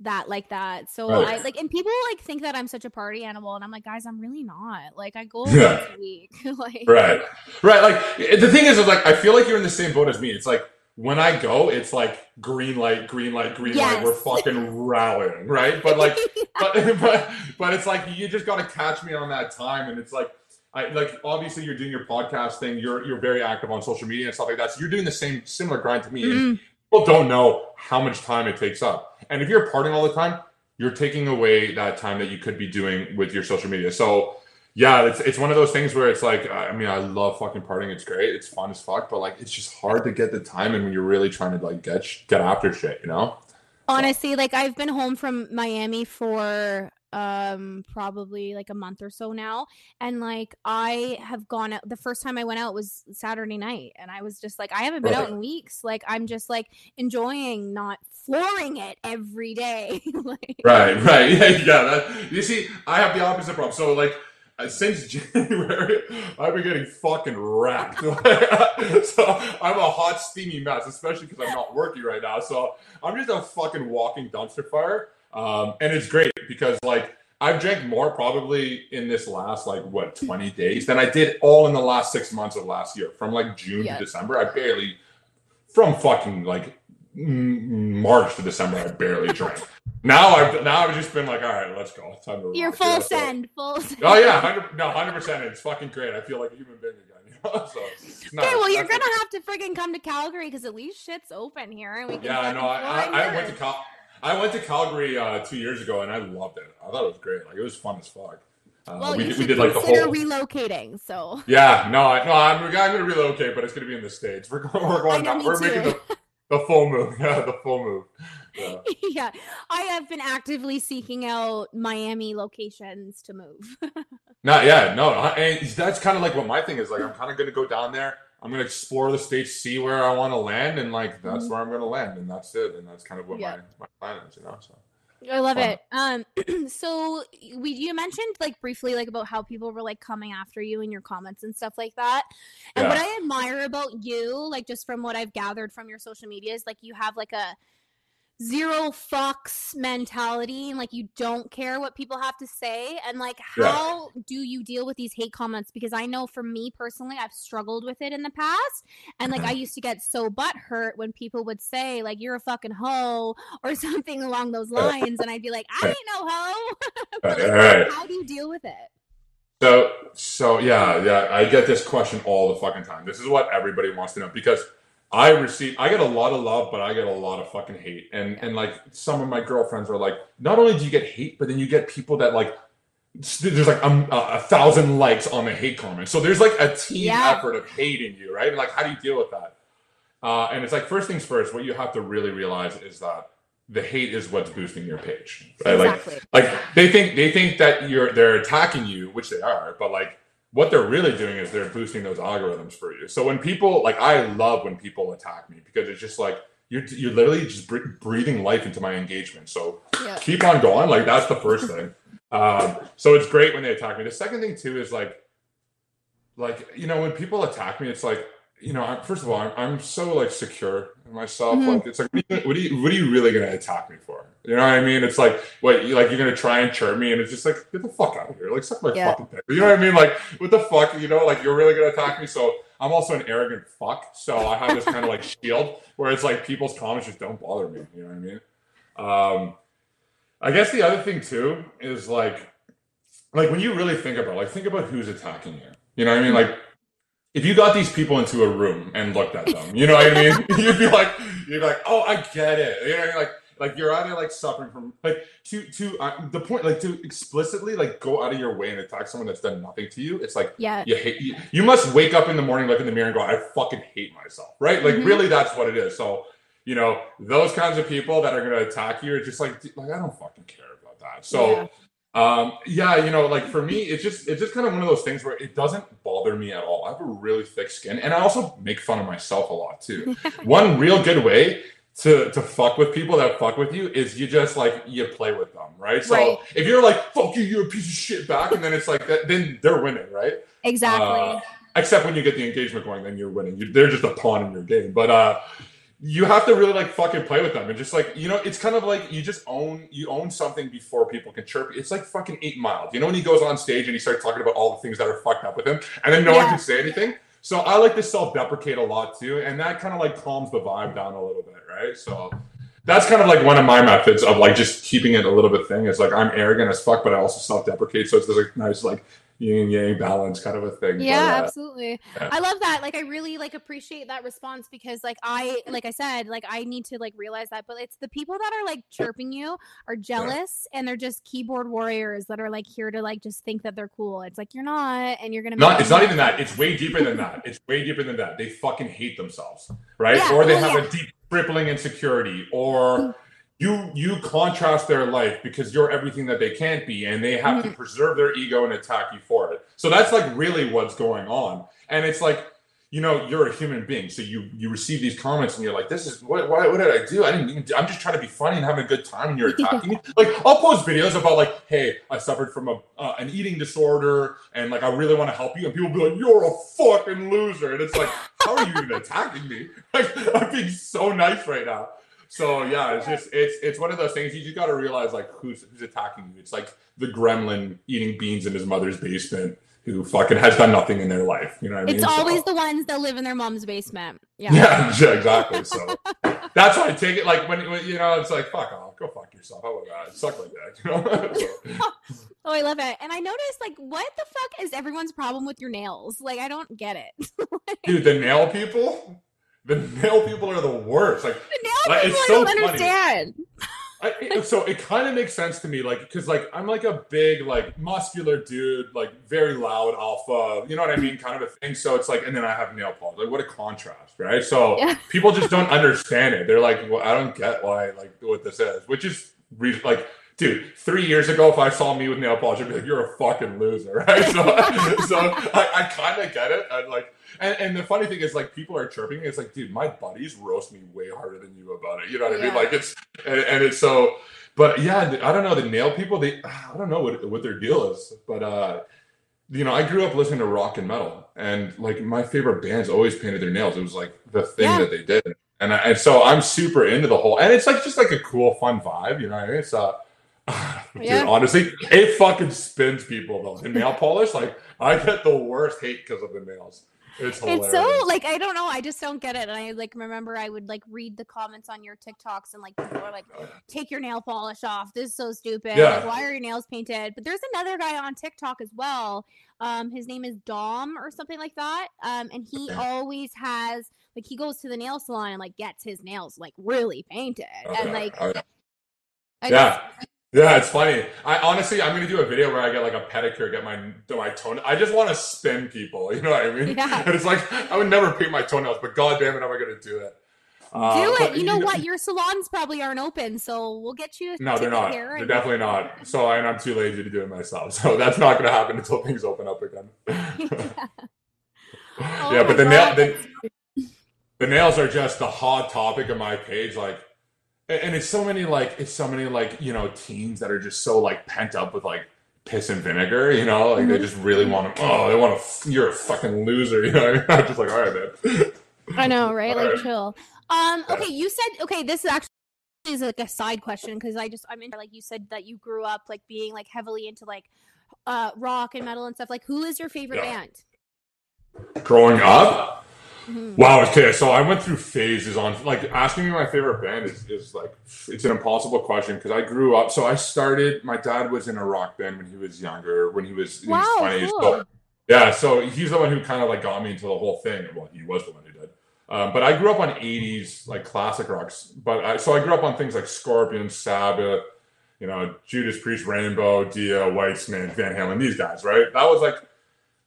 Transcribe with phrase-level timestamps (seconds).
[0.00, 1.38] that like that so Right.
[1.38, 3.84] I like and people like think that I'm such a party animal and I'm like
[3.84, 5.78] guys I'm really not like I go Yeah.
[5.80, 7.20] once a week like Right.
[7.62, 7.82] Right.
[7.82, 10.20] Like the thing is, is like I feel like you're in the same boat as
[10.20, 10.30] me.
[10.30, 10.62] It's like
[10.96, 14.02] when I go, it's like green light, green light, green light.
[14.04, 15.82] We're fucking rallying, right?
[15.82, 16.18] But like,
[16.60, 19.98] but but but it's like you just got to catch me on that time, and
[19.98, 20.30] it's like.
[20.72, 22.78] I like obviously you're doing your podcast thing.
[22.78, 24.70] You're you're very active on social media and stuff like that.
[24.70, 26.22] So you're doing the same similar grind to me.
[26.22, 26.60] Mhm.
[26.90, 29.22] People don't know how much time it takes up.
[29.30, 30.40] And if you're partying all the time,
[30.78, 33.92] you're taking away that time that you could be doing with your social media.
[33.92, 34.36] So
[34.74, 37.62] yeah, it's it's one of those things where it's like I mean I love fucking
[37.62, 37.90] partying.
[37.90, 38.34] It's great.
[38.34, 39.10] It's fun as fuck.
[39.10, 41.64] But like it's just hard to get the time in when you're really trying to
[41.64, 43.00] like get get after shit.
[43.02, 43.38] You know?
[43.90, 49.32] honestly like i've been home from miami for um probably like a month or so
[49.32, 49.66] now
[50.00, 53.92] and like i have gone out the first time i went out was saturday night
[53.96, 56.66] and i was just like i haven't been out in weeks like i'm just like
[56.96, 61.02] enjoying not flooring it every day like Right.
[61.02, 61.30] Right.
[61.32, 61.48] Yeah.
[61.48, 61.64] Yeah.
[61.84, 63.74] That, you see, I have the opposite problem.
[63.74, 64.14] So like.
[64.58, 66.02] uh, Since January,
[66.38, 68.00] I've been getting fucking wrecked.
[68.00, 69.24] so
[69.62, 72.40] I'm a hot, steamy mess, especially because I'm not working right now.
[72.40, 75.08] So I'm just a fucking walking dumpster fire.
[75.32, 80.16] Um, and it's great because like I've drank more probably in this last like what
[80.16, 83.12] 20 days than I did all in the last six months of last year.
[83.18, 83.96] From like June Yeah.
[83.98, 84.96] to December, I barely
[85.72, 86.76] from fucking like
[87.14, 89.58] March to December, I barely drank.
[90.02, 92.12] Now I've now I've just been like, all right, let's go.
[92.16, 94.90] It's time to you're full you know, so- send full send Oh yeah, hundred no,
[94.90, 95.44] hundred percent.
[95.44, 96.14] It's fucking great.
[96.14, 97.06] I feel like a human being again.
[97.26, 97.66] You know?
[97.72, 98.44] So it's nice.
[98.46, 101.72] Okay, well, you're gonna have to friggin' come to Calgary because at least shit's open
[101.72, 102.24] here, and we can.
[102.24, 103.16] Yeah, no, I, know.
[103.16, 103.82] I, I went to Cal-
[104.22, 106.74] I went to Calgary uh, two years ago and I loved it.
[106.86, 107.46] I thought it was great.
[107.46, 108.40] Like it was fun as fuck.
[108.86, 110.14] Uh, Well, we, you did- we did like the consider whole.
[110.14, 111.00] relocating.
[111.00, 113.96] So yeah, no, I, no, I'm, I'm going to relocate, but it's going to be
[113.96, 114.50] in the states.
[114.50, 114.86] We're going.
[114.88, 115.22] We're going.
[115.24, 116.00] know, we're making the,
[116.50, 117.14] the full move.
[117.20, 118.04] Yeah, the full move.
[118.58, 118.76] Yeah.
[119.10, 119.30] yeah,
[119.70, 123.76] I have been actively seeking out Miami locations to move.
[124.42, 126.90] Not yeah, no, I- and that's kind of like what my thing is.
[126.90, 128.18] Like, I'm kind of going to go down there.
[128.42, 131.46] I'm going to explore the states, see where I want to land, and like that's
[131.46, 131.50] Mhm.
[131.50, 132.74] where I'm going to land, and that's it.
[132.74, 133.56] And that's kind of what Yeah.
[133.78, 134.56] my, my plan is, you know.
[134.60, 134.76] So
[135.30, 135.80] I love it.
[135.92, 136.24] Um,
[136.68, 137.22] so
[137.56, 140.90] we you mentioned like briefly like about how people were like coming after you in
[140.90, 142.22] your comments and stuff like that.
[142.76, 146.28] And what I admire about you, like just from what I've gathered from your social
[146.28, 147.54] media, is like you have like a
[148.42, 153.38] zero fucks mentality and like you don't care what people have to say and like
[153.58, 153.70] Yeah.
[153.70, 157.34] how do you deal with these hate comments because i know for me personally i've
[157.34, 158.86] struggled with it in the past
[159.18, 159.50] and like mm-hmm.
[159.50, 162.70] i used to get so butt hurt when people would say like you're a fucking
[162.70, 166.74] hoe or something along those lines and i'd be like i ain't no hoe
[167.22, 167.92] But, like, Right.
[167.92, 168.90] how do you deal with it
[169.60, 173.04] So, so yeah, yeah, I get this question all the fucking time.
[173.04, 174.64] This is what everybody wants to know because
[175.12, 177.76] I receive, I get a lot of love, but I get a lot of fucking
[177.76, 178.10] hate.
[178.12, 181.38] And and like some of my girlfriends are like, not only do you get hate,
[181.38, 182.56] but then you get people that like,
[183.14, 186.08] there's like um, a, a thousand likes on the hate comment.
[186.08, 187.34] So there's like a team Yeah.
[187.36, 188.48] effort of hating you, right?
[188.48, 189.56] And like, how do you deal with that?
[190.22, 191.52] Uh, and it's like first things first.
[191.54, 193.30] What you have to really realize is that
[193.68, 195.54] the hate is what's boosting your page.
[195.64, 195.78] Right?
[195.78, 199.90] Like like they think they think that you're they're attacking you, which they are, but
[199.90, 200.18] like
[200.52, 203.06] what they're really doing is they're boosting those algorithms for you.
[203.08, 206.38] So when people like I love when people attack me because it's just like
[206.68, 209.48] you're you're literally just bre- breathing life into my engagement.
[209.48, 209.82] So
[210.20, 210.90] keep on going.
[210.90, 211.94] Like that's the first thing.
[212.32, 214.04] Um, so it's great when they attack me.
[214.04, 215.16] The second thing too is like
[216.36, 218.24] like you know when people attack me, it's like
[218.60, 221.56] you know, I'm, first of all, I'm, I'm so like secure myself.
[221.56, 221.74] Mhm.
[221.74, 223.90] Like, it's like, what are, you, what are you, what are you really gonna attack
[223.90, 224.26] me for?
[224.44, 225.04] You know what I mean?
[225.04, 227.56] It's like, what, you like, you're gonna try and chirp me, and it's just like,
[227.72, 229.10] get the fuck out of here, like, suck my Yeah.
[229.10, 229.42] fucking dick.
[229.48, 229.94] You know what I mean?
[229.94, 230.98] Like, what the fuck?
[231.00, 232.26] You know, like, you're really gonna attack me?
[232.26, 234.06] So I'm also an arrogant fuck.
[234.14, 237.38] So I have this kind of like shield where it's like people's comments just don't
[237.40, 237.82] bother me.
[237.94, 238.40] You know what I mean?
[238.96, 239.54] Um,
[240.40, 242.50] I guess the other thing too is like,
[243.34, 245.70] like when you really think about, like, think about who's attacking you.
[245.96, 246.32] You know what I mean?
[246.34, 246.56] Like,
[247.34, 250.16] if you got these people into a room and looked at them, you know what
[250.16, 250.46] I mean?
[250.58, 251.12] you'd be like,
[251.46, 252.86] you'd be like, oh, I get it.
[252.88, 256.64] You know, like, like you're either like suffering from like to to uh, the point
[256.64, 259.88] like to explicitly like go out of your way and attack someone that's done nothing
[259.90, 260.16] to you.
[260.16, 260.82] It's like Yeah.
[260.86, 263.14] you hate you, you must wake up in the morning, look in the mirror, and
[263.14, 264.82] go, I fucking hate myself, right?
[264.82, 265.04] Like Mhm.
[265.04, 265.96] really, that's what it is.
[265.96, 266.24] So
[266.64, 269.62] you know, those kinds of people that are going to attack you are just like,
[269.76, 271.24] like I don't fucking care about that.
[271.24, 271.68] So
[272.14, 274.88] um yeah you know like for me it's just it's just kind of one of
[274.88, 278.00] those things where it doesn't bother me at all i have a really thick skin
[278.00, 281.62] and i also make fun of myself a lot too one real good way
[281.96, 285.32] to to fuck with people that fuck with you is you just like you play
[285.32, 286.38] with them right so Right.
[286.56, 289.06] if you're like fuck you you're a piece of shit back and then it's like
[289.06, 290.34] that then they're winning right
[290.64, 291.06] Exactly.
[291.06, 291.40] uh,
[291.76, 293.56] except when you get the engagement going, then you're winning.
[293.56, 294.92] You, they're just a pawn in your game.
[294.92, 295.40] But uh,
[296.02, 298.58] you have to really like fucking play with them and just like you know, it's
[298.58, 301.72] kind of like you just own you own something before people can chirp.
[301.76, 302.94] It's like fucking eight miles.
[302.94, 304.98] You know when he goes on stage and he starts talking about all the things
[304.98, 307.14] that are fucked up with him, and then no one can say anything.
[307.42, 310.60] So I like to self-deprecate a lot too, and that kind of like calms the
[310.60, 311.96] vibe down a little bit, right?
[311.96, 312.30] So.
[312.86, 315.50] That's kind of like one of my methods of like just keeping it a little
[315.50, 315.84] bit thing.
[315.84, 318.82] Is like I'm arrogant as fuck, but I also self-deprecate, so it's this like nice
[318.82, 319.04] like
[319.40, 321.00] yin and yang balance kind of a thing.
[321.00, 322.28] yeah But, uh, absolutely yeah.
[322.30, 325.90] i love that like i really like appreciate that response because like i like i
[325.90, 328.84] said like i need to like realize that but it's the people that are like
[328.90, 329.56] chirping you
[329.88, 333.62] are jealous and they're just keyboard warriors that are like here to like just think
[333.62, 336.38] that they're cool it's like you're not and you're gonna Not, it's not even that.
[336.40, 337.42] It's way deeper than that.
[337.44, 338.38] It's way deeper than that.
[338.38, 340.16] They fucking hate themselves, right?
[340.16, 340.88] Yeah, or they well, have yeah.
[340.88, 343.14] a deep crippling insecurity, or
[343.60, 347.58] you you contrast their life because you're everything that they can't be, and they have
[347.58, 347.70] Mm-hmm.
[347.70, 349.66] to preserve their ego and attack you for it.
[349.76, 352.46] So that's like really what's going on, and it's like.
[352.92, 355.88] You know, you're a human being, so you you receive these comments, and you're like,
[355.88, 356.48] "This is what?
[356.50, 357.24] What, what did I do?
[357.24, 357.64] I didn't even.
[357.64, 359.90] Do, I'm just trying to be funny and having a good time, and you're attacking
[359.90, 363.58] me." Like, I'll post videos about like, "Hey, I suffered from a uh, an eating
[363.58, 366.52] disorder, and like, I really want to help you," and people be like, "You're a
[366.76, 369.68] fucking loser," and it's like, "How are you even attacking me?
[369.94, 371.90] Like, I'm being so nice right now."
[372.32, 375.12] So yeah, it's just it's it's one of those things you just got to realize
[375.12, 376.38] like who's who's attacking you.
[376.38, 381.00] It's like the gremlin eating beans in his mother's basement who fucking has done nothing
[381.00, 381.58] in their life.
[381.60, 381.96] You know what I mean?
[381.96, 384.52] it's So- always the ones that live in their mom's basement yeah
[385.00, 385.64] yeah, exactly.
[385.64, 385.96] So
[386.54, 389.08] that's why I take it like when, when you know it's like fuck off, go
[389.08, 389.62] fuck yourself.
[389.64, 390.16] How about that?
[390.16, 391.78] Suck like that, you know?
[392.14, 395.44] So- oh i love it and i noticed like what the fuck is everyone's problem
[395.44, 397.30] with your nails like i don't get it
[397.84, 399.20] dude, the nail people,
[399.64, 401.24] the nail people are the worst.
[401.24, 402.64] Like, the nail Like, people it's i so don't funny.
[402.64, 403.34] understand
[404.02, 406.84] I, it- so it kind of makes sense to me, like, because like I'm like
[406.84, 411.36] a big, like muscular dude, like very loud alpha, you know what I mean, kind
[411.36, 411.74] of a thing.
[411.74, 413.18] So it's like, and then I have nail polish.
[413.18, 414.42] Like, what a contrast, right?
[414.42, 414.94] So Yeah.
[415.10, 416.46] people just don't understand it.
[416.46, 420.06] They're like, well, I don't get why, like, what this is, which is re- like.
[420.38, 423.12] Dude, three years ago, if I saw me with nail polish, I'd be like, "You're
[423.12, 424.24] a fucking loser," right?
[424.24, 424.32] So,
[425.06, 425.18] so
[425.52, 426.66] I, I kind of get it.
[426.72, 429.20] I like, and, and the funny thing is, like, people are chirping.
[429.20, 429.26] me.
[429.26, 432.10] It's like, dude, my buddies roast me way harder than you about it.
[432.10, 432.54] You know what I mean?
[432.54, 432.94] Like, it's
[433.26, 434.16] and, and it's so.
[434.56, 436.18] But yeah, I don't know the nail people.
[436.18, 438.12] They I don't know what what their deal is.
[438.26, 438.80] But uh,
[439.50, 442.88] you know, I grew up listening to rock and metal, and like my favorite bands
[442.88, 443.76] always painted their nails.
[443.76, 444.78] It was like the thing Yeah.
[444.80, 445.22] that they did,
[445.60, 447.38] and I, and so I'm super into the whole.
[447.38, 449.20] And it's like just like a cool, fun vibe.
[449.20, 449.56] You know what I mean?
[449.58, 449.92] It's uh.
[450.94, 451.26] Dude, Yeah.
[451.28, 453.56] honestly, it fucking spins people though.
[453.62, 456.82] The nail polish, like I get the worst hate because of the nails.
[457.20, 457.40] It's.
[457.42, 458.66] It's so like I don't know.
[458.66, 459.48] I just don't get it.
[459.48, 462.76] And I like remember I would like read the comments on your TikToks and like
[462.76, 463.26] people are like,
[463.68, 464.92] "Take your nail polish off.
[464.94, 465.76] This is so stupid.
[465.76, 465.96] Yeah.
[465.96, 469.26] Like, why are your nails painted?" But there's another guy on TikTok as well.
[469.60, 471.88] Um, his name is Dom or something like that.
[472.02, 475.84] Um, and he always has like he goes to the nail salon and like gets
[475.84, 477.92] his nails like really painted and Okay.
[477.92, 478.42] like Okay.
[479.42, 479.80] I Yeah.
[480.32, 481.04] Yeah, it's funny.
[481.24, 483.92] I honestly, I'm gonna do a video where I get like a pedicure, get my
[484.16, 484.60] my tone.
[484.64, 486.12] I just want to spin people.
[486.20, 486.76] You know what I mean?
[486.76, 487.02] Yeah.
[487.04, 489.58] And it's like I would never paint my toenails, but god damn it, am I
[489.58, 490.14] gonna do it?
[490.72, 491.38] Uh, do but it.
[491.38, 491.80] You know what?
[491.84, 494.36] Your salons probably aren't open, so we'll get you.
[494.38, 494.92] No, they're not.
[494.92, 496.06] They're definitely not.
[496.06, 497.72] So, and I'm too lazy to do it myself.
[497.72, 499.88] So that's not gonna happen until things open up again.
[502.00, 503.16] Oh yeah, but the nail the,
[504.38, 506.76] the nails are just the hot topic of my page.
[506.76, 506.98] Like,
[507.70, 510.82] and it's so many like it's so many like you know teens that are just
[510.82, 512.08] so like pent up with like
[512.44, 514.02] piss and vinegar, you know, like they Mm-hmm.
[514.02, 514.82] just really want to.
[514.82, 515.70] Oh, they want to.
[515.70, 517.00] You're a fucking loser, you know.
[517.00, 517.24] What I mean?
[517.28, 518.52] I'm just like, all right, man.
[518.96, 519.56] I know, right?
[519.56, 519.82] Like Alright.
[519.82, 520.16] chill.
[520.50, 522.28] Um, okay, you said okay, this is actually
[522.88, 525.56] is like a side question because I just I'm into like you said that you
[525.58, 527.44] grew up like being like heavily into like
[528.06, 529.30] uh rock and metal and stuff.
[529.30, 530.22] Like who is your favorite Yeah.
[530.22, 530.50] band?
[531.84, 532.84] Growing up,
[533.30, 533.56] Mhm.
[533.56, 533.82] Wow.
[533.82, 534.12] Okay.
[534.12, 537.72] So I went through phases on like asking me my favorite band is, is like
[538.08, 539.90] it's an impossible question because I grew up.
[539.90, 540.82] So I started.
[540.84, 543.10] My dad was in a rock band when he was younger.
[543.10, 544.30] When he was in Wow, his twenties.
[544.30, 544.40] cool.
[544.42, 544.64] So,
[545.08, 545.30] yeah.
[545.30, 547.66] So he's the one who kind of like got me into the whole thing.
[547.74, 548.70] Well, he was the one who did.
[549.08, 551.64] Um, but I grew up on '80s like classic rocks.
[551.66, 554.42] But I, so I grew up on things like Scorpion, Sabbath,
[555.00, 558.18] you know, Judas Priest, Rainbow, Dio, Whitesnake, Van Halen.
[558.20, 558.86] These guys, right?
[558.92, 559.34] That was like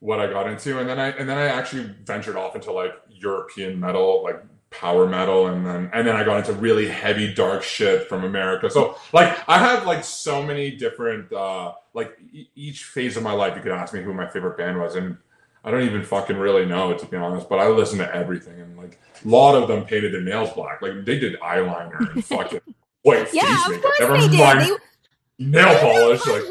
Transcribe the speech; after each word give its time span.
what 0.00 0.20
I 0.20 0.26
got 0.26 0.46
into, 0.48 0.78
and 0.78 0.88
then 0.88 0.98
I 0.98 1.08
and 1.10 1.28
then 1.28 1.38
I 1.38 1.46
actually 1.46 1.84
ventured 2.04 2.36
off 2.36 2.54
into 2.54 2.72
like 2.72 2.92
European 3.10 3.80
metal, 3.80 4.22
like 4.22 4.42
power 4.70 5.06
metal, 5.06 5.46
and 5.48 5.64
then 5.64 5.90
and 5.92 6.06
then 6.06 6.16
I 6.16 6.24
got 6.24 6.38
into 6.38 6.52
really 6.52 6.88
heavy 6.88 7.32
dark 7.32 7.62
shit 7.62 8.08
from 8.08 8.24
America. 8.24 8.68
So 8.70 8.96
like 9.12 9.38
I 9.48 9.58
have 9.58 9.86
like 9.86 10.04
so 10.04 10.42
many 10.42 10.70
different 10.72 11.32
uh 11.32 11.72
like 11.94 12.16
e- 12.32 12.48
each 12.54 12.84
phase 12.84 13.16
of 13.16 13.22
my 13.22 13.32
life. 13.32 13.56
You 13.56 13.62
could 13.62 13.72
ask 13.72 13.94
me 13.94 14.02
who 14.02 14.12
my 14.12 14.28
favorite 14.28 14.58
band 14.58 14.78
was, 14.80 14.96
and 14.96 15.16
I 15.64 15.70
don't 15.70 15.82
even 15.82 16.02
fucking 16.02 16.36
really 16.36 16.66
know 16.66 16.92
to 16.96 17.06
be 17.06 17.16
honest. 17.16 17.48
But 17.48 17.60
I 17.60 17.68
listen 17.68 17.98
to 17.98 18.14
everything, 18.14 18.60
and 18.60 18.76
like 18.76 18.98
a 19.24 19.28
lot 19.28 19.54
of 19.54 19.68
them 19.68 19.84
painted 19.84 20.12
their 20.12 20.20
nails 20.22 20.52
black. 20.52 20.82
Like 20.82 21.04
they 21.04 21.18
did 21.18 21.40
eyeliner 21.40 22.10
and 22.10 22.22
fucking 22.24 22.60
white 23.02 23.28
Yeah, 23.32 23.42
face 23.42 23.68
makeup. 23.68 23.92
Never 24.00 24.18
did. 24.28 24.32
mind 24.32 24.60
They, 24.60 24.76
nail 25.38 25.78
polish. 25.80 26.26
Like 26.26 26.42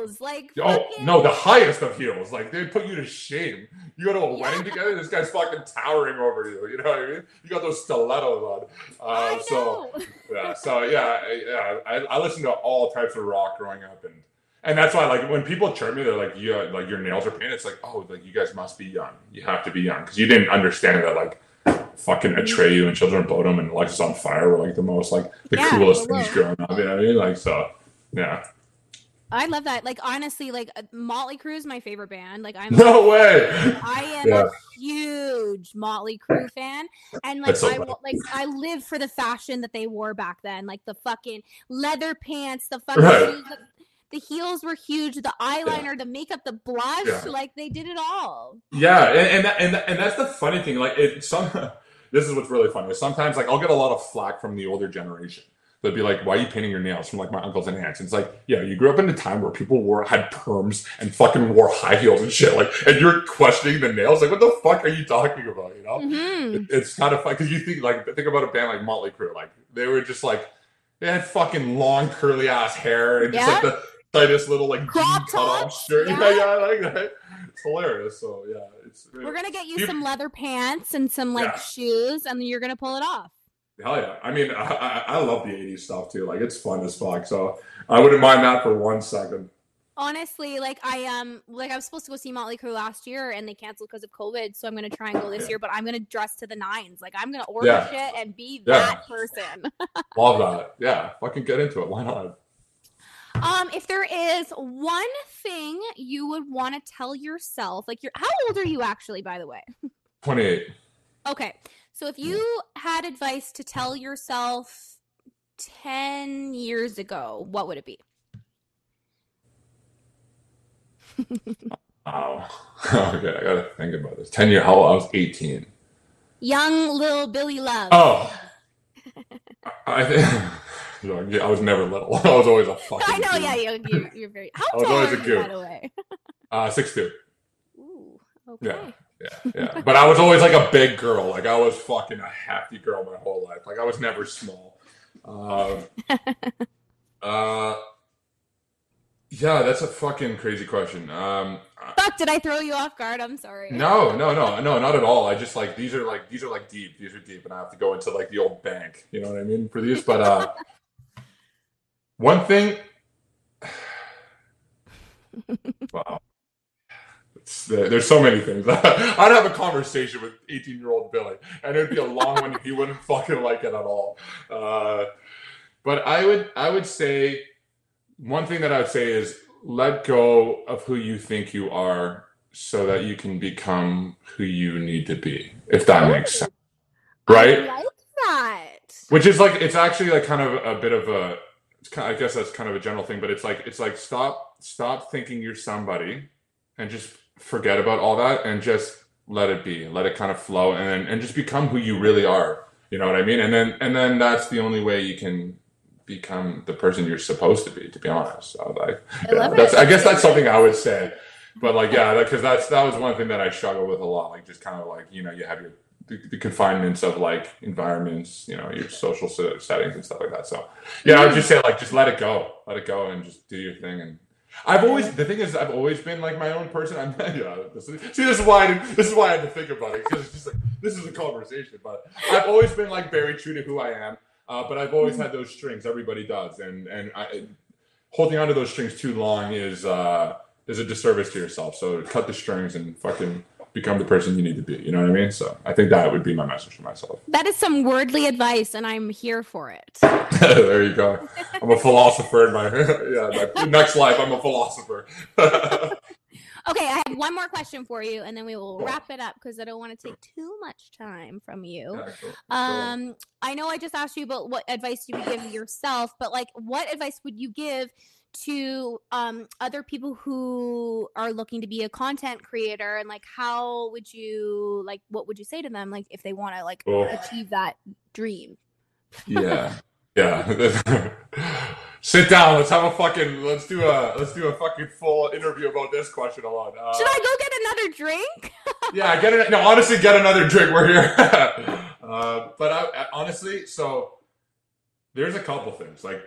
heels, 0.00 0.20
like 0.20 0.50
Oh 0.58 0.68
fucking- 0.90 1.04
no, 1.06 1.22
the 1.22 1.28
highest 1.30 1.82
of 1.82 1.96
heels. 1.96 2.32
Like 2.32 2.50
they 2.50 2.64
put 2.66 2.86
you 2.86 2.96
to 2.96 3.04
shame. 3.04 3.68
You 3.96 4.04
go 4.06 4.12
to 4.12 4.18
a 4.20 4.36
Yeah. 4.36 4.42
wedding 4.42 4.64
together, 4.64 4.94
this 4.94 5.08
guy's 5.08 5.30
fucking 5.30 5.60
towering 5.74 6.16
over 6.18 6.48
you. 6.50 6.66
You 6.68 6.76
know 6.78 6.84
what 6.90 6.98
I 6.98 7.06
mean? 7.06 7.22
You 7.44 7.50
got 7.50 7.62
those 7.62 7.82
stilettos 7.84 8.42
on. 8.42 8.66
Uh, 9.00 9.38
so 9.42 9.90
yeah, 10.32 10.54
so 10.54 10.82
yeah, 10.82 11.20
I, 11.26 11.42
yeah. 11.46 11.78
I, 11.86 11.94
I 12.16 12.18
listened 12.18 12.44
to 12.44 12.50
all 12.50 12.90
types 12.90 13.16
of 13.16 13.24
rock 13.24 13.58
growing 13.58 13.84
up, 13.84 14.04
and 14.04 14.14
and 14.64 14.76
that's 14.76 14.94
why 14.94 15.06
like 15.06 15.28
when 15.30 15.42
people 15.42 15.72
chirp 15.72 15.94
me, 15.94 16.02
they're 16.02 16.16
like, 16.16 16.34
yeah, 16.36 16.62
like 16.72 16.88
your 16.88 16.98
nails 16.98 17.26
are 17.26 17.30
painted. 17.30 17.52
It's 17.52 17.64
like, 17.64 17.78
oh, 17.84 18.04
like 18.08 18.24
you 18.26 18.32
guys 18.32 18.54
must 18.54 18.78
be 18.78 18.86
young. 18.86 19.10
You 19.32 19.42
have 19.42 19.64
to 19.64 19.70
be 19.70 19.80
young 19.82 20.00
because 20.02 20.18
you 20.18 20.26
didn't 20.26 20.48
understand 20.50 21.02
that 21.04 21.14
like. 21.16 21.40
Fucking 21.96 22.32
Atreyu 22.32 22.88
and 22.88 22.96
Children 22.96 23.24
of 23.24 23.28
Bodom 23.28 23.58
and 23.58 23.70
Alexisonfire 23.70 24.50
were 24.50 24.56
like 24.66 24.74
the 24.74 24.82
most 24.82 25.12
like 25.12 25.30
the 25.50 25.58
Yeah, 25.58 25.68
coolest 25.68 26.08
things 26.08 26.28
growing 26.30 26.56
up. 26.58 26.70
You 26.70 26.84
know 26.84 26.90
what 26.96 26.98
I 26.98 27.02
mean? 27.02 27.16
Like 27.16 27.36
so, 27.36 27.68
yeah. 28.14 28.46
I 29.32 29.46
love 29.46 29.64
that. 29.64 29.84
Like 29.84 29.98
honestly, 30.02 30.50
like 30.50 30.70
uh, 30.76 30.82
Motley 30.92 31.36
Crue 31.38 31.56
is 31.56 31.64
my 31.66 31.80
favorite 31.80 32.10
band. 32.10 32.42
Like 32.42 32.56
I'm 32.58 32.74
No 32.74 33.08
way. 33.08 33.48
I 33.82 34.02
am 34.22 34.28
Yeah. 34.28 34.44
a 34.44 34.50
huge 34.78 35.72
Motley 35.74 36.18
Crue 36.18 36.50
fan, 36.50 36.86
and 37.24 37.40
like 37.40 37.56
so 37.56 37.68
I 37.68 37.76
funny. 37.76 37.92
like 38.04 38.16
I 38.32 38.44
live 38.46 38.84
for 38.84 38.98
the 38.98 39.08
fashion 39.08 39.60
that 39.60 39.72
they 39.72 39.86
wore 39.86 40.14
back 40.14 40.38
then, 40.42 40.66
like 40.66 40.80
the 40.86 40.94
fucking 40.94 41.42
leather 41.68 42.14
pants, 42.14 42.68
the 42.68 42.80
fucking 42.80 43.02
Right. 43.04 43.30
shoes, 43.34 43.44
the, 43.48 43.58
the 44.12 44.18
heels 44.18 44.64
were 44.64 44.74
huge, 44.74 45.14
the 45.16 45.32
eyeliner, 45.40 45.96
the 45.96 46.06
makeup, 46.06 46.40
the 46.44 46.52
blush, 46.54 47.06
Yeah. 47.06 47.22
like 47.26 47.54
they 47.54 47.68
did 47.68 47.86
it 47.86 47.96
all. 47.98 48.56
Yeah, 48.72 49.04
and 49.10 49.18
and, 49.28 49.44
that, 49.44 49.60
and 49.60 49.76
and 49.76 49.98
that's 49.98 50.16
the 50.16 50.26
funny 50.26 50.60
thing. 50.62 50.76
Like 50.76 50.98
it, 50.98 51.22
some 51.22 51.44
this 52.10 52.26
is 52.28 52.34
what's 52.34 52.50
really 52.50 52.70
funny. 52.70 52.92
Sometimes 52.94 53.36
like 53.36 53.48
I'll 53.48 53.60
get 53.60 53.70
a 53.70 53.74
lot 53.74 53.92
of 53.92 54.04
flack 54.10 54.40
from 54.40 54.56
the 54.56 54.66
older 54.66 54.88
generation. 54.88 55.44
They'll 55.82 55.94
be 55.94 56.02
like, 56.02 56.26
"Why 56.26 56.34
are 56.36 56.40
you 56.40 56.46
painting 56.46 56.70
your 56.70 56.80
nails?" 56.80 57.08
From 57.08 57.18
like 57.20 57.32
my 57.32 57.40
uncles 57.40 57.66
and 57.66 57.76
aunts. 57.78 58.00
And 58.00 58.06
it's 58.06 58.12
like, 58.12 58.30
yeah, 58.46 58.60
you 58.60 58.76
grew 58.76 58.90
up 58.90 58.98
in 58.98 59.08
a 59.08 59.14
time 59.14 59.40
where 59.40 59.50
people 59.50 59.82
wore 59.82 60.04
had 60.04 60.30
perms 60.30 60.86
and 60.98 61.14
fucking 61.14 61.54
wore 61.54 61.70
high 61.72 61.96
heels 61.96 62.20
and 62.20 62.30
shit. 62.30 62.54
Like, 62.54 62.70
and 62.86 63.00
you're 63.00 63.22
questioning 63.22 63.80
the 63.80 63.90
nails. 63.92 64.20
Like, 64.20 64.30
what 64.30 64.40
the 64.40 64.54
fuck 64.62 64.84
are 64.84 64.88
you 64.88 65.04
talking 65.06 65.46
about? 65.48 65.74
You 65.76 65.82
know? 65.82 65.98
Mhm. 66.00 66.54
It- 66.54 66.66
it's 66.76 66.94
kind 66.96 67.14
of 67.14 67.22
fun 67.22 67.32
because 67.32 67.50
you 67.50 67.60
think 67.60 67.82
like 67.82 68.04
think 68.14 68.28
about 68.28 68.44
a 68.44 68.48
band 68.48 68.68
like 68.68 68.82
Motley 68.84 69.10
Crue. 69.10 69.34
Like 69.34 69.50
they 69.72 69.86
were 69.86 70.02
just 70.02 70.22
like 70.22 70.46
they 70.98 71.06
had 71.06 71.24
fucking 71.24 71.78
long 71.78 72.10
curly 72.10 72.48
ass 72.48 72.74
hair 72.76 73.22
and 73.24 73.32
just 73.32 73.48
like 73.48 73.62
the 73.62 73.82
tightest 74.12 74.50
little 74.50 74.66
like 74.68 74.86
Crop 74.86 75.06
jean 75.20 75.26
cut 75.28 75.64
off 75.64 75.84
shirt. 75.86 76.08
yeah. 76.10 76.18
Yeah, 76.20 76.36
yeah, 76.36 76.44
I 76.44 76.56
like 76.56 76.80
that. 76.82 77.12
It's 77.48 77.62
hilarious. 77.64 78.20
So 78.20 78.44
yeah, 78.52 78.58
it's 78.84 79.08
We're 79.14 79.32
gonna 79.32 79.50
get 79.50 79.66
you 79.66 79.78
You- 79.78 79.86
some 79.86 80.02
leather 80.02 80.28
pants 80.28 80.92
and 80.92 81.10
some 81.10 81.32
like 81.32 81.44
Yeah. 81.54 81.58
shoes, 81.58 82.26
and 82.26 82.44
you're 82.46 82.60
gonna 82.60 82.76
pull 82.76 82.96
it 82.96 83.02
off. 83.02 83.30
Hell 83.82 83.96
yeah! 83.96 84.16
I 84.22 84.30
mean, 84.30 84.50
I, 84.50 84.62
I, 84.62 85.04
I 85.08 85.18
love 85.18 85.46
the 85.46 85.52
'80s 85.52 85.80
stuff 85.80 86.10
too. 86.12 86.26
Like 86.26 86.40
it's 86.40 86.56
fun 86.58 86.84
as 86.84 86.96
fuck. 86.96 87.26
So 87.26 87.58
I 87.88 88.00
wouldn't 88.00 88.20
mind 88.20 88.42
that 88.44 88.62
for 88.62 88.76
one 88.76 89.00
second. 89.02 89.50
Honestly, 89.96 90.60
like 90.60 90.78
I 90.82 91.04
um 91.06 91.42
like 91.46 91.70
I 91.70 91.76
was 91.76 91.84
supposed 91.84 92.06
to 92.06 92.10
go 92.10 92.16
see 92.16 92.32
Motley 92.32 92.56
Crue 92.56 92.72
last 92.72 93.06
year 93.06 93.30
and 93.32 93.46
they 93.46 93.54
canceled 93.54 93.88
because 93.90 94.04
of 94.04 94.10
COVID, 94.10 94.56
so 94.56 94.66
I'm 94.66 94.74
gonna 94.74 94.88
try 94.88 95.10
and 95.10 95.20
go 95.20 95.28
this 95.30 95.42
Yeah. 95.42 95.48
year, 95.50 95.58
but 95.58 95.70
I'm 95.72 95.84
gonna 95.84 95.98
dress 96.00 96.36
to 96.36 96.46
the 96.46 96.56
nines. 96.56 97.00
Like 97.02 97.12
I'm 97.16 97.30
gonna 97.30 97.44
order 97.44 97.68
Yeah. 97.68 97.88
shit 97.90 98.14
and 98.16 98.34
be 98.34 98.62
Yeah. 98.66 98.78
that 98.78 99.02
person. 99.08 99.70
Love 100.16 100.38
that. 100.38 100.74
Yeah, 100.78 101.10
fucking 101.20 101.44
get 101.44 101.60
into 101.60 101.80
it. 101.82 101.88
Why 101.88 102.02
not? 102.04 102.38
Um, 103.34 103.70
if 103.74 103.86
there 103.86 104.04
is 104.04 104.50
one 104.56 105.04
thing 105.42 105.80
you 105.96 106.28
would 106.28 106.44
want 106.50 106.74
to 106.74 106.92
tell 106.92 107.14
yourself, 107.14 107.86
like 107.88 108.02
you're 108.02 108.12
how 108.14 108.26
old 108.48 108.58
are 108.58 108.66
you 108.66 108.82
actually, 108.82 109.22
by 109.22 109.38
the 109.38 109.46
way? 109.46 109.62
28. 110.22 110.68
Okay. 111.28 111.54
So 112.00 112.06
if 112.06 112.18
you 112.18 112.62
had 112.76 113.04
advice 113.04 113.52
to 113.52 113.62
tell 113.62 113.94
yourself 113.94 114.96
10 115.82 116.54
years 116.54 116.96
ago, 116.96 117.46
what 117.50 117.68
would 117.68 117.76
it 117.76 117.84
be? 117.84 117.98
oh, 122.06 122.48
okay, 122.86 123.36
I 123.36 123.42
gotta 123.42 123.68
think 123.76 123.94
about 123.94 124.16
this. 124.16 124.30
10 124.30 124.48
year. 124.48 124.62
How 124.62 124.76
old? 124.76 124.92
I 124.92 124.94
was 124.94 125.10
18. 125.12 125.66
Young 126.40 126.88
little 126.88 127.26
Billy 127.26 127.60
Love. 127.60 127.90
Oh. 127.92 128.34
I 129.86 130.02
think. 130.06 130.26
Yeah, 131.02 131.44
I 131.44 131.50
was 131.50 131.60
never 131.60 131.84
little. 131.84 132.14
I 132.14 132.34
was 132.34 132.46
always 132.46 132.68
a 132.68 132.76
fucking. 132.76 133.14
I 133.14 133.18
know, 133.18 133.32
kid. 133.32 133.42
yeah, 133.42 133.54
you, 133.56 133.84
you, 133.88 134.10
you're 134.14 134.30
very. 134.30 134.50
How 134.54 134.64
I 134.72 134.76
was 134.76 134.84
tall 134.84 134.96
always 134.96 135.12
are 135.12 135.16
a 135.16 135.18
goof. 135.18 135.42
by 135.42 135.52
the 135.52 135.60
way? 135.60 135.92
Uh, 136.50 136.70
six 136.70 136.94
two. 136.94 137.10
Ooh, 137.78 138.18
okay. 138.48 138.68
Yeah, 138.68 138.90
yeah. 139.54 139.80
But 139.84 139.96
I 139.96 140.06
was 140.06 140.18
always 140.18 140.40
like 140.40 140.52
a 140.52 140.68
big 140.72 140.98
girl. 140.98 141.28
Like 141.28 141.46
I 141.46 141.58
was 141.58 141.74
fucking 141.76 142.20
a 142.20 142.28
hefty 142.28 142.78
girl 142.78 143.04
my 143.04 143.16
whole 143.16 143.44
life. 143.44 143.66
Like 143.66 143.78
I 143.78 143.84
was 143.84 144.00
never 144.00 144.24
small. 144.24 144.78
Um, 145.24 145.84
uh, 147.22 147.74
yeah, 149.30 149.62
that's 149.62 149.82
a 149.82 149.86
fucking 149.86 150.38
crazy 150.38 150.64
question. 150.64 151.10
Um, 151.10 151.58
Fuck, 151.96 152.18
did 152.18 152.28
I 152.28 152.38
throw 152.38 152.58
you 152.58 152.74
off 152.74 152.96
guard? 152.96 153.20
I'm 153.20 153.36
sorry. 153.36 153.70
no, 153.70 154.14
no, 154.16 154.34
no, 154.34 154.60
no, 154.60 154.78
not 154.78 154.94
at 154.96 155.04
all. 155.04 155.26
I 155.26 155.34
just 155.34 155.56
like 155.56 155.76
these 155.76 155.94
are 155.94 156.04
like 156.04 156.28
these 156.28 156.42
are 156.42 156.48
like 156.48 156.68
deep. 156.68 156.98
These 156.98 157.14
are 157.14 157.20
deep, 157.20 157.44
and 157.44 157.52
I 157.52 157.58
have 157.58 157.70
to 157.70 157.76
go 157.76 157.94
into 157.94 158.10
like 158.10 158.30
the 158.30 158.38
old 158.38 158.62
bank. 158.62 159.06
You 159.12 159.20
know 159.20 159.32
what 159.32 159.40
I 159.40 159.44
mean 159.44 159.68
for 159.68 159.80
these. 159.80 160.02
But 160.02 160.20
uh, 160.20 160.52
one 162.16 162.44
thing. 162.46 162.76
Wow. 165.92 166.20
There's 167.68 168.06
so 168.06 168.22
many 168.22 168.40
things. 168.40 168.66
I'd 168.68 169.32
have 169.32 169.46
a 169.46 169.50
conversation 169.50 170.22
with 170.22 170.34
18 170.48 170.78
year 170.78 170.90
old 170.90 171.10
Billy, 171.10 171.36
and 171.64 171.76
it'd 171.76 171.90
be 171.90 171.96
a 171.96 172.04
long 172.04 172.40
one. 172.40 172.56
He 172.62 172.72
wouldn't 172.72 173.00
fucking 173.02 173.42
like 173.42 173.64
it 173.64 173.74
at 173.74 173.74
all. 173.74 174.18
Uh, 174.48 175.06
but 175.82 176.06
I 176.06 176.24
would, 176.24 176.50
I 176.54 176.70
would 176.70 176.86
say, 176.86 177.42
one 178.18 178.46
thing 178.46 178.60
that 178.60 178.72
I 178.72 178.78
would 178.78 178.88
say 178.88 179.12
is 179.12 179.38
let 179.64 180.04
go 180.04 180.64
of 180.64 180.84
who 180.84 180.94
you 180.94 181.18
think 181.18 181.52
you 181.52 181.70
are, 181.70 182.26
so 182.52 182.86
that 182.86 183.04
you 183.04 183.16
can 183.16 183.38
become 183.38 184.16
who 184.36 184.44
you 184.44 184.78
need 184.78 185.06
to 185.06 185.16
be. 185.16 185.52
If 185.68 185.86
that 185.86 186.10
makes 186.10 186.38
sense, 186.38 186.52
right? 187.28 187.68
I 187.68 187.76
like 187.76 187.86
that. 188.26 188.78
Which 189.08 189.26
is 189.26 189.40
like 189.40 189.60
it's 189.60 189.74
actually 189.74 190.10
like 190.10 190.24
kind 190.24 190.40
of 190.42 190.64
a 190.64 190.80
bit 190.80 190.92
of 190.92 191.08
a 191.08 191.38
it's 191.80 191.88
kind 191.88 192.14
I 192.14 192.18
guess 192.18 192.34
that's 192.34 192.50
kind 192.50 192.68
of 192.68 192.76
a 192.76 192.80
general 192.80 193.04
thing, 193.04 193.20
but 193.20 193.30
it's 193.30 193.44
like 193.44 193.64
it's 193.66 193.80
like 193.80 193.96
stop 193.96 194.56
stop 194.60 195.10
thinking 195.10 195.42
you're 195.42 195.54
somebody 195.54 196.28
and 196.78 196.90
just 196.90 197.16
forget 197.40 197.78
about 197.78 197.98
all 197.98 198.16
that 198.16 198.44
and 198.44 198.62
just 198.62 199.04
let 199.26 199.50
it 199.50 199.64
be. 199.64 199.88
Let 199.88 200.06
it 200.06 200.16
kind 200.16 200.30
of 200.30 200.40
flow 200.40 200.72
and 200.72 200.86
then 200.86 201.06
and 201.06 201.20
just 201.20 201.34
become 201.34 201.68
who 201.68 201.78
you 201.78 201.98
really 201.98 202.24
are. 202.24 202.66
You 202.90 202.98
know 202.98 203.06
what 203.06 203.16
I 203.16 203.22
mean? 203.22 203.40
And 203.40 203.52
then 203.52 203.76
and 203.80 203.94
then 203.94 204.18
that's 204.18 204.48
the 204.48 204.60
only 204.60 204.82
way 204.82 205.00
you 205.00 205.16
can 205.16 205.58
become 206.06 206.64
the 206.66 206.72
person 206.72 207.06
you're 207.06 207.18
supposed 207.18 207.64
to 207.64 207.70
be, 207.70 207.88
to 207.88 207.98
be 207.98 208.08
honest. 208.08 208.52
So 208.52 208.74
like 208.78 209.02
I 209.28 209.32
love 209.32 209.56
that's. 209.56 209.74
I 209.74 209.84
guess 209.84 210.04
that's 210.04 210.22
something 210.22 210.48
I 210.48 210.58
would 210.58 210.74
say. 210.74 211.12
But 211.60 211.74
like 211.74 211.92
yeah, 211.92 212.14
because 212.22 212.42
that's 212.42 212.68
that 212.68 212.82
was 212.82 212.96
one 212.96 213.16
thing 213.16 213.28
that 213.28 213.40
I 213.40 213.50
struggle 213.50 213.86
with 213.86 214.00
a 214.00 214.04
lot. 214.04 214.30
Like 214.30 214.46
just 214.46 214.60
kind 214.60 214.80
of 214.80 214.86
like, 214.86 215.06
you 215.10 215.22
know, 215.22 215.30
you 215.30 215.44
have 215.44 215.60
your 215.60 215.72
the, 216.10 216.20
the 216.30 216.38
confinements 216.38 217.02
of 217.04 217.18
like 217.18 217.48
environments, 217.62 218.48
you 218.48 218.56
know, 218.56 218.70
your 218.72 218.88
social 218.88 219.28
settings 219.28 219.94
and 219.94 220.04
stuff 220.04 220.18
like 220.20 220.30
that. 220.30 220.46
So, 220.46 220.66
yeah, 221.04 221.14
I 221.14 221.20
would 221.20 221.28
mm-hmm. 221.28 221.36
just 221.36 221.48
say 221.48 221.60
like 221.62 221.78
just 221.78 221.92
let 221.92 222.08
it 222.08 222.18
go, 222.18 222.56
let 222.66 222.76
it 222.76 222.86
go, 222.86 223.10
and 223.10 223.24
just 223.24 223.48
do 223.48 223.56
your 223.56 223.76
thing. 223.76 224.00
And 224.00 224.18
I've 224.66 224.84
always 224.84 225.10
the 225.12 225.24
thing 225.24 225.38
is 225.38 225.56
I've 225.56 225.70
always 225.70 226.00
been 226.00 226.20
like 226.20 226.38
my 226.38 226.52
own 226.52 226.68
person. 226.68 226.96
I'm 226.98 227.14
yeah. 227.36 227.56
This 227.74 227.88
is, 227.88 228.00
see, 228.14 228.24
this 228.24 228.38
is 228.38 228.46
why 228.46 228.64
I 228.64 228.66
did, 228.74 228.82
this 228.96 229.08
is 229.08 229.14
why 229.14 229.28
I 229.28 229.36
had 229.36 229.42
to 229.42 229.50
think 229.50 229.70
about 229.70 229.94
it 229.94 230.04
because 230.04 230.24
it's 230.26 230.32
just 230.32 230.46
like 230.46 230.56
this 230.80 230.96
is 230.96 231.06
a 231.06 231.12
conversation. 231.12 231.78
But 231.82 232.06
I've 232.30 232.48
always 232.48 232.72
been 232.72 232.90
like 232.90 233.10
very 233.10 233.34
true 233.34 233.54
to 233.54 233.62
who 233.62 233.78
I 233.78 233.90
am. 233.90 234.16
Uh, 234.48 234.68
but 234.68 234.78
I've 234.78 234.94
always 234.94 235.16
had 235.16 235.32
those 235.32 235.50
strings. 235.50 235.86
Everybody 235.86 236.26
does, 236.26 236.58
and 236.58 236.88
and 236.88 237.12
I, 237.14 237.44
holding 238.10 238.38
onto 238.38 238.52
those 238.52 238.70
strings 238.70 238.98
too 238.98 239.14
long 239.14 239.52
is 239.52 239.84
uh, 239.84 240.38
is 240.66 240.78
a 240.78 240.84
disservice 240.84 241.32
to 241.32 241.38
yourself. 241.38 241.76
So 241.76 242.02
cut 242.02 242.26
the 242.26 242.34
strings 242.34 242.74
and 242.74 242.96
fucking 242.98 243.44
become 243.72 243.98
the 243.98 244.04
person 244.04 244.36
you 244.36 244.42
need 244.42 244.56
to 244.56 244.62
be. 244.62 244.76
You 244.76 244.92
know 244.92 245.00
what 245.00 245.10
I 245.10 245.12
mean? 245.12 245.30
So 245.30 245.56
I 245.64 245.72
think 245.72 245.90
that 245.90 246.10
would 246.10 246.22
be 246.22 246.34
my 246.34 246.46
message 246.46 246.76
to 246.76 246.82
myself. 246.82 247.20
That 247.28 247.46
is 247.46 247.56
some 247.56 247.84
wordly 247.84 248.26
advice, 248.26 248.74
and 248.74 248.86
I'm 248.86 249.10
here 249.10 249.42
for 249.42 249.70
it. 249.70 249.98
there 250.40 250.82
you 250.82 250.94
go. 250.94 251.28
I'm 251.60 251.70
a 251.70 251.78
philosopher 251.78 252.48
in 252.48 252.54
my 252.54 252.64
yeah. 253.34 253.46
My 253.54 253.64
next 253.64 253.96
life, 253.96 254.18
I'm 254.18 254.32
a 254.32 254.40
philosopher. 254.40 255.06
Okay, 256.68 256.84
I 256.86 257.02
have 257.06 257.16
one 257.16 257.34
more 257.34 257.48
question 257.48 257.84
for 257.84 258.02
you, 258.02 258.22
and 258.22 258.36
then 258.36 258.44
we 258.44 258.54
will 258.54 258.80
wrap 258.80 259.10
it 259.10 259.18
up 259.18 259.34
because 259.34 259.58
I 259.58 259.64
don't 259.64 259.78
want 259.78 259.98
to 259.98 260.08
take 260.08 260.20
too 260.20 260.58
much 260.60 260.90
time 260.96 261.40
from 261.44 261.64
you. 261.64 261.94
Yeah, 261.96 262.12
cool. 262.20 262.30
Um, 262.50 263.16
I 263.40 263.54
know 263.54 263.68
I 263.68 263.78
just 263.78 263.94
asked 263.94 264.16
you 264.16 264.24
about 264.24 264.50
what 264.50 264.64
advice 264.68 265.06
you 265.08 265.16
would 265.16 265.24
give 265.24 265.52
yourself, 265.52 266.12
but 266.18 266.32
like, 266.32 266.48
what 266.54 266.92
advice 266.92 267.18
would 267.24 267.38
you 267.38 267.50
give 267.50 267.88
to 268.32 269.00
um 269.12 269.46
other 269.60 269.82
people 269.82 270.14
who 270.14 271.08
are 271.16 271.32
looking 271.32 271.60
to 271.60 271.66
be 271.66 271.82
a 271.82 271.88
content 271.88 272.42
creator, 272.42 272.96
and 272.96 273.08
like, 273.08 273.24
how 273.36 273.90
would 273.90 274.12
you 274.12 274.82
like, 274.86 275.00
what 275.08 275.26
would 275.26 275.38
you 275.38 275.44
say 275.44 275.62
to 275.62 275.68
them, 275.68 275.90
like, 275.90 276.06
if 276.10 276.22
they 276.22 276.32
want 276.32 276.54
to 276.56 276.64
like 276.64 276.84
achieve 276.86 277.50
that 277.50 277.74
dream? 278.12 278.56
yeah, 279.26 279.74
yeah. 280.16 281.12
Sit 282.02 282.30
down. 282.30 282.56
Let's 282.56 282.70
have 282.70 282.84
a 282.84 282.90
fucking. 282.92 283.42
Let's 283.42 283.66
do 283.66 283.82
a. 283.82 284.14
Let's 284.16 284.32
do 284.32 284.48
a 284.48 284.54
fucking 284.54 284.88
full 284.98 285.30
interview 285.34 285.68
about 285.68 285.92
this 285.92 286.10
question 286.10 286.44
alone. 286.44 286.72
Uh, 286.80 286.96
Should 286.96 287.06
I 287.06 287.18
go 287.18 287.36
get 287.38 287.52
another 287.60 287.96
drink? 287.96 288.52
Yeah, 288.92 289.20
get 289.20 289.32
it. 289.32 289.50
No, 289.50 289.60
honestly, 289.60 289.98
get 289.98 290.16
another 290.16 290.48
drink. 290.48 290.72
We're 290.72 290.88
here. 290.88 291.14
uh, 292.02 292.48
but 292.58 292.72
I, 292.72 293.02
I, 293.02 293.06
honestly, 293.12 293.66
so 293.66 294.14
there's 295.14 295.36
a 295.36 295.40
couple 295.40 295.70
things. 295.70 296.02
Like, 296.02 296.20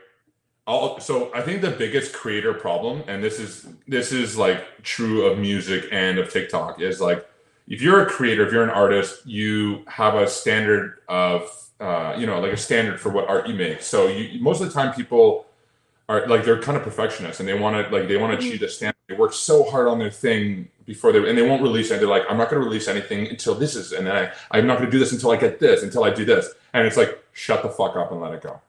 I'll, 0.65 0.99
so 0.99 1.33
I 1.33 1.41
think 1.41 1.61
the 1.61 1.71
biggest 1.71 2.13
creator 2.13 2.53
problem, 2.53 3.03
and 3.07 3.21
this 3.21 3.39
is 3.39 3.67
this 3.87 4.11
is 4.13 4.37
like 4.37 4.81
true 4.83 5.25
of 5.25 5.37
music 5.37 5.89
and 5.91 6.17
of 6.17 6.31
TikTok, 6.31 6.79
is 6.79 7.01
like 7.01 7.27
if 7.67 7.81
you're 7.81 8.01
a 8.01 8.05
creator, 8.05 8.45
if 8.45 8.53
you're 8.53 8.63
an 8.63 8.69
artist, 8.69 9.25
you 9.25 9.83
have 9.87 10.15
a 10.15 10.27
standard 10.27 10.99
of 11.09 11.49
uh, 11.81 12.15
you 12.17 12.25
know 12.25 12.39
like 12.39 12.53
a 12.53 12.57
standard 12.57 12.99
for 12.99 13.09
what 13.09 13.27
art 13.27 13.47
you 13.47 13.55
make. 13.55 13.81
So 13.81 14.07
you 14.07 14.41
most 14.41 14.61
of 14.61 14.67
the 14.67 14.73
time 14.73 14.93
people 14.93 15.45
are 16.07 16.27
like 16.27 16.45
they're 16.45 16.61
kind 16.61 16.77
of 16.77 16.83
perfectionists 16.83 17.39
and 17.39 17.49
they 17.49 17.59
want 17.59 17.85
to 17.85 17.93
like 17.93 18.07
they 18.07 18.17
want 18.17 18.39
to 18.39 18.45
achieve 18.45 18.61
the 18.61 18.69
standard. 18.69 18.95
They 19.09 19.15
work 19.15 19.33
so 19.33 19.69
hard 19.69 19.89
on 19.89 19.99
their 19.99 20.11
thing 20.11 20.69
before 20.85 21.11
they 21.11 21.27
and 21.27 21.37
they 21.37 21.47
won't 21.47 21.61
release 21.61 21.91
it. 21.91 21.99
They're 21.99 22.07
like, 22.07 22.23
I'm 22.29 22.37
not 22.37 22.49
going 22.49 22.61
to 22.61 22.65
release 22.65 22.87
anything 22.87 23.27
until 23.27 23.55
this 23.55 23.75
is, 23.75 23.91
and 23.91 24.07
then 24.07 24.15
I, 24.15 24.31
I'm 24.57 24.65
not 24.65 24.77
going 24.77 24.89
to 24.89 24.91
do 24.91 24.99
this 24.99 25.11
until 25.11 25.31
I 25.31 25.35
get 25.35 25.59
this, 25.59 25.83
until 25.83 26.05
I 26.05 26.09
do 26.09 26.23
this. 26.23 26.49
And 26.73 26.87
it's 26.87 26.95
like, 26.95 27.21
shut 27.33 27.63
the 27.63 27.69
fuck 27.69 27.97
up 27.97 28.11
and 28.13 28.21
let 28.21 28.33
it 28.33 28.41
go. 28.41 28.61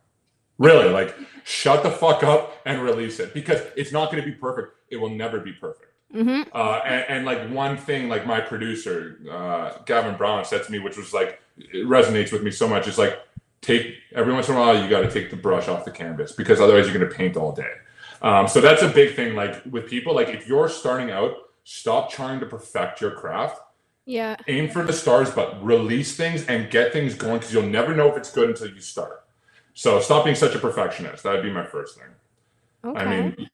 Really, 0.58 0.88
like, 0.88 1.16
shut 1.44 1.82
the 1.82 1.90
fuck 1.90 2.22
up 2.22 2.60
and 2.64 2.82
release 2.82 3.20
it 3.20 3.34
because 3.34 3.60
it's 3.76 3.92
not 3.92 4.10
going 4.10 4.22
to 4.22 4.28
be 4.28 4.36
perfect. 4.36 4.76
It 4.90 4.96
will 4.96 5.10
never 5.10 5.40
be 5.40 5.52
perfect. 5.52 5.90
Mm-hmm. 6.14 6.48
Uh, 6.52 6.80
and, 6.84 7.04
and 7.08 7.24
like 7.26 7.50
one 7.50 7.76
thing, 7.76 8.08
like 8.08 8.24
my 8.26 8.40
producer, 8.40 9.18
uh, 9.30 9.78
Gavin 9.84 10.16
Brown, 10.16 10.44
said 10.44 10.62
to 10.64 10.70
me, 10.70 10.78
which 10.78 10.96
was 10.96 11.12
like, 11.12 11.40
it 11.56 11.86
resonates 11.86 12.32
with 12.32 12.42
me 12.42 12.50
so 12.50 12.68
much. 12.68 12.86
It's 12.86 12.98
like, 12.98 13.18
take 13.60 13.96
every 14.14 14.32
once 14.32 14.48
in 14.48 14.54
a 14.54 14.58
while, 14.58 14.80
you 14.80 14.88
got 14.88 15.00
to 15.00 15.10
take 15.10 15.30
the 15.30 15.36
brush 15.36 15.68
off 15.68 15.84
the 15.84 15.90
canvas 15.90 16.32
because 16.32 16.60
otherwise 16.60 16.86
you're 16.86 16.96
going 16.96 17.10
to 17.10 17.14
paint 17.14 17.36
all 17.36 17.52
day. 17.52 17.72
Um, 18.22 18.46
so 18.46 18.60
that's 18.60 18.82
a 18.82 18.88
big 18.88 19.16
thing. 19.16 19.34
Like 19.34 19.64
with 19.66 19.88
people, 19.88 20.14
like 20.14 20.28
if 20.28 20.46
you're 20.46 20.68
starting 20.68 21.10
out, 21.10 21.34
stop 21.64 22.10
trying 22.10 22.40
to 22.40 22.46
perfect 22.46 23.00
your 23.00 23.10
craft. 23.10 23.60
Yeah. 24.06 24.36
Aim 24.48 24.68
for 24.68 24.84
the 24.84 24.92
stars, 24.92 25.30
but 25.30 25.64
release 25.64 26.16
things 26.16 26.46
and 26.46 26.70
get 26.70 26.92
things 26.92 27.14
going 27.14 27.38
because 27.38 27.52
you'll 27.52 27.66
never 27.66 27.94
know 27.94 28.10
if 28.10 28.16
it's 28.16 28.30
good 28.30 28.50
until 28.50 28.68
you 28.68 28.80
start. 28.80 29.23
So 29.74 30.00
stop 30.00 30.24
being 30.24 30.36
such 30.36 30.54
a 30.54 30.58
perfectionist. 30.58 31.24
That 31.24 31.32
would 31.34 31.42
be 31.42 31.50
my 31.50 31.64
first 31.64 31.98
thing. 31.98 32.08
Okay. 32.84 33.00
I 33.00 33.04
mean, 33.04 33.48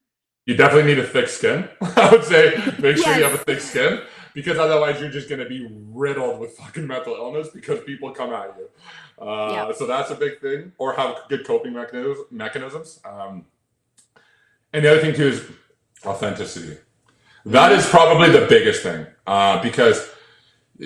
you 0.47 0.55
definitely 0.55 0.95
need 0.95 0.99
a 1.03 1.07
thick 1.07 1.29
skin. 1.29 1.69
I 1.97 2.11
would 2.11 2.25
say 2.25 2.55
make 2.79 2.97
sure 2.99 3.15
you 3.17 3.25
have 3.25 3.35
a 3.35 3.39
thick 3.39 3.61
skin 3.61 4.03
because 4.35 4.59
otherwise 4.59 5.01
you're 5.01 5.11
just 5.11 5.29
going 5.29 5.41
to 5.41 5.49
be 5.49 5.67
riddled 5.71 6.39
with 6.39 6.53
fucking 6.53 6.87
mental 6.87 7.15
illness 7.15 7.49
because 7.49 7.81
people 7.85 8.11
come 8.13 8.33
at 8.33 8.55
you. 8.59 9.25
Uh, 9.27 9.53
Yeah. 9.53 9.73
So 9.73 9.87
that's 9.87 10.11
a 10.11 10.15
big 10.15 10.41
thing, 10.41 10.73
or 10.79 10.93
have 10.95 11.17
good 11.29 11.47
coping 11.47 11.73
mechanisms. 11.73 12.27
mechanisms. 12.31 13.01
Um, 13.05 13.47
and 14.73 14.85
the 14.85 14.91
other 14.93 15.01
thing 15.01 15.15
too 15.15 15.29
is 15.29 15.45
authenticity. 16.05 16.79
That 17.47 17.73
is 17.73 17.89
probably 17.89 18.31
the 18.31 18.47
biggest 18.47 18.83
thing 18.83 19.07
uh, 19.27 19.63
because 19.63 20.07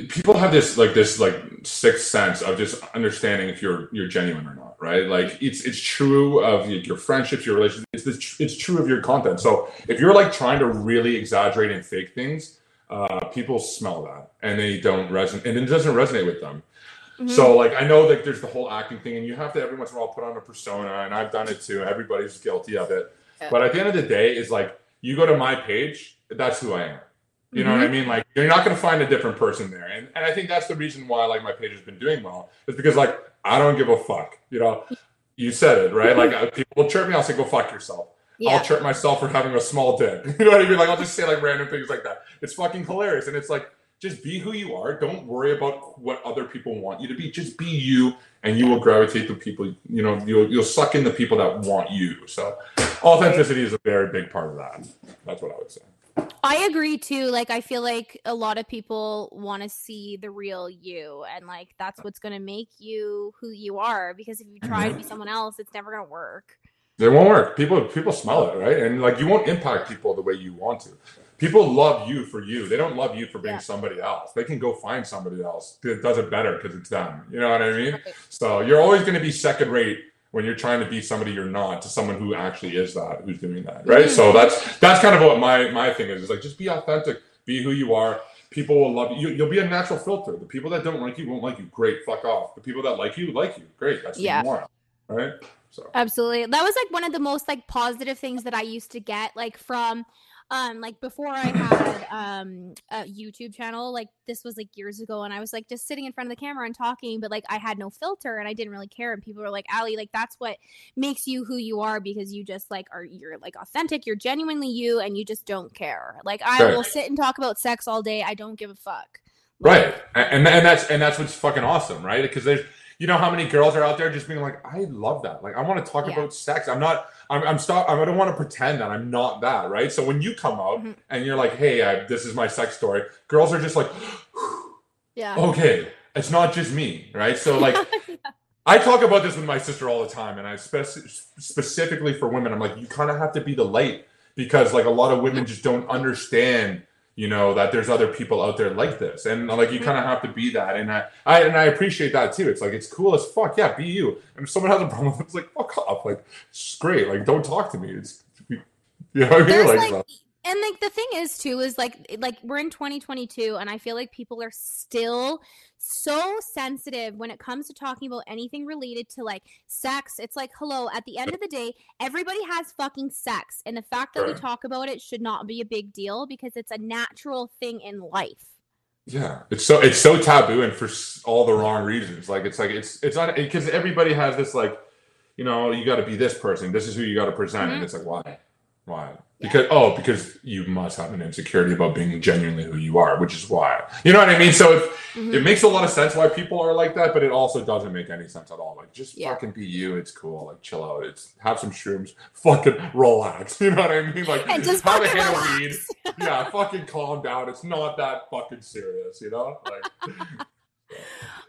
people 0.08 0.36
have 0.36 0.50
this 0.50 0.76
like 0.76 0.92
this 0.94 1.20
like 1.20 1.36
sixth 1.62 2.06
sense 2.06 2.42
of 2.42 2.58
just 2.58 2.82
understanding 2.94 3.48
if 3.48 3.62
you're 3.62 3.88
you're 3.92 4.08
genuine 4.08 4.46
or 4.46 4.54
not, 4.54 4.76
right? 4.80 5.06
Like 5.06 5.38
it's 5.40 5.64
it's 5.64 5.80
true 5.80 6.42
of 6.42 6.68
your 6.68 6.96
friendships, 6.96 7.46
your 7.46 7.56
relationships. 7.56 7.86
It's 7.92 8.04
this, 8.04 8.40
it's 8.40 8.56
true 8.56 8.78
of 8.78 8.88
your 8.88 9.00
content. 9.00 9.40
So 9.40 9.70
if 9.88 10.00
you're 10.00 10.14
like 10.14 10.32
trying 10.32 10.58
to 10.58 10.66
really 10.66 11.14
exaggerate 11.16 11.70
and 11.70 11.84
fake 11.84 12.14
things, 12.14 12.58
uh, 12.90 13.26
people 13.26 13.58
smell 13.58 14.02
that 14.04 14.32
and 14.42 14.58
they 14.58 14.80
don't 14.80 15.10
resonate, 15.10 15.46
and 15.46 15.56
it 15.56 15.66
doesn't 15.66 15.94
resonate 15.94 16.26
with 16.26 16.40
them. 16.40 16.62
Mm-hmm. 17.14 17.28
So 17.28 17.56
like 17.56 17.74
I 17.80 17.86
know 17.86 18.08
that 18.08 18.24
there's 18.24 18.40
the 18.40 18.48
whole 18.48 18.70
acting 18.70 18.98
thing, 18.98 19.16
and 19.16 19.26
you 19.26 19.36
have 19.36 19.52
to 19.52 19.62
every 19.62 19.76
once 19.76 19.92
in 19.92 19.96
a 19.96 20.00
while 20.00 20.08
put 20.08 20.24
on 20.24 20.36
a 20.36 20.40
persona, 20.40 20.92
and 21.04 21.14
I've 21.14 21.30
done 21.30 21.48
it 21.48 21.60
too. 21.60 21.84
Everybody's 21.84 22.36
guilty 22.38 22.76
of 22.76 22.90
it. 22.90 23.14
Yeah. 23.40 23.48
But 23.50 23.62
at 23.62 23.72
the 23.72 23.78
end 23.78 23.88
of 23.88 23.94
the 23.94 24.02
day, 24.02 24.36
is 24.36 24.50
like 24.50 24.78
you 25.02 25.14
go 25.14 25.24
to 25.24 25.36
my 25.36 25.54
page, 25.54 26.18
that's 26.30 26.60
who 26.60 26.72
I 26.72 26.84
am. 26.84 27.00
You 27.54 27.64
know 27.64 27.70
what 27.72 27.80
Mm-hmm. 27.82 27.94
I 27.94 27.98
mean? 28.00 28.08
Like 28.08 28.26
you're 28.34 28.48
not 28.48 28.64
gonna 28.64 28.76
find 28.76 29.00
a 29.00 29.06
different 29.06 29.36
person 29.36 29.70
there. 29.70 29.86
And 29.86 30.08
and 30.16 30.24
I 30.24 30.32
think 30.32 30.48
that's 30.48 30.66
the 30.66 30.74
reason 30.74 31.06
why 31.08 31.24
like 31.26 31.42
my 31.42 31.52
page 31.52 31.72
has 31.72 31.80
been 31.80 31.98
doing 31.98 32.22
well. 32.22 32.50
Is 32.66 32.74
because 32.76 32.96
like 32.96 33.16
I 33.44 33.58
don't 33.58 33.76
give 33.76 33.88
a 33.88 33.96
fuck. 33.96 34.38
You 34.50 34.60
know, 34.60 34.84
you 35.36 35.52
said 35.52 35.78
it, 35.78 35.94
right? 35.94 36.16
Like 36.16 36.32
uh, 36.32 36.50
people 36.50 36.82
will 36.82 36.90
chirp 36.90 37.08
me, 37.08 37.14
I'll 37.14 37.22
say, 37.22 37.36
go 37.36 37.44
fuck 37.44 37.70
yourself. 37.72 38.08
Yeah. 38.38 38.50
I'll 38.50 38.64
chirp 38.64 38.82
myself 38.82 39.20
for 39.20 39.28
having 39.28 39.54
a 39.54 39.60
small 39.60 39.96
dick. 39.96 40.24
You 40.38 40.44
know 40.44 40.50
what 40.52 40.66
I 40.66 40.68
mean? 40.68 40.78
Like 40.78 40.88
I'll 40.88 40.96
just 40.96 41.14
say 41.14 41.24
like 41.26 41.40
random 41.42 41.68
things 41.68 41.88
like 41.88 42.02
that. 42.04 42.22
It's 42.42 42.54
fucking 42.54 42.84
hilarious. 42.86 43.28
And 43.28 43.36
it's 43.36 43.48
like 43.50 43.70
just 44.00 44.22
be 44.24 44.38
who 44.40 44.52
you 44.52 44.74
are. 44.74 44.98
Don't 44.98 45.24
worry 45.24 45.56
about 45.56 45.98
what 46.00 46.20
other 46.24 46.44
people 46.44 46.78
want 46.80 47.00
you 47.00 47.08
to 47.08 47.14
be. 47.14 47.30
Just 47.30 47.56
be 47.56 47.66
you 47.66 48.14
and 48.42 48.58
you 48.58 48.66
will 48.66 48.80
gravitate 48.80 49.28
to 49.28 49.34
people, 49.34 49.66
you 49.88 50.02
know, 50.02 50.18
you'll 50.26 50.50
you'll 50.50 50.64
suck 50.64 50.94
in 50.96 51.04
the 51.04 51.10
people 51.10 51.38
that 51.38 51.60
want 51.60 51.90
you. 51.90 52.26
So 52.26 52.58
authenticity 53.02 53.62
is 53.62 53.72
a 53.72 53.78
very 53.84 54.10
big 54.10 54.30
part 54.30 54.50
of 54.50 54.56
that. 54.56 54.86
That's 55.24 55.40
what 55.40 55.52
I 55.52 55.58
would 55.58 55.70
say. 55.70 55.80
I 56.42 56.66
agree 56.70 56.98
too. 56.98 57.30
Like, 57.30 57.50
I 57.50 57.60
feel 57.60 57.82
like 57.82 58.20
a 58.24 58.34
lot 58.34 58.58
of 58.58 58.68
people 58.68 59.30
want 59.32 59.62
to 59.62 59.68
see 59.68 60.18
the 60.20 60.30
real 60.30 60.68
you, 60.68 61.24
and 61.34 61.46
like 61.46 61.74
that's 61.78 62.02
what's 62.04 62.18
going 62.18 62.34
to 62.34 62.38
make 62.38 62.68
you 62.78 63.32
who 63.40 63.50
you 63.50 63.78
are. 63.78 64.14
Because 64.14 64.40
if 64.40 64.46
you 64.48 64.60
try 64.60 64.88
to 64.88 64.94
be 64.94 65.02
someone 65.02 65.28
else, 65.28 65.58
it's 65.58 65.72
never 65.72 65.90
going 65.90 66.04
to 66.04 66.10
work. 66.10 66.56
It 66.98 67.08
won't 67.08 67.28
work. 67.28 67.56
People 67.56 67.80
people 67.86 68.12
smell 68.12 68.50
it, 68.50 68.56
right? 68.58 68.78
And 68.78 69.02
like 69.02 69.18
you 69.18 69.26
won't 69.26 69.48
impact 69.48 69.88
people 69.88 70.14
the 70.14 70.22
way 70.22 70.34
you 70.34 70.52
want 70.54 70.80
to. 70.80 70.90
People 71.38 71.66
love 71.66 72.08
you 72.08 72.24
for 72.24 72.42
you. 72.44 72.68
They 72.68 72.76
don't 72.76 72.94
love 72.94 73.16
you 73.16 73.26
for 73.26 73.38
being 73.38 73.54
Yeah. 73.54 73.60
somebody 73.60 74.00
else. 74.00 74.32
They 74.32 74.44
can 74.44 74.60
go 74.60 74.74
find 74.74 75.04
somebody 75.04 75.42
else 75.42 75.78
that 75.82 76.02
does 76.02 76.18
it 76.18 76.30
better 76.30 76.56
because 76.56 76.76
it's 76.76 76.90
them. 76.90 77.26
You 77.32 77.40
know 77.40 77.50
what 77.50 77.62
I 77.62 77.72
mean? 77.72 77.92
Right. 77.94 78.14
So 78.28 78.60
you're 78.60 78.80
always 78.80 79.00
going 79.00 79.14
to 79.14 79.20
be 79.20 79.32
second 79.32 79.72
rate 79.72 80.04
when 80.34 80.44
you're 80.44 80.56
trying 80.56 80.80
to 80.80 80.86
be 80.86 81.00
somebody 81.00 81.30
you're 81.30 81.44
not 81.46 81.80
to 81.80 81.88
someone 81.88 82.18
who 82.18 82.34
actually 82.34 82.76
is 82.76 82.92
that, 82.94 83.20
who's 83.24 83.38
doing 83.38 83.62
that, 83.62 83.86
right? 83.86 84.06
Mhm. 84.06 84.10
So 84.10 84.32
that's 84.32 84.78
that's 84.78 85.00
kind 85.00 85.14
of 85.14 85.22
what 85.22 85.38
my 85.38 85.70
my 85.70 85.94
thing 85.94 86.10
is. 86.10 86.24
Is 86.24 86.28
like 86.30 86.42
just 86.42 86.58
be 86.58 86.68
authentic, 86.68 87.22
be 87.44 87.62
who 87.62 87.70
you 87.70 87.94
are. 87.94 88.20
People 88.50 88.80
will 88.80 88.92
love 88.92 89.16
you. 89.16 89.28
You'll 89.28 89.48
be 89.48 89.60
a 89.60 89.68
natural 89.68 89.96
filter. 89.96 90.32
The 90.32 90.44
people 90.44 90.70
that 90.70 90.82
don't 90.82 91.00
like 91.00 91.18
you 91.18 91.28
won't 91.30 91.44
like 91.44 91.60
you. 91.60 91.66
Great, 91.66 92.04
fuck 92.04 92.24
off. 92.24 92.56
The 92.56 92.60
people 92.60 92.82
that 92.82 92.98
like 92.98 93.16
you 93.16 93.30
like 93.30 93.56
you. 93.58 93.64
Great, 93.76 94.02
that's 94.02 94.18
Yeah. 94.18 94.42
more, 94.42 94.66
right? 95.06 95.34
So 95.70 95.88
Absolutely. 95.94 96.46
That 96.46 96.62
was 96.64 96.74
like 96.80 96.90
one 96.90 97.04
of 97.04 97.12
the 97.12 97.20
most 97.20 97.46
like 97.46 97.68
positive 97.68 98.18
things 98.18 98.42
that 98.42 98.54
I 98.54 98.62
used 98.62 98.90
to 98.90 98.98
get 99.00 99.36
like 99.36 99.56
from 99.56 100.04
um 100.54 100.80
like 100.80 101.00
before 101.00 101.28
I 101.28 101.52
had 101.52 102.06
um 102.10 102.74
a 102.90 103.04
YouTube 103.04 103.54
channel 103.54 103.92
like 103.92 104.08
this 104.26 104.44
was 104.44 104.56
like 104.56 104.68
years 104.76 105.00
ago 105.00 105.22
and 105.24 105.34
I 105.34 105.40
was 105.40 105.52
like 105.52 105.68
just 105.68 105.86
sitting 105.88 106.04
in 106.06 106.12
front 106.12 106.30
of 106.30 106.36
the 106.36 106.40
camera 106.40 106.66
and 106.66 106.74
talking 106.74 107.20
but 107.20 107.30
like 107.30 107.44
I 107.48 107.58
had 107.58 107.78
no 107.78 107.90
filter 107.90 108.38
and 108.38 108.48
I 108.48 108.52
didn't 108.54 108.72
really 108.72 108.88
care 108.88 109.12
and 109.12 109.22
people 109.22 109.42
were 109.42 109.50
like 109.50 109.66
Ali 109.74 109.96
like 109.96 110.10
that's 110.12 110.36
what 110.38 110.58
makes 110.96 111.26
you 111.26 111.44
who 111.44 111.56
you 111.56 111.80
are 111.80 112.00
because 112.00 112.32
you 112.32 112.44
just 112.44 112.70
like 112.70 112.86
are 112.92 113.04
you're 113.04 113.38
like 113.38 113.56
authentic 113.56 114.06
you're 114.06 114.16
genuinely 114.16 114.68
you 114.68 115.00
and 115.00 115.16
you 115.18 115.24
just 115.24 115.46
don't 115.46 115.74
care. 115.74 116.20
Like 116.24 116.42
I 116.42 116.64
Right. 116.64 116.68
will 116.68 116.84
sit 116.84 117.08
and 117.08 117.16
talk 117.16 117.38
about 117.38 117.58
sex 117.58 117.88
all 117.88 118.02
day 118.02 118.22
I 118.22 118.34
don't 118.34 118.58
give 118.58 118.70
a 118.70 118.76
fuck. 118.76 119.20
Right, 119.60 119.94
and 120.14 120.46
and 120.46 120.66
that's 120.66 120.90
and 120.90 121.00
that's 121.00 121.18
what's 121.18 121.34
fucking 121.34 121.64
awesome, 121.64 122.04
right? 122.04 122.22
Because 122.22 122.44
there's, 122.44 122.66
you 122.98 123.06
know, 123.06 123.16
how 123.16 123.30
many 123.30 123.48
girls 123.48 123.76
are 123.76 123.82
out 123.84 123.96
there 123.96 124.10
just 124.12 124.28
being 124.28 124.40
like, 124.42 124.64
I 124.66 124.80
love 124.90 125.22
that. 125.22 125.42
Like, 125.42 125.56
I 125.56 125.62
want 125.62 125.84
to 125.84 125.90
talk 125.90 126.06
Yeah. 126.06 126.12
about 126.12 126.34
sex. 126.34 126.68
I'm 126.68 126.80
not. 126.80 127.06
I'm. 127.30 127.42
I'm 127.42 127.58
stop. 127.58 127.88
I 127.88 128.04
don't 128.04 128.16
want 128.16 128.30
to 128.30 128.36
pretend 128.36 128.80
that 128.80 128.90
I'm 128.90 129.10
not 129.10 129.40
that, 129.42 129.70
right? 129.70 129.90
So 129.92 130.04
when 130.04 130.20
you 130.22 130.34
come 130.34 130.58
out 130.60 130.82
Mhm. 130.84 130.94
and 131.10 131.24
you're 131.26 131.36
like, 131.36 131.56
Hey, 131.56 131.82
I, 131.82 132.04
this 132.06 132.24
is 132.26 132.34
my 132.34 132.46
sex 132.46 132.76
story. 132.76 133.02
Girls 133.28 133.52
are 133.52 133.60
just 133.60 133.76
like, 133.76 133.90
Yeah. 135.14 135.36
Okay, 135.36 135.88
it's 136.16 136.30
not 136.30 136.52
just 136.52 136.72
me, 136.72 137.10
right? 137.14 137.36
So 137.38 137.58
like. 137.58 137.76
I 138.66 138.78
talk 138.78 139.02
about 139.02 139.22
this 139.22 139.36
with 139.36 139.44
my 139.44 139.58
sister 139.58 139.90
all 139.90 140.02
the 140.02 140.08
time, 140.08 140.38
and 140.38 140.46
I 140.48 140.56
spec- 140.56 140.86
specifically 140.86 142.14
for 142.14 142.28
women, 142.28 142.50
I'm 142.50 142.58
like, 142.58 142.78
you 142.78 142.86
kind 142.86 143.10
of 143.10 143.18
have 143.18 143.32
to 143.34 143.42
be 143.42 143.54
the 143.54 143.64
light. 143.64 144.06
because 144.36 144.72
like 144.72 144.86
a 144.86 144.90
lot 144.90 145.12
of 145.12 145.20
women 145.22 145.44
just 145.44 145.62
don't 145.62 145.86
understand 145.90 146.82
you 147.16 147.28
know 147.28 147.54
that 147.54 147.70
there's 147.70 147.88
other 147.88 148.08
people 148.08 148.42
out 148.42 148.56
there 148.56 148.70
like 148.70 148.98
this. 148.98 149.26
And 149.26 149.50
uh, 149.50 149.56
like 149.56 149.70
you 149.70 149.76
mm-hmm. 149.76 149.84
kind 149.84 149.98
of 149.98 150.04
have 150.04 150.22
to 150.22 150.28
be 150.28 150.50
that. 150.50 150.76
And 150.76 150.90
I, 150.90 151.06
I 151.24 151.42
and 151.42 151.56
i 151.56 151.64
appreciate 151.64 152.12
that 152.12 152.32
too. 152.32 152.48
It's 152.48 152.60
like 152.60 152.72
it's 152.72 152.86
cool 152.86 153.14
as 153.14 153.24
fuck. 153.26 153.56
Yeah 153.56 153.74
be 153.76 153.86
you. 153.86 154.20
And 154.36 154.44
if 154.44 154.50
someone 154.50 154.70
has 154.70 154.80
a 154.80 154.86
problem 154.86 155.14
it's 155.20 155.34
like 155.34 155.52
fuck 155.52 155.76
off. 155.78 156.04
Like 156.04 156.24
it's 156.50 156.76
great. 156.76 157.08
Like 157.08 157.24
don't 157.24 157.44
talk 157.44 157.70
to 157.72 157.78
me. 157.78 157.92
It's 157.92 158.24
you 158.48 158.60
know 159.14 159.28
what 159.28 159.34
i 159.34 159.38
mean? 159.38 159.48
There's 159.48 159.66
like, 159.68 159.90
like, 159.92 160.04
so- 160.08 160.23
and 160.44 160.60
like 160.60 160.80
the 160.80 160.90
thing 160.90 161.06
is 161.16 161.38
too 161.38 161.60
is 161.60 161.78
like 161.78 161.94
like 162.18 162.36
we're 162.42 162.58
in 162.58 162.70
2022 162.70 163.56
and 163.56 163.68
I 163.70 163.78
feel 163.78 163.94
like 163.94 164.12
people 164.12 164.42
are 164.42 164.50
still 164.52 165.40
so 165.78 166.36
sensitive 166.52 167.14
when 167.16 167.30
it 167.30 167.38
comes 167.38 167.66
to 167.66 167.74
talking 167.74 168.08
about 168.10 168.22
anything 168.26 168.64
related 168.64 169.08
to 169.10 169.22
like 169.22 169.42
sex. 169.66 170.14
It's 170.18 170.34
like, 170.36 170.50
hello, 170.58 170.88
at 170.94 171.04
the 171.04 171.18
end 171.18 171.34
of 171.34 171.40
the 171.40 171.48
day, 171.48 171.74
everybody 172.00 172.38
has 172.50 172.72
fucking 172.72 173.10
sex. 173.10 173.60
And 173.66 173.76
the 173.76 173.82
fact 173.82 174.14
that 174.14 174.26
we 174.26 174.32
talk 174.32 174.64
about 174.64 174.88
it 174.88 175.02
should 175.02 175.20
not 175.20 175.46
be 175.46 175.60
a 175.60 175.64
big 175.64 175.92
deal 175.92 176.26
because 176.26 176.52
it's 176.56 176.70
a 176.70 176.78
natural 176.78 177.50
thing 177.60 177.80
in 177.80 178.00
life. 178.00 178.46
Yeah, 179.06 179.42
it's 179.50 179.66
so 179.66 179.80
it's 179.80 179.98
so 179.98 180.18
taboo 180.18 180.62
and 180.62 180.72
for 180.72 180.88
all 181.28 181.44
the 181.44 181.52
wrong 181.52 181.84
reasons. 181.84 182.28
Like 182.30 182.46
it's 182.46 182.58
like 182.58 182.70
it's 182.70 183.02
it's 183.02 183.16
not 183.16 183.36
because 183.36 183.68
everybody 183.68 184.14
has 184.14 184.36
this 184.36 184.54
like, 184.54 184.78
you 185.36 185.44
know, 185.44 185.70
you 185.72 185.84
got 185.84 185.96
to 185.96 186.06
be 186.06 186.16
this 186.16 186.38
person. 186.38 186.72
This 186.72 186.88
is 186.88 186.96
who 186.96 187.02
you 187.02 187.14
got 187.14 187.26
to 187.26 187.32
present, 187.32 187.70
Mhm. 187.70 187.74
and 187.74 187.84
it's 187.84 187.92
like 187.92 188.06
why, 188.06 188.38
why? 188.86 189.18
Because 189.44 189.66
oh, 189.70 189.94
because 189.94 190.38
you 190.42 190.64
must 190.66 190.96
have 190.96 191.12
an 191.12 191.20
insecurity 191.20 191.74
about 191.74 191.94
being 191.94 192.18
genuinely 192.22 192.64
who 192.64 192.78
you 192.78 192.96
are, 192.96 193.20
which 193.20 193.34
is 193.34 193.50
why. 193.50 193.82
You 194.02 194.14
know 194.14 194.20
what 194.20 194.30
I 194.30 194.38
mean? 194.38 194.54
So 194.54 194.72
it, 194.78 194.90
Mhm. 195.14 195.34
it 195.34 195.42
makes 195.42 195.62
a 195.62 195.68
lot 195.68 195.84
of 195.84 195.90
sense 195.90 196.16
why 196.16 196.28
people 196.28 196.60
are 196.62 196.72
like 196.72 196.94
that, 196.94 197.12
but 197.12 197.22
it 197.22 197.30
also 197.30 197.62
doesn't 197.62 197.92
make 197.92 198.08
any 198.08 198.26
sense 198.26 198.50
at 198.50 198.58
all. 198.58 198.74
Like 198.78 198.90
just 198.92 199.18
Yeah. 199.18 199.34
fucking 199.34 199.50
be 199.50 199.66
you. 199.66 199.96
It's 199.96 200.10
cool. 200.10 200.46
Like 200.46 200.62
chill 200.62 200.82
out. 200.82 201.04
It's 201.04 201.34
have 201.40 201.58
some 201.58 201.70
shrooms. 201.70 202.14
Fucking 202.32 202.76
relax. 202.94 203.60
You 203.64 203.70
know 203.72 203.82
what 203.82 203.90
I 203.92 204.00
mean? 204.12 204.24
Like 204.24 204.48
And 204.48 204.64
just 204.64 204.82
have 204.84 205.02
a 205.02 205.08
hit 205.08 205.26
of 205.26 205.58
weed. 205.60 205.74
Yeah, 206.18 206.48
fucking 206.50 206.86
calm 206.86 207.22
down. 207.22 207.48
It's 207.50 207.64
not 207.64 207.96
that 207.98 208.30
fucking 208.30 208.62
serious. 208.62 209.20
You 209.20 209.30
know? 209.30 209.60
Like. 209.66 210.16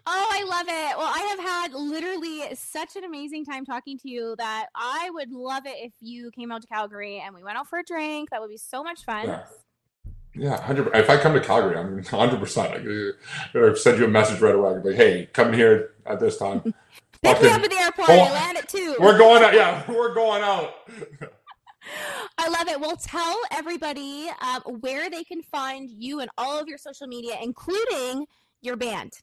Oh, 0.07 0.29
I 0.31 0.43
love 0.43 0.67
it. 0.67 0.97
Well, 0.97 1.11
I 1.13 1.19
have 1.29 1.39
had 1.39 1.73
literally 1.73 2.43
such 2.55 2.95
an 2.95 3.03
amazing 3.03 3.43
time 3.43 3.65
talking 3.65 3.97
to 3.99 4.09
you 4.09 4.35
that 4.37 4.67
I 4.75 5.09
would 5.13 5.31
love 5.31 5.65
it 5.65 5.75
if 5.79 5.93
you 5.99 6.29
came 6.31 6.51
out 6.51 6.61
to 6.61 6.67
Calgary 6.67 7.19
and 7.19 7.33
we 7.33 7.43
went 7.43 7.57
out 7.57 7.67
for 7.67 7.79
a 7.79 7.83
drink. 7.83 8.29
That 8.29 8.39
would 8.39 8.51
be 8.51 8.57
so 8.57 8.83
much 8.83 9.03
fun. 9.03 9.27
Yeah. 9.27 9.43
Yeah, 10.37 10.61
hundred. 10.61 10.93
If 10.93 11.09
I 11.09 11.17
come 11.17 11.33
to 11.33 11.39
Calgary, 11.39 11.77
I'm 11.77 12.03
hundred 12.03 12.39
percent. 12.39 12.85
I'll 13.55 13.75
send 13.75 13.99
you 13.99 14.05
a 14.05 14.09
message 14.09 14.41
right 14.41 14.53
away. 14.53 14.79
Like, 14.83 14.95
hey, 14.95 15.29
come 15.31 15.53
here 15.53 15.91
at 16.05 16.19
this 16.19 16.37
time. 16.37 16.59
Pick 17.21 17.41
me 17.41 17.49
up 17.49 17.61
at 17.61 17.69
the 17.69 17.77
airport. 17.77 18.09
Oh, 18.09 18.19
I 18.19 18.31
land 18.31 18.57
at 18.57 18.67
two. 18.69 18.95
We're 18.99 19.17
going 19.17 19.43
out. 19.43 19.53
Yeah, 19.53 19.83
we're 19.91 20.13
going 20.13 20.43
out. 20.43 20.73
I 22.37 22.49
love 22.49 22.67
it. 22.67 22.79
Well, 22.79 22.97
tell 22.97 23.39
everybody 23.49 24.29
um, 24.41 24.61
where 24.81 25.09
they 25.09 25.23
can 25.23 25.41
find 25.41 25.89
you 25.89 26.19
and 26.19 26.29
all 26.37 26.59
of 26.59 26.67
your 26.67 26.77
social 26.77 27.07
media, 27.07 27.37
including 27.41 28.25
your 28.61 28.75
band. 28.75 29.13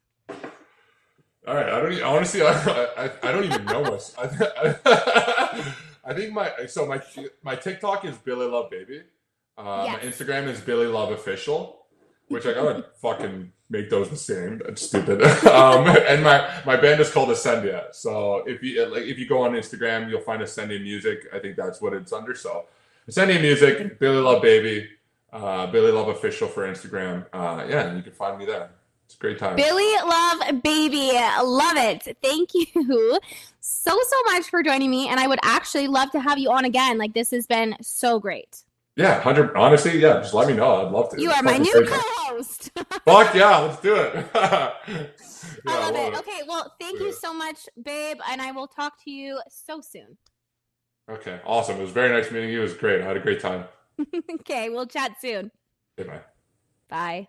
All 1.47 1.55
right. 1.55 1.69
I 1.69 1.81
don't. 1.81 1.93
e- 1.93 2.03
Honestly, 2.03 2.43
I, 2.43 2.53
I, 2.53 3.11
I 3.23 3.33
don't 3.33 3.45
even 3.45 3.65
know 3.65 3.83
us. 3.85 4.15
I, 4.19 4.77
I 6.05 6.15
think 6.15 6.33
my 6.33 6.51
so 6.67 6.87
my 6.87 7.01
my 7.43 7.57
TikTok 7.57 8.05
is 8.05 8.17
Billy 8.19 8.47
Love 8.47 8.71
Baby. 8.71 9.03
Uh, 9.59 9.85
Yes. 9.87 10.03
My 10.03 10.09
Instagram 10.09 10.49
is 10.49 10.61
Billy 10.61 10.87
Love 10.87 11.13
Official, 11.13 11.87
which 12.29 12.47
I 12.47 12.53
gotta 12.55 12.87
fucking 13.01 13.53
make 13.71 13.91
those 13.91 14.09
the 14.11 14.17
same. 14.17 14.59
That's 14.65 14.83
stupid. 14.83 15.23
um, 15.47 15.87
and 15.89 16.23
my 16.23 16.49
my 16.65 16.77
band 16.77 17.01
is 17.01 17.11
called 17.11 17.29
Ascendia. 17.31 17.93
So 17.95 18.45
if 18.47 18.63
you 18.63 18.87
like, 18.87 19.03
if 19.03 19.19
you 19.19 19.27
go 19.29 19.43
on 19.43 19.53
Instagram, 19.53 20.09
you'll 20.11 20.21
find 20.23 20.43
Ascendia 20.43 20.81
Music. 20.83 21.27
I 21.35 21.39
think 21.39 21.57
that's 21.57 21.81
what 21.81 21.93
it's 21.93 22.13
under. 22.13 22.35
So 22.35 22.67
Ascendia 23.09 23.41
Music, 23.41 23.99
Billy 23.99 24.19
Love 24.21 24.43
Baby, 24.43 24.89
uh, 25.33 25.67
Billy 25.67 25.91
Love 25.93 26.09
Official 26.09 26.49
for 26.49 26.67
Instagram. 26.69 27.27
Uh, 27.33 27.65
yeah, 27.69 27.87
and 27.89 27.97
you 27.97 28.03
can 28.03 28.13
find 28.13 28.39
me 28.39 28.47
there. 28.47 28.71
It's 29.13 29.19
a 29.19 29.21
great 29.21 29.39
time. 29.39 29.57
Billy 29.57 29.93
Love 30.07 30.63
Baby. 30.63 31.11
Love 31.13 31.77
it. 31.77 32.17
Thank 32.23 32.55
you 32.55 33.19
so, 33.61 33.91
so 33.91 34.17
much 34.33 34.49
for 34.49 34.63
joining 34.63 34.91
me. 34.91 35.09
And 35.09 35.21
I 35.21 35.27
would 35.27 35.39
actually 35.43 35.87
love 35.87 36.11
to 36.13 36.21
have 36.21 36.39
you 36.39 36.51
on 36.51 36.65
again. 36.65 36.97
Like, 36.97 37.13
this 37.13 37.31
has 37.31 37.47
been 37.47 37.77
so 37.83 38.19
great. 38.19 38.65
Yeah, 38.97 39.21
hundred. 39.21 39.55
Honestly, 39.55 39.99
yeah. 39.99 40.15
Just 40.21 40.33
let 40.33 40.49
me 40.49 40.55
know. 40.55 40.87
I'd 40.87 40.93
love 40.93 41.11
to. 41.11 41.21
You 41.21 41.31
are 41.31 41.43
my 41.43 41.59
new 41.59 41.85
co 41.87 42.01
host. 42.01 42.71
Fuck 43.05 43.35
yeah, 43.35 43.59
let's 43.59 43.81
do 43.83 43.97
it. 43.97 44.27
I 44.35 44.73
Yeah, 45.67 45.75
love 45.75 45.95
it. 45.95 46.13
love 46.13 46.21
Okay, 46.21 46.41
well, 46.49 46.75
thank 46.81 47.01
you 47.01 47.13
so 47.13 47.35
much, 47.35 47.69
babe, 47.83 48.19
and 48.31 48.41
I 48.41 48.53
will 48.53 48.67
talk 48.67 49.03
to 49.05 49.11
you 49.11 49.41
so 49.49 49.83
soon. 49.83 50.17
Okay, 51.11 51.39
awesome. 51.45 51.77
It 51.77 51.83
was 51.83 51.91
very 51.91 52.09
nice 52.09 52.31
meeting 52.31 52.49
you. 52.49 52.61
It 52.61 52.63
was 52.65 52.75
great. 52.75 53.03
I 53.03 53.05
had 53.05 53.17
a 53.17 53.21
great 53.21 53.41
time. 53.41 53.65
okay, 54.41 54.71
we'll 54.71 54.87
chat 54.87 55.17
soon. 55.21 55.51
Okay, 55.99 56.21
bye. 56.89 57.29